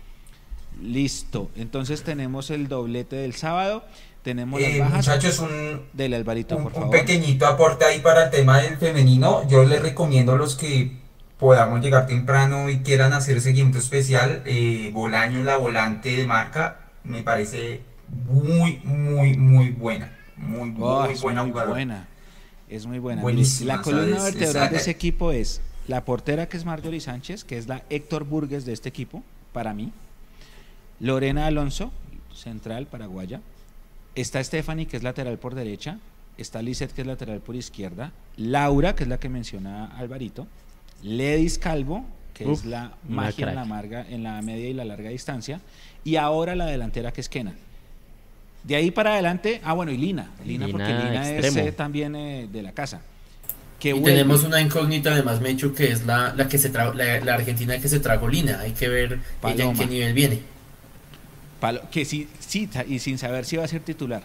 [0.82, 3.84] Listo, entonces tenemos el doblete del sábado
[4.26, 9.46] tenemos eh, Muchachos, un, del Alvarito, un, pequeñito aporte ahí para el tema del femenino.
[9.48, 10.96] Yo les recomiendo a los que
[11.38, 17.22] podamos llegar temprano y quieran hacer seguimiento especial, eh, Bolaño, la volante de marca, me
[17.22, 17.82] parece
[18.28, 20.12] muy, muy, muy buena.
[20.36, 22.08] Muy, oh, muy buena buena.
[22.68, 23.22] Es muy buena.
[23.22, 27.68] la columna vertebral de ese equipo es la portera que es Marjorie Sánchez, que es
[27.68, 29.22] la Héctor Burgues de este equipo,
[29.52, 29.92] para mí.
[30.98, 31.92] Lorena Alonso,
[32.34, 33.40] central paraguaya.
[34.16, 35.98] Está Stephanie, que es lateral por derecha.
[36.38, 38.12] Está Lizeth, que es lateral por izquierda.
[38.38, 40.46] Laura, que es la que menciona Alvarito.
[41.02, 45.10] Ledis Calvo, que es la magia en la, marga, en la media y la larga
[45.10, 45.60] distancia.
[46.02, 47.52] Y ahora la delantera, que es Kena.
[48.64, 50.30] De ahí para adelante, ah, bueno, y Lina.
[50.46, 53.02] Lina, porque Lina es eh, también eh, de la casa.
[53.82, 57.88] y tenemos una incógnita además, Mecho, que es la, la que se la, argentina que
[57.88, 58.60] se trajo Lina.
[58.60, 60.55] Hay que ver ella en qué nivel viene
[61.90, 64.22] que sí, sí, y sin saber si va a ser titular.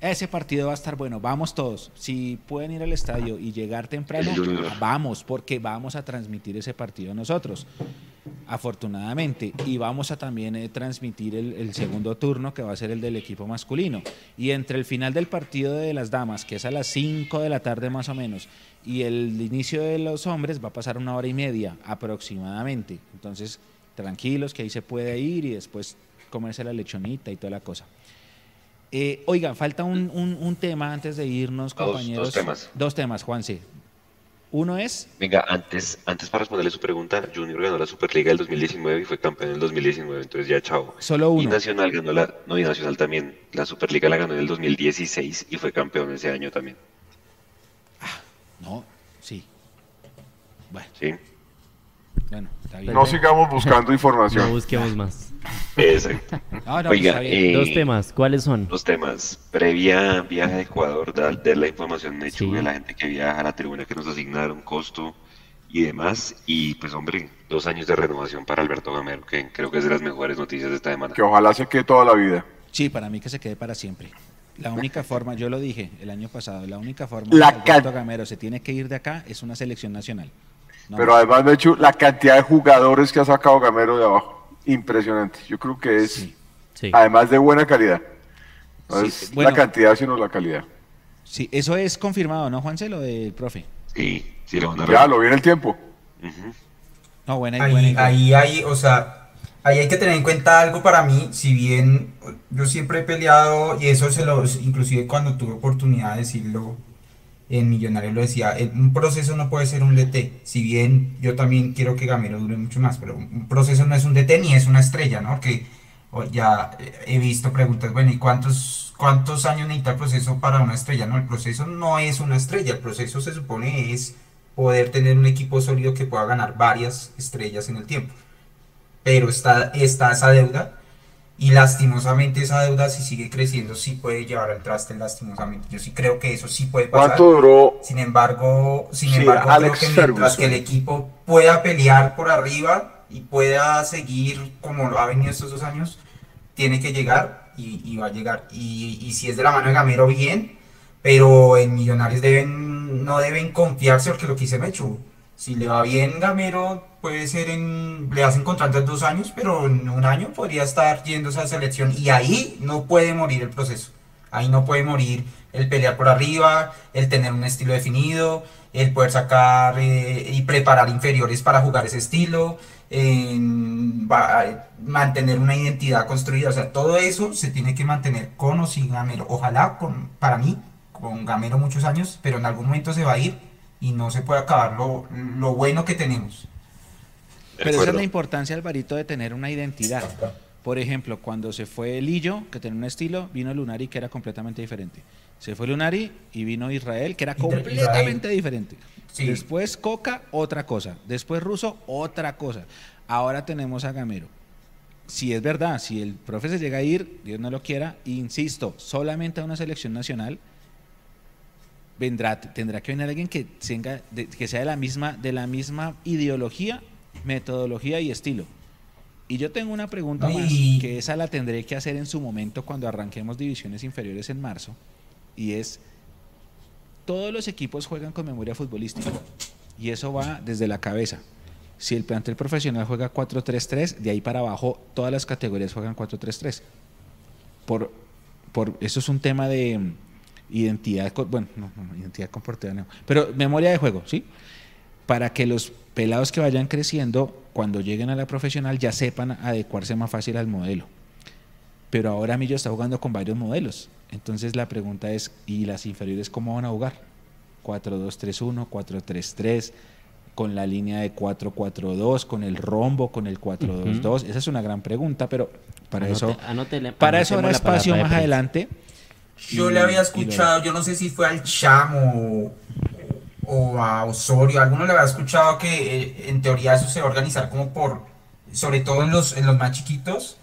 [0.00, 1.90] Ese partido va a estar bueno, vamos todos.
[1.94, 4.30] Si pueden ir al estadio y llegar temprano,
[4.78, 7.66] vamos, porque vamos a transmitir ese partido nosotros,
[8.46, 9.54] afortunadamente.
[9.64, 13.16] Y vamos a también eh, transmitir el, segundo turno, que va a ser el del
[13.16, 14.02] equipo masculino.
[14.36, 17.48] Y entre el final del partido de las damas, que es a las 5 de
[17.48, 18.48] la tarde más o menos,
[18.84, 22.98] y el inicio de los hombres, va a pasar una hora y media aproximadamente.
[23.14, 23.60] Entonces,
[23.94, 25.96] tranquilos, que ahí se puede ir y después
[26.30, 27.84] comerse la lechonita y toda la cosa.
[28.92, 32.28] Eh, oigan, falta un, un, tema antes de irnos, compañeros.
[32.28, 32.70] Dos, temas.
[32.74, 33.60] Dos temas, Juanse.
[34.52, 35.08] Uno es.
[35.20, 39.16] Venga, antes, antes para responderle su pregunta, Junior ganó la Superliga del 2019 y fue
[39.16, 40.96] campeón en el 2019, entonces ya chao.
[40.98, 41.42] Solo uno.
[41.42, 45.46] Y Nacional ganó la, no, y Nacional también, la Superliga la ganó en el 2016
[45.50, 46.76] y fue campeón ese año también.
[48.00, 48.20] Ah,
[48.58, 48.84] no,
[49.20, 49.44] sí.
[50.72, 50.88] Bueno.
[50.98, 51.14] Sí.
[52.30, 52.94] Bueno, está bien.
[52.94, 54.44] No sigamos buscando información.
[54.48, 55.32] No busquemos más.
[55.76, 56.40] Exacto.
[56.88, 58.68] Oiga, eh, dos temas, ¿cuáles son?
[58.68, 59.38] Dos temas.
[59.50, 62.50] Previa viaje a Ecuador, dar, la información de sí.
[62.56, 65.14] a la gente que viaja a la tribuna que nos asignaron, costo
[65.68, 66.36] y demás.
[66.46, 69.90] Y pues hombre, dos años de renovación para Alberto Gamero, que creo que es de
[69.90, 71.14] las mejores noticias de esta semana.
[71.14, 72.44] Que ojalá se quede toda la vida.
[72.70, 74.10] Sí, para mí que se quede para siempre.
[74.58, 77.92] La única forma, yo lo dije el año pasado, la única forma la que Alberto
[77.92, 80.30] Gamero se tiene que ir de acá es una selección nacional.
[80.96, 85.38] Pero además, de hecho, la cantidad de jugadores que ha sacado Gamero de abajo impresionante.
[85.48, 86.28] Yo creo que es,
[86.92, 88.00] además de buena calidad,
[88.88, 90.64] no es la cantidad, sino la calidad.
[91.24, 93.64] Sí, eso es confirmado, ¿no, Juanse, lo del profe?
[93.94, 95.76] Sí, sí, lo Ya, lo viene el tiempo.
[97.26, 99.30] No, buena, ahí, ahí hay, o sea,
[99.62, 102.12] ahí hay que tener en cuenta algo para mí, si bien
[102.50, 106.76] yo siempre he peleado, y eso se los, inclusive cuando tuve oportunidad de decirlo
[107.50, 111.72] en Millonarios lo decía, un proceso no puede ser un DT, si bien yo también
[111.72, 114.68] quiero que Gamero dure mucho más, pero un proceso no es un DT ni es
[114.68, 115.30] una estrella, ¿no?
[115.30, 115.66] Porque
[116.30, 121.06] ya he visto preguntas, bueno, ¿y cuántos, cuántos años necesita el proceso para una estrella?
[121.06, 124.14] No, el proceso no es una estrella, el proceso se supone es
[124.54, 128.14] poder tener un equipo sólido que pueda ganar varias estrellas en el tiempo.
[129.02, 130.79] Pero está, está esa deuda
[131.40, 135.68] y lastimosamente esa deuda si sigue creciendo sí puede llevar al traste lastimosamente.
[135.70, 137.16] Yo sí creo que eso sí puede pasar.
[137.16, 137.80] ¿Cuánto duró?
[137.82, 143.20] Sin embargo, sin embargo creo que mientras que el equipo pueda pelear por arriba y
[143.20, 145.98] pueda seguir como lo ha venido estos dos años,
[146.52, 148.46] tiene que llegar y, va a llegar.
[148.50, 150.58] Y, y, si es de la mano de Gamero, bien,
[151.00, 154.98] pero en Millonarios deben no deben confiarse porque lo que hice Mechu.
[155.40, 158.10] Si le va bien Gamero, puede ser en.
[158.12, 161.94] Le hacen contrato en dos años, pero en un año podría estar yendo a selección.
[161.96, 163.90] Y ahí no puede morir el proceso.
[164.30, 165.24] Ahí no puede morir
[165.54, 170.90] el pelear por arriba, el tener un estilo definido, el poder sacar eh, y preparar
[170.90, 172.58] inferiores para jugar ese estilo,
[172.90, 174.06] en,
[174.84, 176.50] mantener una identidad construida.
[176.50, 179.24] O sea, todo eso se tiene que mantener con o sin Gamero.
[179.30, 180.58] Ojalá, con, para mí,
[180.92, 183.49] con Gamero muchos años, pero en algún momento se va a ir
[183.80, 186.46] y no se puede acabar lo, lo bueno que tenemos.
[187.56, 190.04] Pero esa es la importancia, Alvarito, de tener una identidad.
[190.62, 194.60] Por ejemplo, cuando se fue Lillo, que tenía un estilo, vino Lunari, que era completamente
[194.62, 195.02] diferente.
[195.38, 198.76] Se fue Lunari y vino Israel, que era completamente diferente.
[199.16, 200.96] Después Coca, otra cosa.
[201.06, 202.64] Después Russo, otra cosa.
[203.08, 204.28] Ahora tenemos a Gamero.
[205.06, 208.74] Si es verdad, si el profe se llega a ir, Dios no lo quiera, insisto,
[208.76, 210.38] solamente a una selección nacional,
[212.00, 214.00] vendrá, tendrá que venir alguien que, tenga,
[214.36, 216.82] que sea de la, misma, de la misma ideología
[217.24, 218.46] metodología y estilo.
[219.28, 220.48] Y yo tengo una pregunta más,
[220.80, 224.74] que esa la tendré que hacer en su momento cuando arranquemos divisiones inferiores en marzo,
[225.36, 225.78] y es,
[227.04, 229.12] todos los equipos juegan con memoria futbolística,
[229.78, 231.20] y eso va desde la cabeza.
[231.78, 236.62] Si el plantel profesional juega 4-3-3, de ahí para abajo todas las categorías juegan 4-3-3.
[237.66, 237.92] Por,
[238.52, 239.92] por, eso es un tema de
[240.50, 244.24] identidad, bueno, no, no, identidad comportamental, pero memoria de juego, ¿sí?
[245.06, 249.96] Para que los pelados que vayan creciendo, cuando lleguen a la profesional ya sepan adecuarse
[249.96, 250.86] más fácil al modelo.
[251.90, 253.88] Pero ahora Millo está jugando con varios modelos.
[254.10, 256.94] Entonces la pregunta es, ¿y las inferiores cómo van a jugar?
[257.64, 259.72] 4-2-3-1, 4-3-3,
[260.34, 264.24] con la línea de 4-4-2, con el rombo, con el 4-2-2.
[264.24, 265.50] Esa es una gran pregunta, pero
[265.90, 266.36] para eso,
[266.98, 268.68] para eso habrá espacio más adelante.
[269.48, 272.54] Yo le había escuchado, yo no sé si fue al Chamo
[273.46, 277.10] o a Osorio, alguno le había escuchado que eh, en teoría eso se va a
[277.10, 278.02] organizar como por,
[278.52, 280.36] sobre todo en los, en los más chiquitos,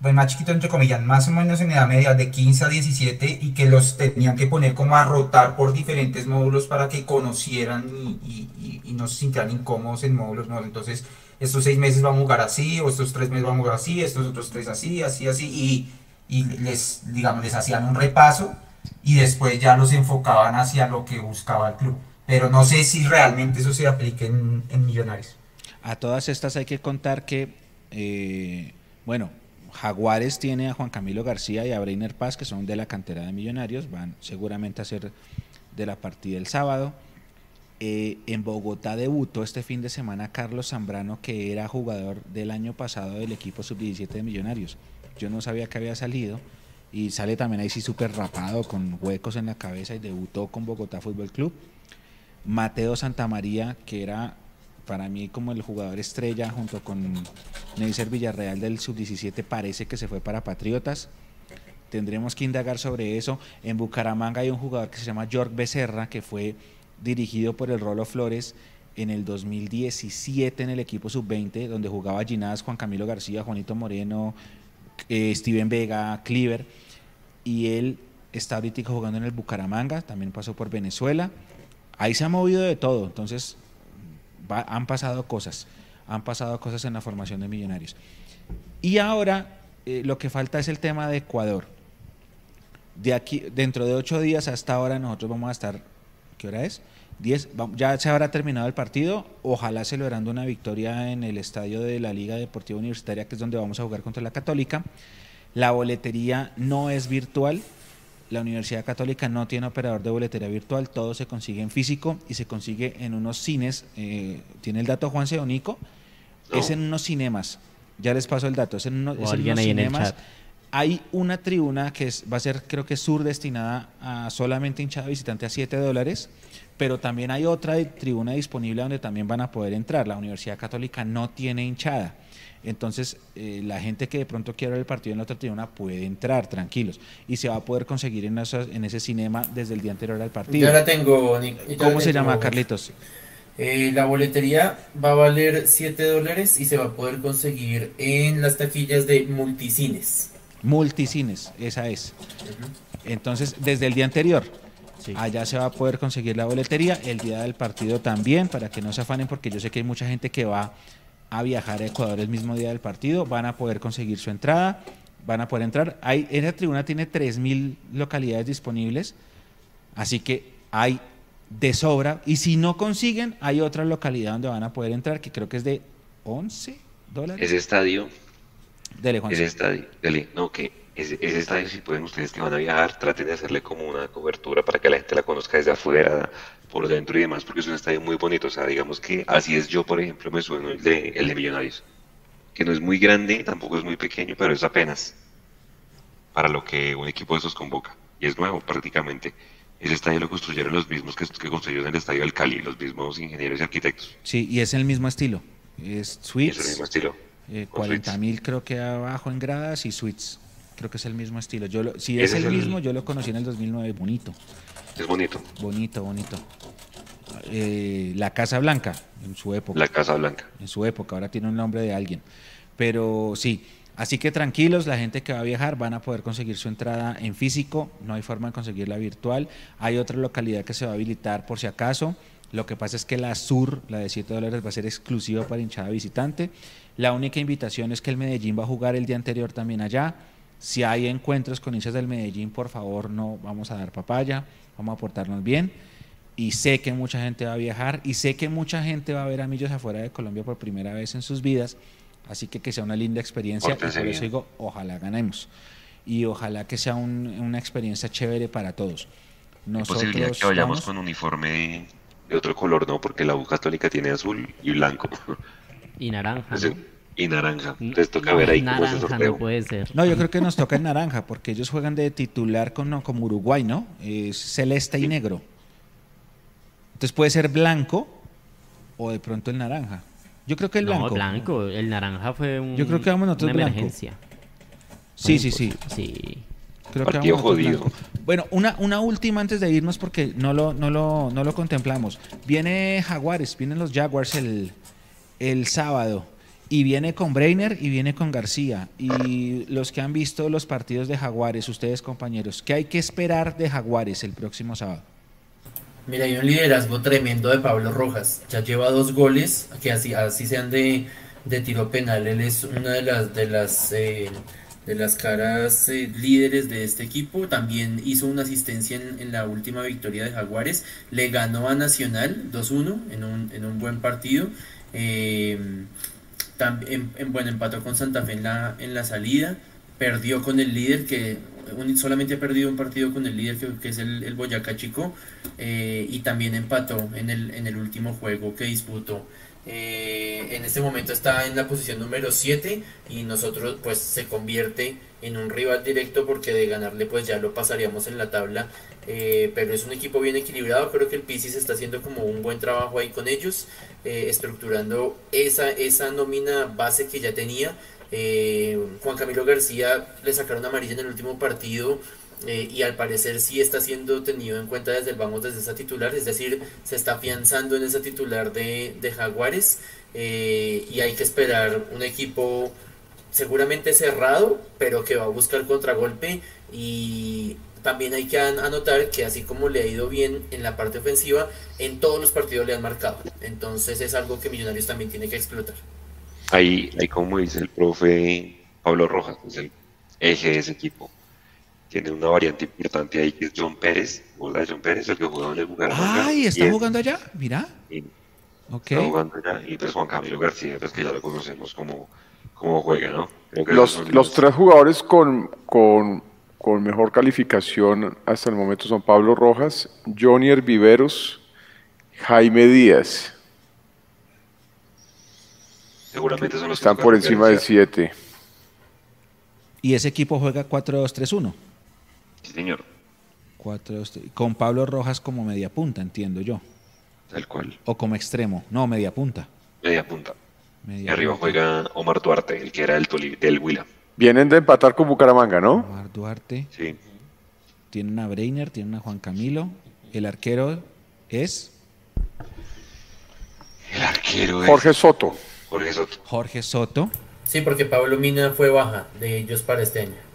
[0.00, 3.38] pues más chiquitos entre comillas, más o menos en edad media de 15 a 17
[3.42, 8.18] y que los tenían que poner como a rotar por diferentes módulos para que conocieran
[8.24, 8.48] y,
[8.94, 10.66] no se sintieran incómodos en módulos nuevos.
[10.66, 11.04] Entonces,
[11.38, 14.02] estos seis meses van a jugar así, o estos tres meses van a jugar así,
[14.02, 15.88] estos otros tres así, así, así, y,
[16.30, 18.54] y les, digamos, les hacían un repaso
[19.02, 21.98] y después ya los enfocaban hacia lo que buscaba el club
[22.30, 25.36] pero no sé si realmente eso se aplique en, Millonarios.
[25.82, 27.52] A todas estas hay que contar que,
[27.90, 28.72] eh,
[29.04, 29.30] bueno,
[29.72, 33.22] Jaguares tiene a Juan Camilo García y a Breiner Paz, que son de la cantera
[33.22, 35.10] de Millonarios, van seguramente a ser
[35.74, 36.92] de la partida el sábado.
[37.80, 42.74] Eh, en Bogotá debutó este fin de semana Carlos Zambrano, que era jugador del año
[42.74, 44.76] pasado del equipo sub-17 de Millonarios.
[45.20, 46.40] Yo no sabía que había salido
[46.92, 50.64] y sale también ahí sí súper rapado, con huecos en la cabeza y debutó con
[50.64, 51.52] Bogotá Fútbol Club.
[52.46, 54.34] Mateo Santamaría, que era
[54.86, 57.12] para mí como el jugador estrella junto con
[57.76, 61.10] Neisser Villarreal del sub-17, parece que se fue para Patriotas.
[61.90, 63.38] Tendremos que indagar sobre eso.
[63.62, 66.54] En Bucaramanga hay un jugador que se llama York Becerra, que fue
[67.02, 68.54] dirigido por el Rolo Flores
[68.96, 74.34] en el 2017 en el equipo sub-20, donde jugaba Ginás, Juan Camilo García, Juanito Moreno,
[75.08, 76.66] eh, Steven Vega, Cleaver.
[77.44, 77.98] Y él
[78.32, 81.30] está ahorita jugando en el Bucaramanga, también pasó por Venezuela
[82.00, 83.56] ahí se ha movido de todo, entonces
[84.48, 85.66] han pasado cosas,
[86.08, 87.94] han pasado cosas en la formación de millonarios.
[88.80, 91.66] Y ahora eh, lo que falta es el tema de Ecuador.
[92.96, 95.82] De aquí, dentro de ocho días hasta ahora nosotros vamos a estar,
[96.38, 96.80] ¿qué hora es?
[97.20, 102.00] Diez, ya se habrá terminado el partido, ojalá celebrando una victoria en el estadio de
[102.00, 104.84] la Liga Deportiva Universitaria, que es donde vamos a jugar contra la Católica.
[105.54, 107.60] La boletería no es virtual,
[108.30, 112.34] la Universidad Católica no tiene operador de boletería virtual, todo se consigue en físico y
[112.34, 113.84] se consigue en unos cines.
[113.98, 115.78] Eh, tiene el dato Juan Seonico,
[116.52, 117.58] es en unos cinemas.
[117.98, 120.14] Ya les paso el dato, es en, unos, cinemas
[120.72, 125.08] hay una tribuna que es, va a ser, creo que sur destinada a solamente hinchada
[125.08, 126.28] visitante a 7 dólares,
[126.80, 130.08] pero también hay otra tribuna disponible donde también van a poder entrar.
[130.08, 132.14] La Universidad Católica no tiene hinchada.
[132.64, 135.68] Entonces, eh, la gente que de pronto quiera ver el partido en la otra tribuna
[135.68, 136.98] puede entrar, tranquilos.
[137.28, 140.30] Y se va a poder conseguir en, en ese cinema desde el día anterior al
[140.30, 140.68] partido.
[140.68, 141.38] Ya la tengo,
[141.76, 142.92] ¿Cómo se llama, Carlitos?
[143.58, 148.40] Eh, la boletería va a valer 7 dólares y se va a poder conseguir en
[148.40, 150.30] las taquillas de multicines.
[150.62, 152.14] Multicines, esa es.
[153.04, 154.44] Entonces, desde el día anterior,
[155.14, 158.82] allá se va a poder conseguir la boletería, el día del partido también, para que
[158.82, 160.72] no se afanen, porque yo sé que hay mucha gente que va
[161.30, 164.82] a viajar a Ecuador el mismo día del partido, van a poder conseguir su entrada,
[165.26, 165.98] van a poder entrar.
[166.02, 169.14] Hay, esa tribuna tiene 3.000 localidades disponibles,
[169.94, 171.00] así que hay
[171.48, 172.22] de sobra.
[172.26, 175.56] Y si no consiguen, hay otra localidad donde van a poder entrar, que creo que
[175.56, 175.82] es de
[176.24, 176.78] 11
[177.12, 177.44] dólares.
[177.44, 178.08] Ese estadio
[179.00, 179.32] Dele, Juan.
[179.32, 183.26] Ese estadio, dele, no, que ese, estadio, si pueden ustedes que van a viajar, traten
[183.26, 186.30] de hacerle como una cobertura para que la gente la conozca desde afuera,
[186.70, 188.48] por dentro y demás, porque es un estadio muy bonito.
[188.48, 191.34] O sea, digamos que así es yo, por ejemplo, me sueno el de, el de
[191.34, 191.82] Millonarios,
[192.54, 195.14] que no es muy grande, tampoco es muy pequeño, pero es apenas
[196.32, 197.96] para lo que un equipo de esos convoca.
[198.18, 199.32] Y es nuevo prácticamente.
[199.78, 203.18] Ese estadio lo construyeron los mismos que, que construyeron el estadio del Cali, los mismos
[203.18, 204.16] ingenieros y arquitectos.
[204.22, 205.42] Sí, y es el mismo estilo.
[205.82, 206.58] Es suites.
[206.58, 210.38] Es el mismo estilo eh, 40 mil creo que abajo en gradas y suites.
[210.80, 211.66] Creo que es el mismo estilo.
[211.66, 213.92] Yo si es, el, mismo, yo lo conocí en el 2009.
[213.92, 214.32] Bonito.
[214.98, 215.38] Es bonito.
[215.60, 216.38] Bonito, bonito.
[217.50, 219.78] Eh, la Casa Blanca, en su época.
[219.78, 220.46] La Casa Blanca.
[220.58, 222.22] En su época, ahora tiene un nombre de alguien.
[222.78, 226.56] Pero sí, así que tranquilos, la gente que va a viajar van a poder conseguir
[226.56, 229.50] su entrada en físico, no hay forma de conseguirla virtual.
[229.80, 232.16] Hay otra localidad que se va a habilitar por si acaso.
[232.52, 235.46] Lo que pasa es que la sur, la de 7 dólares, va a ser exclusiva
[235.46, 236.48] para hinchada visitante.
[236.96, 240.14] La única invitación es que el Medellín va a jugar el día anterior también allá.
[240.60, 244.44] Si hay encuentros con hinchas del Medellín, por favor, no vamos a dar papaya,
[244.76, 245.72] vamos a portarnos bien.
[246.36, 249.26] Y sé que mucha gente va a viajar y sé que mucha gente va a
[249.26, 251.78] ver a Millos afuera de Colombia por primera vez en sus vidas.
[252.28, 253.72] Así que que sea una linda experiencia.
[253.72, 255.48] y por eso digo, ojalá ganemos.
[256.04, 259.08] Y ojalá que sea una experiencia chévere para todos.
[259.64, 261.86] Nosotros posibilidad que vayamos con uniforme
[262.28, 263.00] de otro color, ¿no?
[263.00, 265.08] Porque la U Católica tiene azul y blanco.
[265.98, 266.56] Y naranja.
[267.20, 267.76] Y naranja.
[267.80, 269.94] Entonces toca ver ahí cómo se No puede ser.
[269.94, 273.26] No, yo creo que nos toca en naranja, porque ellos juegan de titular con, como
[273.26, 273.86] Uruguay, ¿no?
[274.02, 275.42] Es celeste y negro.
[276.94, 278.08] Entonces puede ser blanco
[278.96, 280.02] o de pronto el naranja.
[280.46, 281.08] Yo creo que el blanco.
[281.08, 281.64] No, blanco.
[281.64, 284.14] El naranja fue un, yo creo que vamos nosotros una emergencia.
[285.14, 285.72] Sí, sí, sí.
[285.94, 286.42] Sí.
[286.92, 287.84] Creo que jodido.
[288.24, 292.18] Bueno, una, una última antes de irnos porque no lo, no, lo, no lo contemplamos.
[292.46, 294.72] Viene Jaguares, vienen los Jaguars el,
[295.38, 296.26] el sábado.
[296.70, 298.88] Y viene con Breiner y viene con García.
[298.96, 303.58] Y los que han visto los partidos de Jaguares, ustedes compañeros, ¿qué hay que esperar
[303.58, 305.02] de Jaguares el próximo sábado?
[306.06, 308.42] Mira, hay un liderazgo tremendo de Pablo Rojas.
[308.48, 311.06] Ya lleva dos goles, que así, así sean de,
[311.44, 312.26] de tiro penal.
[312.26, 314.30] Él es una de las, de las eh,
[314.86, 317.48] de las caras eh, líderes de este equipo.
[317.48, 320.84] También hizo una asistencia en, la última victoria de Jaguares.
[321.10, 324.48] Le ganó a Nacional 2-1 en un, en un buen partido.
[324.92, 325.58] Eh,
[326.60, 329.56] también, en, bueno, empató con Santa Fe en la, en la salida.
[329.98, 331.38] Perdió con el líder que
[331.96, 335.14] solamente ha perdido un partido con el líder que, es el, Boyacá Chico.
[335.56, 339.26] Eh, y también empató en el, en el último juego que disputó.
[339.66, 344.96] Eh, en este momento está en la posición número 7 y nosotros pues se convierte
[345.20, 348.68] en un rival directo porque de ganarle pues ya lo pasaríamos en la tabla.
[349.06, 350.90] Eh, pero es un equipo bien equilibrado.
[350.90, 353.66] Creo que el Pisis está haciendo como un buen trabajo ahí con ellos
[354.04, 357.76] eh, estructurando esa, esa nómina base que ya tenía.
[359.02, 362.00] Juan Camilo García le sacaron amarilla en el último partido
[362.46, 365.74] eh, y al parecer sí está siendo tenido en cuenta desde el vamos desde esa
[365.74, 369.80] titular, es decir, se está afianzando en esa titular de, Jaguares
[370.14, 372.72] eh, y hay que esperar un equipo
[373.30, 376.40] seguramente cerrado, pero que va a buscar contragolpe
[376.72, 380.98] y también hay que anotar que así como le ha ido bien en la parte
[380.98, 385.28] ofensiva, en todos los partidos le han marcado, entonces es algo que Millonarios también tiene
[385.28, 385.74] que explotar.
[386.52, 389.70] Ahí, ahí como dice el profe Pablo Rojas, es el
[390.20, 391.10] eje de ese equipo
[391.90, 395.52] tiene una variante importante ahí que es John Pérez, hola John Pérez, el que jugaba
[395.52, 396.26] en el Bucaramanga.
[396.26, 396.46] ¡Ay!
[396.46, 397.18] ¿Está jugando allá?
[397.34, 397.66] Mira.
[398.70, 398.96] okay.
[398.96, 399.62] Está jugando allá.
[399.66, 402.08] Y pues Juan Camilo García, pues que ya lo conocemos como,
[402.54, 403.28] como juega, ¿no?
[403.66, 406.22] Los, los, tres jugadores con, con,
[406.58, 411.40] con, mejor calificación hasta el momento son Pablo Rojas, Johnny Viveros,
[412.18, 413.34] Jaime Díaz.
[416.12, 418.12] Seguramente son los Están por encima del 7.
[419.82, 421.52] Y ese equipo juega 4-2-3-1.
[422.42, 422.84] Sí, señor.
[423.62, 426.60] 4-2-3 con Pablo Rojas como media punta, entiendo yo.
[427.30, 427.78] Tal cual.
[427.84, 428.64] O como extremo.
[428.70, 429.48] No, media punta.
[429.82, 430.34] Media punta.
[430.84, 431.40] Y Media arriba punta.
[431.40, 433.06] juega Omar Duarte, el que era el
[433.38, 433.86] del Huila.
[434.16, 435.74] Vienen de empatar con Bucaramanga, ¿no?
[435.74, 436.66] Omar Duarte.
[436.70, 436.96] Sí.
[437.90, 439.68] Tiene una Breiner, tiene una Juan Camilo.
[440.12, 440.82] El arquero
[441.28, 441.72] es
[443.94, 445.34] El arquero es Jorge Soto.
[445.68, 446.16] Jorge Soto.
[446.24, 447.10] Jorge Soto.
[447.44, 450.29] Sí, porque Pablo Mina fue baja de ellos para este año.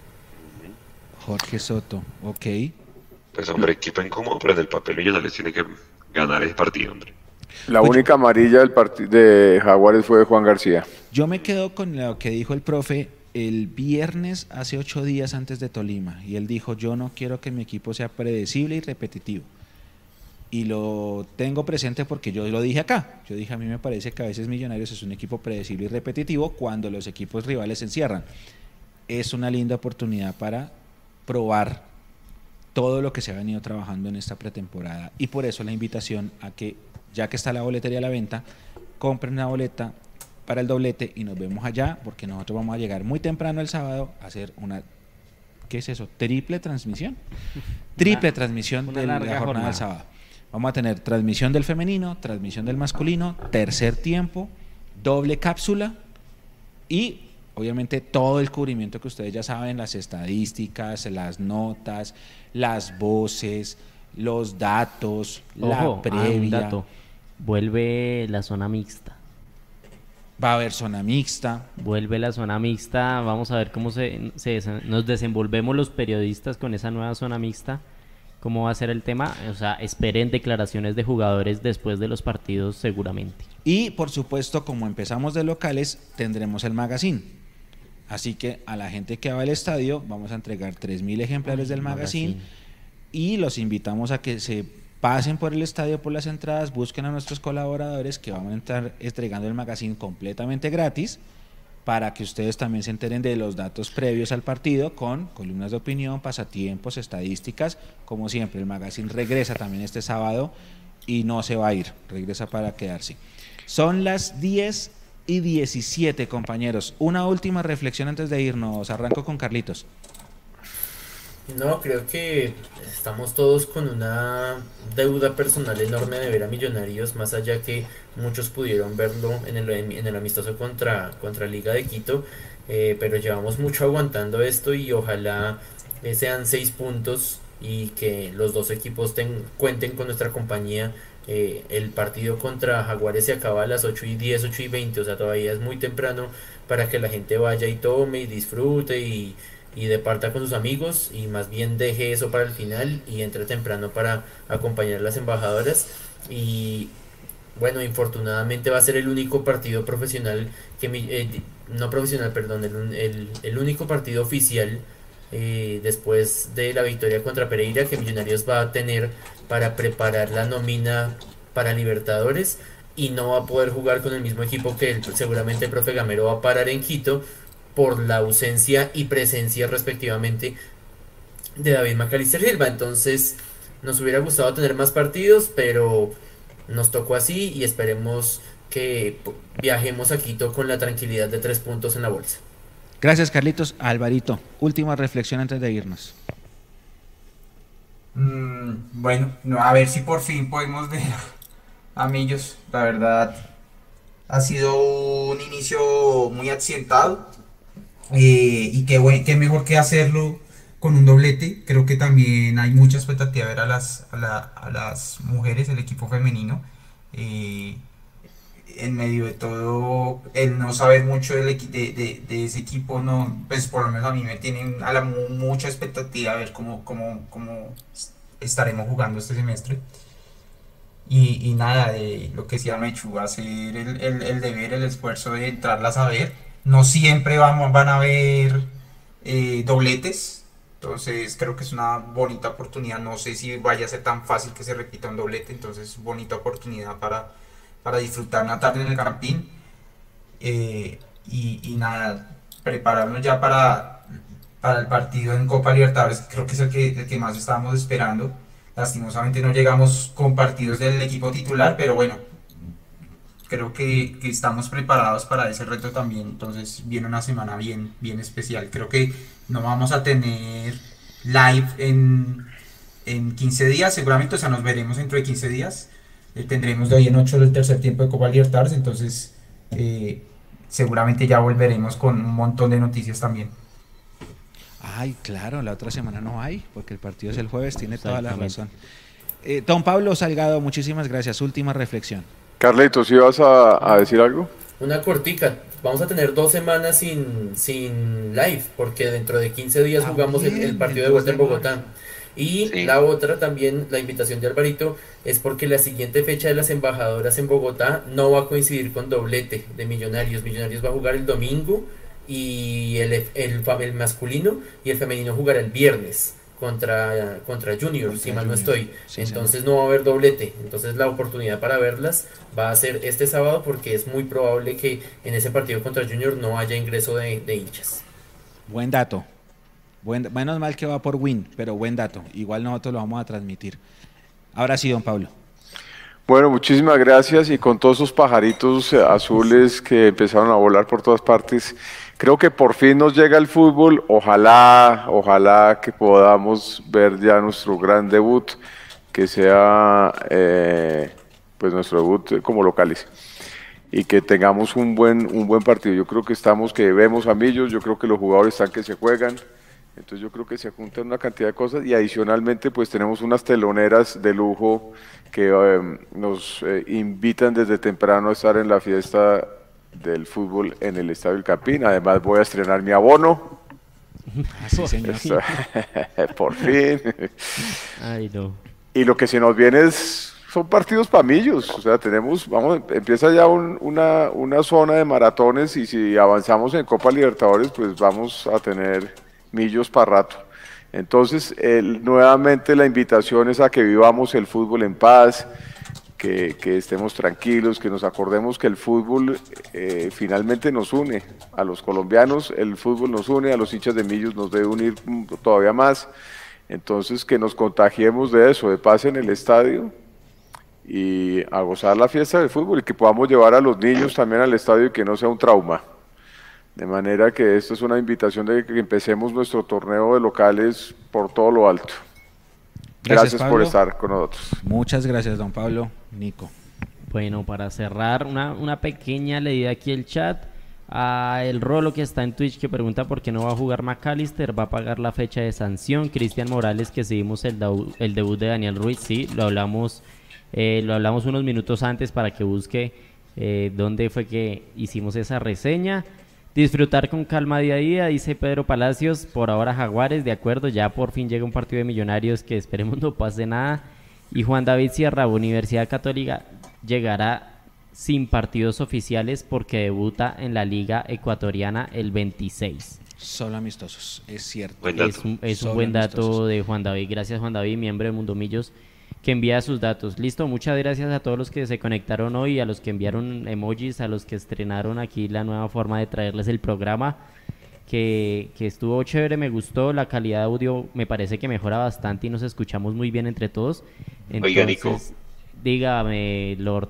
[1.25, 2.45] Jorge Soto, ok.
[3.33, 5.63] Pues hombre, equipo incómodo, pero en el papel ellos les tiene que
[6.13, 7.13] ganar ese partido, hombre.
[7.67, 10.85] La Pues- única amarilla del partido de Jaguares fue de Juan García.
[11.11, 15.59] Yo me quedo con lo que dijo el profe el viernes hace ocho días antes
[15.59, 16.23] de Tolima.
[16.25, 19.43] Y él dijo, yo no quiero que mi equipo sea predecible y repetitivo.
[20.51, 23.19] Y lo tengo presente porque yo lo dije acá.
[23.27, 25.87] Yo dije, a mí me parece que a veces Millonarios es un equipo predecible y
[25.89, 28.23] repetitivo cuando los equipos rivales se encierran.
[29.09, 30.71] Es una linda oportunidad para
[31.25, 31.83] probar
[32.73, 35.11] todo lo que se ha venido trabajando en esta pretemporada.
[35.17, 36.75] Y por eso la invitación a que,
[37.13, 38.43] ya que está la boletería a la venta,
[38.99, 39.93] compren una boleta
[40.45, 43.67] para el doblete y nos vemos allá, porque nosotros vamos a llegar muy temprano el
[43.67, 44.83] sábado a hacer una,
[45.69, 46.09] ¿qué es eso?
[46.17, 47.15] Triple transmisión.
[47.95, 49.65] Triple transmisión una de la jornada, jornada.
[49.67, 50.03] del sábado.
[50.51, 54.49] Vamos a tener transmisión del femenino, transmisión del masculino, tercer tiempo,
[55.01, 55.95] doble cápsula
[56.87, 57.21] y
[57.55, 62.13] obviamente todo el cubrimiento que ustedes ya saben, las estadísticas, las notas,
[62.53, 63.77] las voces,
[64.15, 66.61] los datos, Ojo, la ah, un previa.
[66.61, 66.85] dato.
[67.39, 69.17] Vuelve la zona mixta.
[70.41, 71.65] Va a haber zona mixta.
[71.77, 73.21] Vuelve la zona mixta.
[73.21, 77.79] Vamos a ver cómo se, se nos desenvolvemos los periodistas con esa nueva zona mixta.
[78.41, 79.33] ¿Cómo va a ser el tema?
[79.49, 83.43] O sea, esperen declaraciones de jugadores después de los partidos seguramente.
[83.63, 87.23] Y por supuesto, como empezamos de locales, tendremos el magazine.
[88.07, 91.81] Así que a la gente que va al estadio vamos a entregar 3.000 ejemplares del
[91.81, 92.37] magazine
[93.11, 94.65] y los invitamos a que se
[95.01, 98.93] pasen por el estadio por las entradas, busquen a nuestros colaboradores que van a estar
[98.99, 101.19] entregando el magazine completamente gratis
[101.83, 105.77] para que ustedes también se enteren de los datos previos al partido con columnas de
[105.77, 107.77] opinión, pasatiempos, estadísticas.
[108.05, 110.51] Como siempre, el magazine regresa también este sábado
[111.05, 113.17] y no se va a ir, regresa para quedarse.
[113.67, 114.91] Son las 10
[115.27, 116.95] y 17, compañeros.
[116.99, 118.89] Una última reflexión antes de irnos.
[118.89, 119.85] Arranco con Carlitos.
[121.47, 122.55] No, creo que
[122.91, 124.55] estamos todos con una
[124.95, 127.85] deuda personal enorme de ver a Millonarios, más allá que
[128.15, 132.25] muchos pudieron verlo en el, en el amistoso contra, contra Liga de Quito,
[132.67, 135.59] eh, pero llevamos mucho aguantando esto y ojalá
[136.01, 140.93] eh, sean seis puntos y que los dos equipos ten- cuenten con nuestra compañía.
[141.27, 145.01] Eh, el partido contra Jaguares se acaba a las 8 y 10, 8 y 20,
[145.01, 146.27] o sea, todavía es muy temprano
[146.67, 149.35] para que la gente vaya y tome y disfrute y
[149.77, 153.43] y departa con sus amigos y más bien deje eso para el final y entre
[153.43, 155.87] temprano para acompañar a las embajadoras.
[156.29, 156.87] Y
[157.59, 160.49] bueno infortunadamente va a ser el único partido profesional
[160.79, 164.79] que mi- eh, no profesional perdón el, el único partido oficial
[165.31, 169.09] eh, después de la victoria contra Pereira que Millonarios va a tener
[169.47, 171.15] para preparar la nómina
[171.53, 172.57] para Libertadores
[172.95, 175.93] y no va a poder jugar con el mismo equipo que el- seguramente el profe
[175.93, 177.23] Gamero va a parar en Quito
[177.75, 180.55] por la ausencia y presencia respectivamente
[181.57, 182.67] de David Macalister Silva.
[182.67, 183.35] Entonces
[183.81, 186.11] nos hubiera gustado tener más partidos, pero
[186.67, 189.19] nos tocó así y esperemos que
[189.61, 192.39] viajemos a Quito con la tranquilidad de tres puntos en la bolsa.
[193.01, 193.75] Gracias, Carlitos.
[193.79, 196.13] Alvarito, última reflexión antes de irnos.
[198.15, 201.01] Mm, bueno, no, a ver si por fin podemos ver
[201.95, 202.57] a Millos.
[202.71, 203.35] La verdad,
[204.27, 204.75] ha sido
[205.31, 207.29] un inicio muy accidentado.
[208.11, 210.39] eh, y qué, buen- qué mejor que hacerlo
[210.79, 211.63] con un doblete.
[211.65, 215.79] Creo que también hay mucha expectativa de ver a las, a la- a mujeres, el
[215.79, 216.61] equipo femenino.
[217.13, 217.77] eh,
[218.77, 223.43] en medio de todo, el no saber mucho del de, de- de ese equipo, no,
[223.47, 226.53] pues por lo menos a mí me tienen a la mu- mucha expectativa a ver
[226.53, 227.73] cómo, cómo, cómo
[228.41, 229.79] estaremos jugando este semestre.
[231.07, 235.31] Y, y nada, de lo que decía Mechu, hacer el, el, el deber, el esfuerzo
[235.33, 236.33] de entrarlas a ver.
[236.63, 238.63] No siempre vamos, van a haber
[239.23, 240.45] eh, dobletes,
[240.75, 242.97] entonces creo que es una bonita oportunidad.
[242.99, 246.35] No sé si vaya a ser tan fácil que se repita un doblete, entonces bonita
[246.37, 247.33] oportunidad para,
[247.85, 249.47] para disfrutar una tarde en el Campín.
[250.39, 250.97] Eh,
[251.27, 254.07] y, nada, prepararnos ya para,
[254.59, 257.75] para el partido en Copa Libertadores, creo que es el que, el que más estábamos
[257.75, 258.33] esperando.
[258.75, 262.17] Lastimosamente no llegamos con partidos del equipo titular, pero bueno,
[263.49, 266.29] creo que, que, estamos preparados para ese reto también.
[266.29, 268.69] Entonces viene una semana bien, bien especial.
[268.71, 269.13] Creo que
[269.47, 270.73] no vamos a tener
[271.23, 272.47] live en,
[273.05, 275.89] en 15 días, seguramente, o sea, nos veremos dentro de 15 días.
[276.35, 279.33] Eh, tendremos de hoy en 8 el tercer tiempo de Copa Libertadores, entonces
[279.71, 280.21] eh,
[280.67, 283.49] seguramente ya volveremos con un montón de noticias también.
[284.81, 288.21] Ay, claro, la otra semana no hay, porque el partido es el jueves, tiene toda
[288.21, 288.69] la razón.
[289.43, 291.39] Eh, don Pablo Salgado, muchísimas gracias.
[291.41, 292.23] Última reflexión.
[292.57, 294.49] Carlitos, ¿sí vas a, decir algo?
[294.79, 295.55] Una cortica.
[295.83, 300.43] Vamos a tener dos semanas sin, sin live, porque dentro de 15 días ah, jugamos
[300.43, 301.83] el, partido de vuelta en Bogotá.
[302.35, 306.69] Y la otra también, la invitación de Alvarito, es porque la siguiente fecha de las
[306.69, 310.43] embajadoras en Bogotá no va a coincidir con doblete de Millonarios.
[310.43, 311.85] Millonarios va a jugar el domingo
[312.27, 318.31] y el, el, el masculino y el femenino jugará el viernes contra, contra Junior, si
[318.31, 318.89] mal no estoy.
[319.17, 320.53] Entonces no va a haber doblete.
[320.63, 325.01] Entonces la oportunidad para verlas va a ser este sábado porque es muy probable que
[325.23, 328.01] en ese partido contra Junior no haya ingreso de, hinchas.
[328.67, 329.23] Buen dato.
[330.05, 332.23] Menos mal que va por win, pero buen dato.
[332.33, 333.77] Igual nosotros lo vamos a transmitir.
[334.53, 335.27] Ahora sí, don Pablo.
[336.27, 341.21] Bueno, muchísimas gracias y con todos esos pajaritos azules que empezaron a volar por todas
[341.21, 341.75] partes
[342.17, 347.77] Creo que por fin nos llega el fútbol, ojalá, ojalá que podamos ver ya nuestro
[347.77, 348.51] gran debut,
[349.11, 351.13] que sea eh,
[351.57, 353.05] pues nuestro debut como locales
[353.91, 355.93] y que tengamos un buen, un buen partido.
[355.93, 358.81] Yo creo que estamos, que vemos a Millos, yo creo que los jugadores están que
[358.81, 359.35] se juegan,
[359.97, 363.43] entonces yo creo que se juntan una cantidad de cosas y adicionalmente pues tenemos unas
[363.43, 364.91] teloneras de lujo
[365.31, 369.47] que eh, nos eh, invitan desde temprano a estar en la fiesta
[369.93, 371.85] del fútbol en el Estadio del Campín.
[371.85, 373.63] Además voy a estrenar mi abono.
[374.61, 374.67] Ah,
[376.35, 376.99] por fin.
[378.93, 381.69] Y lo que se nos viene es, son partidos pamillos.
[381.69, 386.85] O sea, tenemos, vamos, empieza ya una, una zona de maratones y si avanzamos en
[386.85, 389.13] Copa Libertadores, pues vamos a tener
[389.55, 390.35] millos para rato.
[390.91, 391.55] Entonces,
[392.01, 395.47] nuevamente la invitación es a que vivamos el fútbol en paz,
[396.17, 399.39] que, estemos tranquilos, que nos acordemos que el fútbol
[399.73, 401.23] eh, finalmente nos une
[401.53, 404.95] a los colombianos, el fútbol nos une, a los hinchas de Millos nos debe unir
[405.41, 406.07] todavía más.
[406.67, 409.91] Entonces que nos contagiemos de eso, de paz en el estadio
[410.87, 414.41] y a gozar la fiesta del fútbol y que podamos llevar a los niños también
[414.41, 415.83] al estadio y que no sea un trauma.
[416.75, 421.31] De manera que esto es una invitación de que empecemos nuestro torneo de locales por
[421.31, 421.93] todo lo alto.
[423.03, 424.49] Gracias, por estar con nosotros.
[424.63, 425.89] Muchas gracias, don Pablo.
[426.11, 426.49] Nico.
[427.11, 430.43] Bueno, para cerrar, una, una pequeña leída aquí el chat.
[430.87, 433.81] A el Rolo que está en Twitch que pregunta por qué no va a jugar
[433.81, 436.09] McAllister, va a pagar la fecha de sanción.
[436.09, 437.57] Cristian Morales que seguimos el,
[437.97, 440.03] el debut de Daniel Ruiz, sí, lo hablamos,
[440.53, 442.93] eh, lo hablamos unos minutos antes para que busque
[443.35, 446.05] eh, dónde fue que hicimos esa reseña.
[446.55, 449.25] Disfrutar con calma día a día, dice Pedro Palacios.
[449.25, 453.01] Por ahora Jaguares, de acuerdo, ya por fin llega un partido de millonarios que esperemos
[453.01, 453.83] no pase nada.
[454.31, 456.45] Y Juan David Sierra, Universidad Católica,
[456.87, 457.59] llegará
[457.91, 463.01] sin partidos oficiales porque debuta en la Liga Ecuatoriana el 26.
[463.17, 464.87] Solo amistosos, es cierto.
[464.87, 467.09] Es un, es un buen dato de Juan David.
[467.09, 468.71] Gracias Juan David, miembro de Mundo Millos
[469.25, 470.19] que envía sus datos.
[470.19, 473.99] Listo, muchas gracias a todos los que se conectaron hoy, a los que enviaron emojis,
[473.99, 477.17] a los que estrenaron aquí la nueva forma de traerles el programa.
[477.89, 482.27] Que, que, estuvo chévere, me gustó, la calidad de audio me parece que mejora bastante
[482.27, 483.83] y nos escuchamos muy bien entre todos.
[484.29, 485.13] Entonces,
[485.63, 486.89] Dígame, Lord.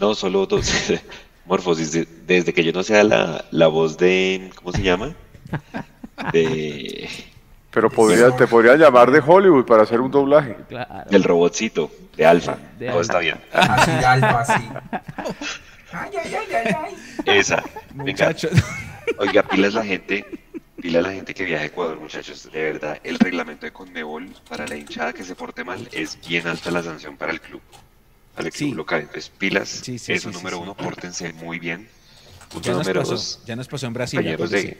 [0.00, 0.68] No, solo dos.
[1.46, 5.14] Morfosis, desde que yo no sea la, la voz de, ¿cómo se llama?
[6.32, 7.08] De
[7.70, 10.56] pero podría, te podrían llamar de Hollywood para hacer un doblaje.
[11.08, 12.56] Del robotcito, de Alfa.
[12.78, 13.40] Todo está bien.
[13.52, 14.68] Así, Alfa, sí.
[15.92, 16.94] Ay, ay, ay, ay,
[17.26, 17.64] Esa.
[17.94, 18.52] Muchachos.
[19.18, 20.24] Oiga, pilas la gente,
[20.80, 22.48] pilas la gente que viaja a Ecuador, muchachos.
[22.52, 26.46] De verdad, el reglamento de Conmebol para la hinchada que se porte mal es bien
[26.46, 27.60] alta la sanción para el club.
[28.36, 29.00] Para el club local.
[29.00, 29.68] Entonces, pilas.
[29.68, 31.88] Sí, eso número uno, pórtense muy bien.
[32.50, 33.40] Punto número dos.
[33.46, 34.18] Ya nos pasó en Brasil.
[34.18, 34.78] Compañeros de,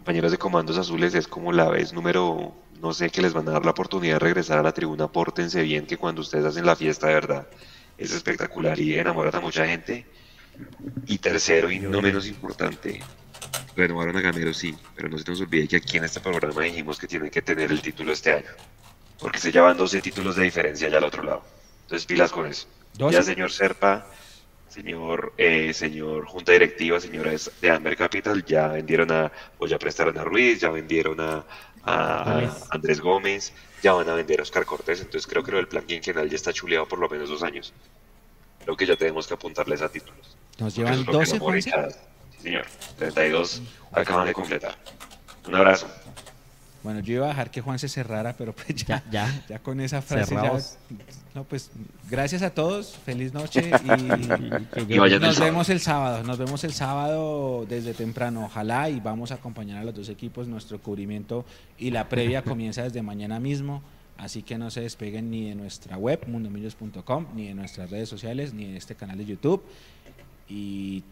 [0.00, 3.52] compañeros de Comandos Azules es como la vez número, no sé, que les van a
[3.52, 6.74] dar la oportunidad de regresar a la tribuna, pórtense bien, que cuando ustedes hacen la
[6.74, 7.46] fiesta de verdad
[7.98, 10.06] es espectacular y enamoran a mucha gente.
[11.06, 13.02] Y tercero, y no menos importante,
[13.76, 16.98] renovaron a Gamero, sí, pero no se nos olvide que aquí en este programa dijimos
[16.98, 18.50] que tienen que tener el título este año,
[19.18, 21.44] porque se llevan 12 títulos de diferencia allá al otro lado.
[21.82, 22.66] Entonces, pilas con eso.
[22.94, 24.06] Ya, señor Serpa,
[24.70, 30.16] señor, eh, señor Junta Directiva, señores de Amber Capital, ya vendieron a, o ya prestaron
[30.16, 31.44] a Ruiz, ya vendieron a,
[32.70, 33.52] Andrés Gómez,
[33.82, 36.36] ya van a vender a Oscar Cortés, entonces creo que lo del plan quinquenal ya
[36.36, 37.72] está chuleado por lo menos dos años.
[38.62, 40.36] creo que ya tenemos que apuntarles a títulos.
[40.58, 41.68] Nos llevan eso es lo que 12, nos mueve Juanse.
[41.70, 42.00] hinchadas.
[42.36, 42.66] Sí, señor.
[42.98, 44.76] 32 acaban de completar.
[45.46, 45.88] Un abrazo.
[46.82, 49.46] Bueno, yo iba a dejar que Juan se cerrara, pero pues ya, Ya, ya.
[49.48, 50.58] ya con esa frase ya,
[51.34, 51.70] no pues
[52.10, 56.64] gracias a todos, feliz noche Y y Y el nos vemos el sábado, nos vemos
[56.64, 61.44] el sábado desde temprano, ojalá y vamos a acompañar a los dos equipos, nuestro cubrimiento
[61.78, 63.82] y la previa comienza desde mañana mismo,
[64.16, 68.54] así que no se despeguen ni de nuestra web mundomillos.com, ni de nuestras redes sociales,
[68.54, 69.62] ni de este canal de YouTube
[70.48, 71.04] y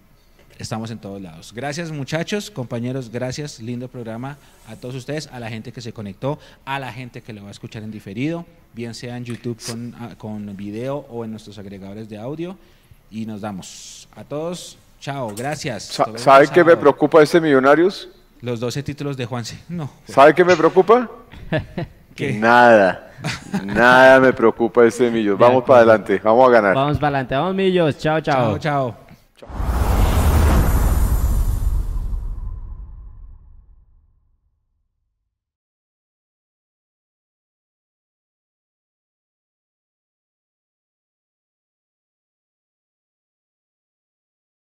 [0.59, 1.53] estamos en todos lados.
[1.55, 4.37] Gracias muchachos, compañeros, gracias, lindo programa
[4.69, 7.49] a todos ustedes, a la gente que se conectó, a la gente que lo va
[7.49, 8.45] a escuchar en diferido,
[8.75, 12.57] bien sea en YouTube con, ah, con video o en nuestros agregadores de audio.
[13.11, 14.07] Y nos damos.
[14.15, 15.85] A todos, chao, gracias.
[15.85, 18.09] Sa- Nos vemos ¿Sabe el qué me preocupa este Millonarios?
[18.43, 19.59] Los 12 títulos de Juanse.
[19.69, 19.91] No.
[20.07, 21.11] ¿Sabe qué me preocupa?
[22.15, 22.35] ¿Qué?
[22.35, 23.13] Nada.
[23.65, 25.39] Nada me preocupa este Millos.
[25.41, 26.21] Vamos para adelante.
[26.23, 26.75] Vamos a ganar.
[26.75, 27.97] Vamos para adelante, vamos millos.
[27.99, 28.59] Chao, chao.
[28.59, 28.95] Chao,
[29.37, 29.78] chao.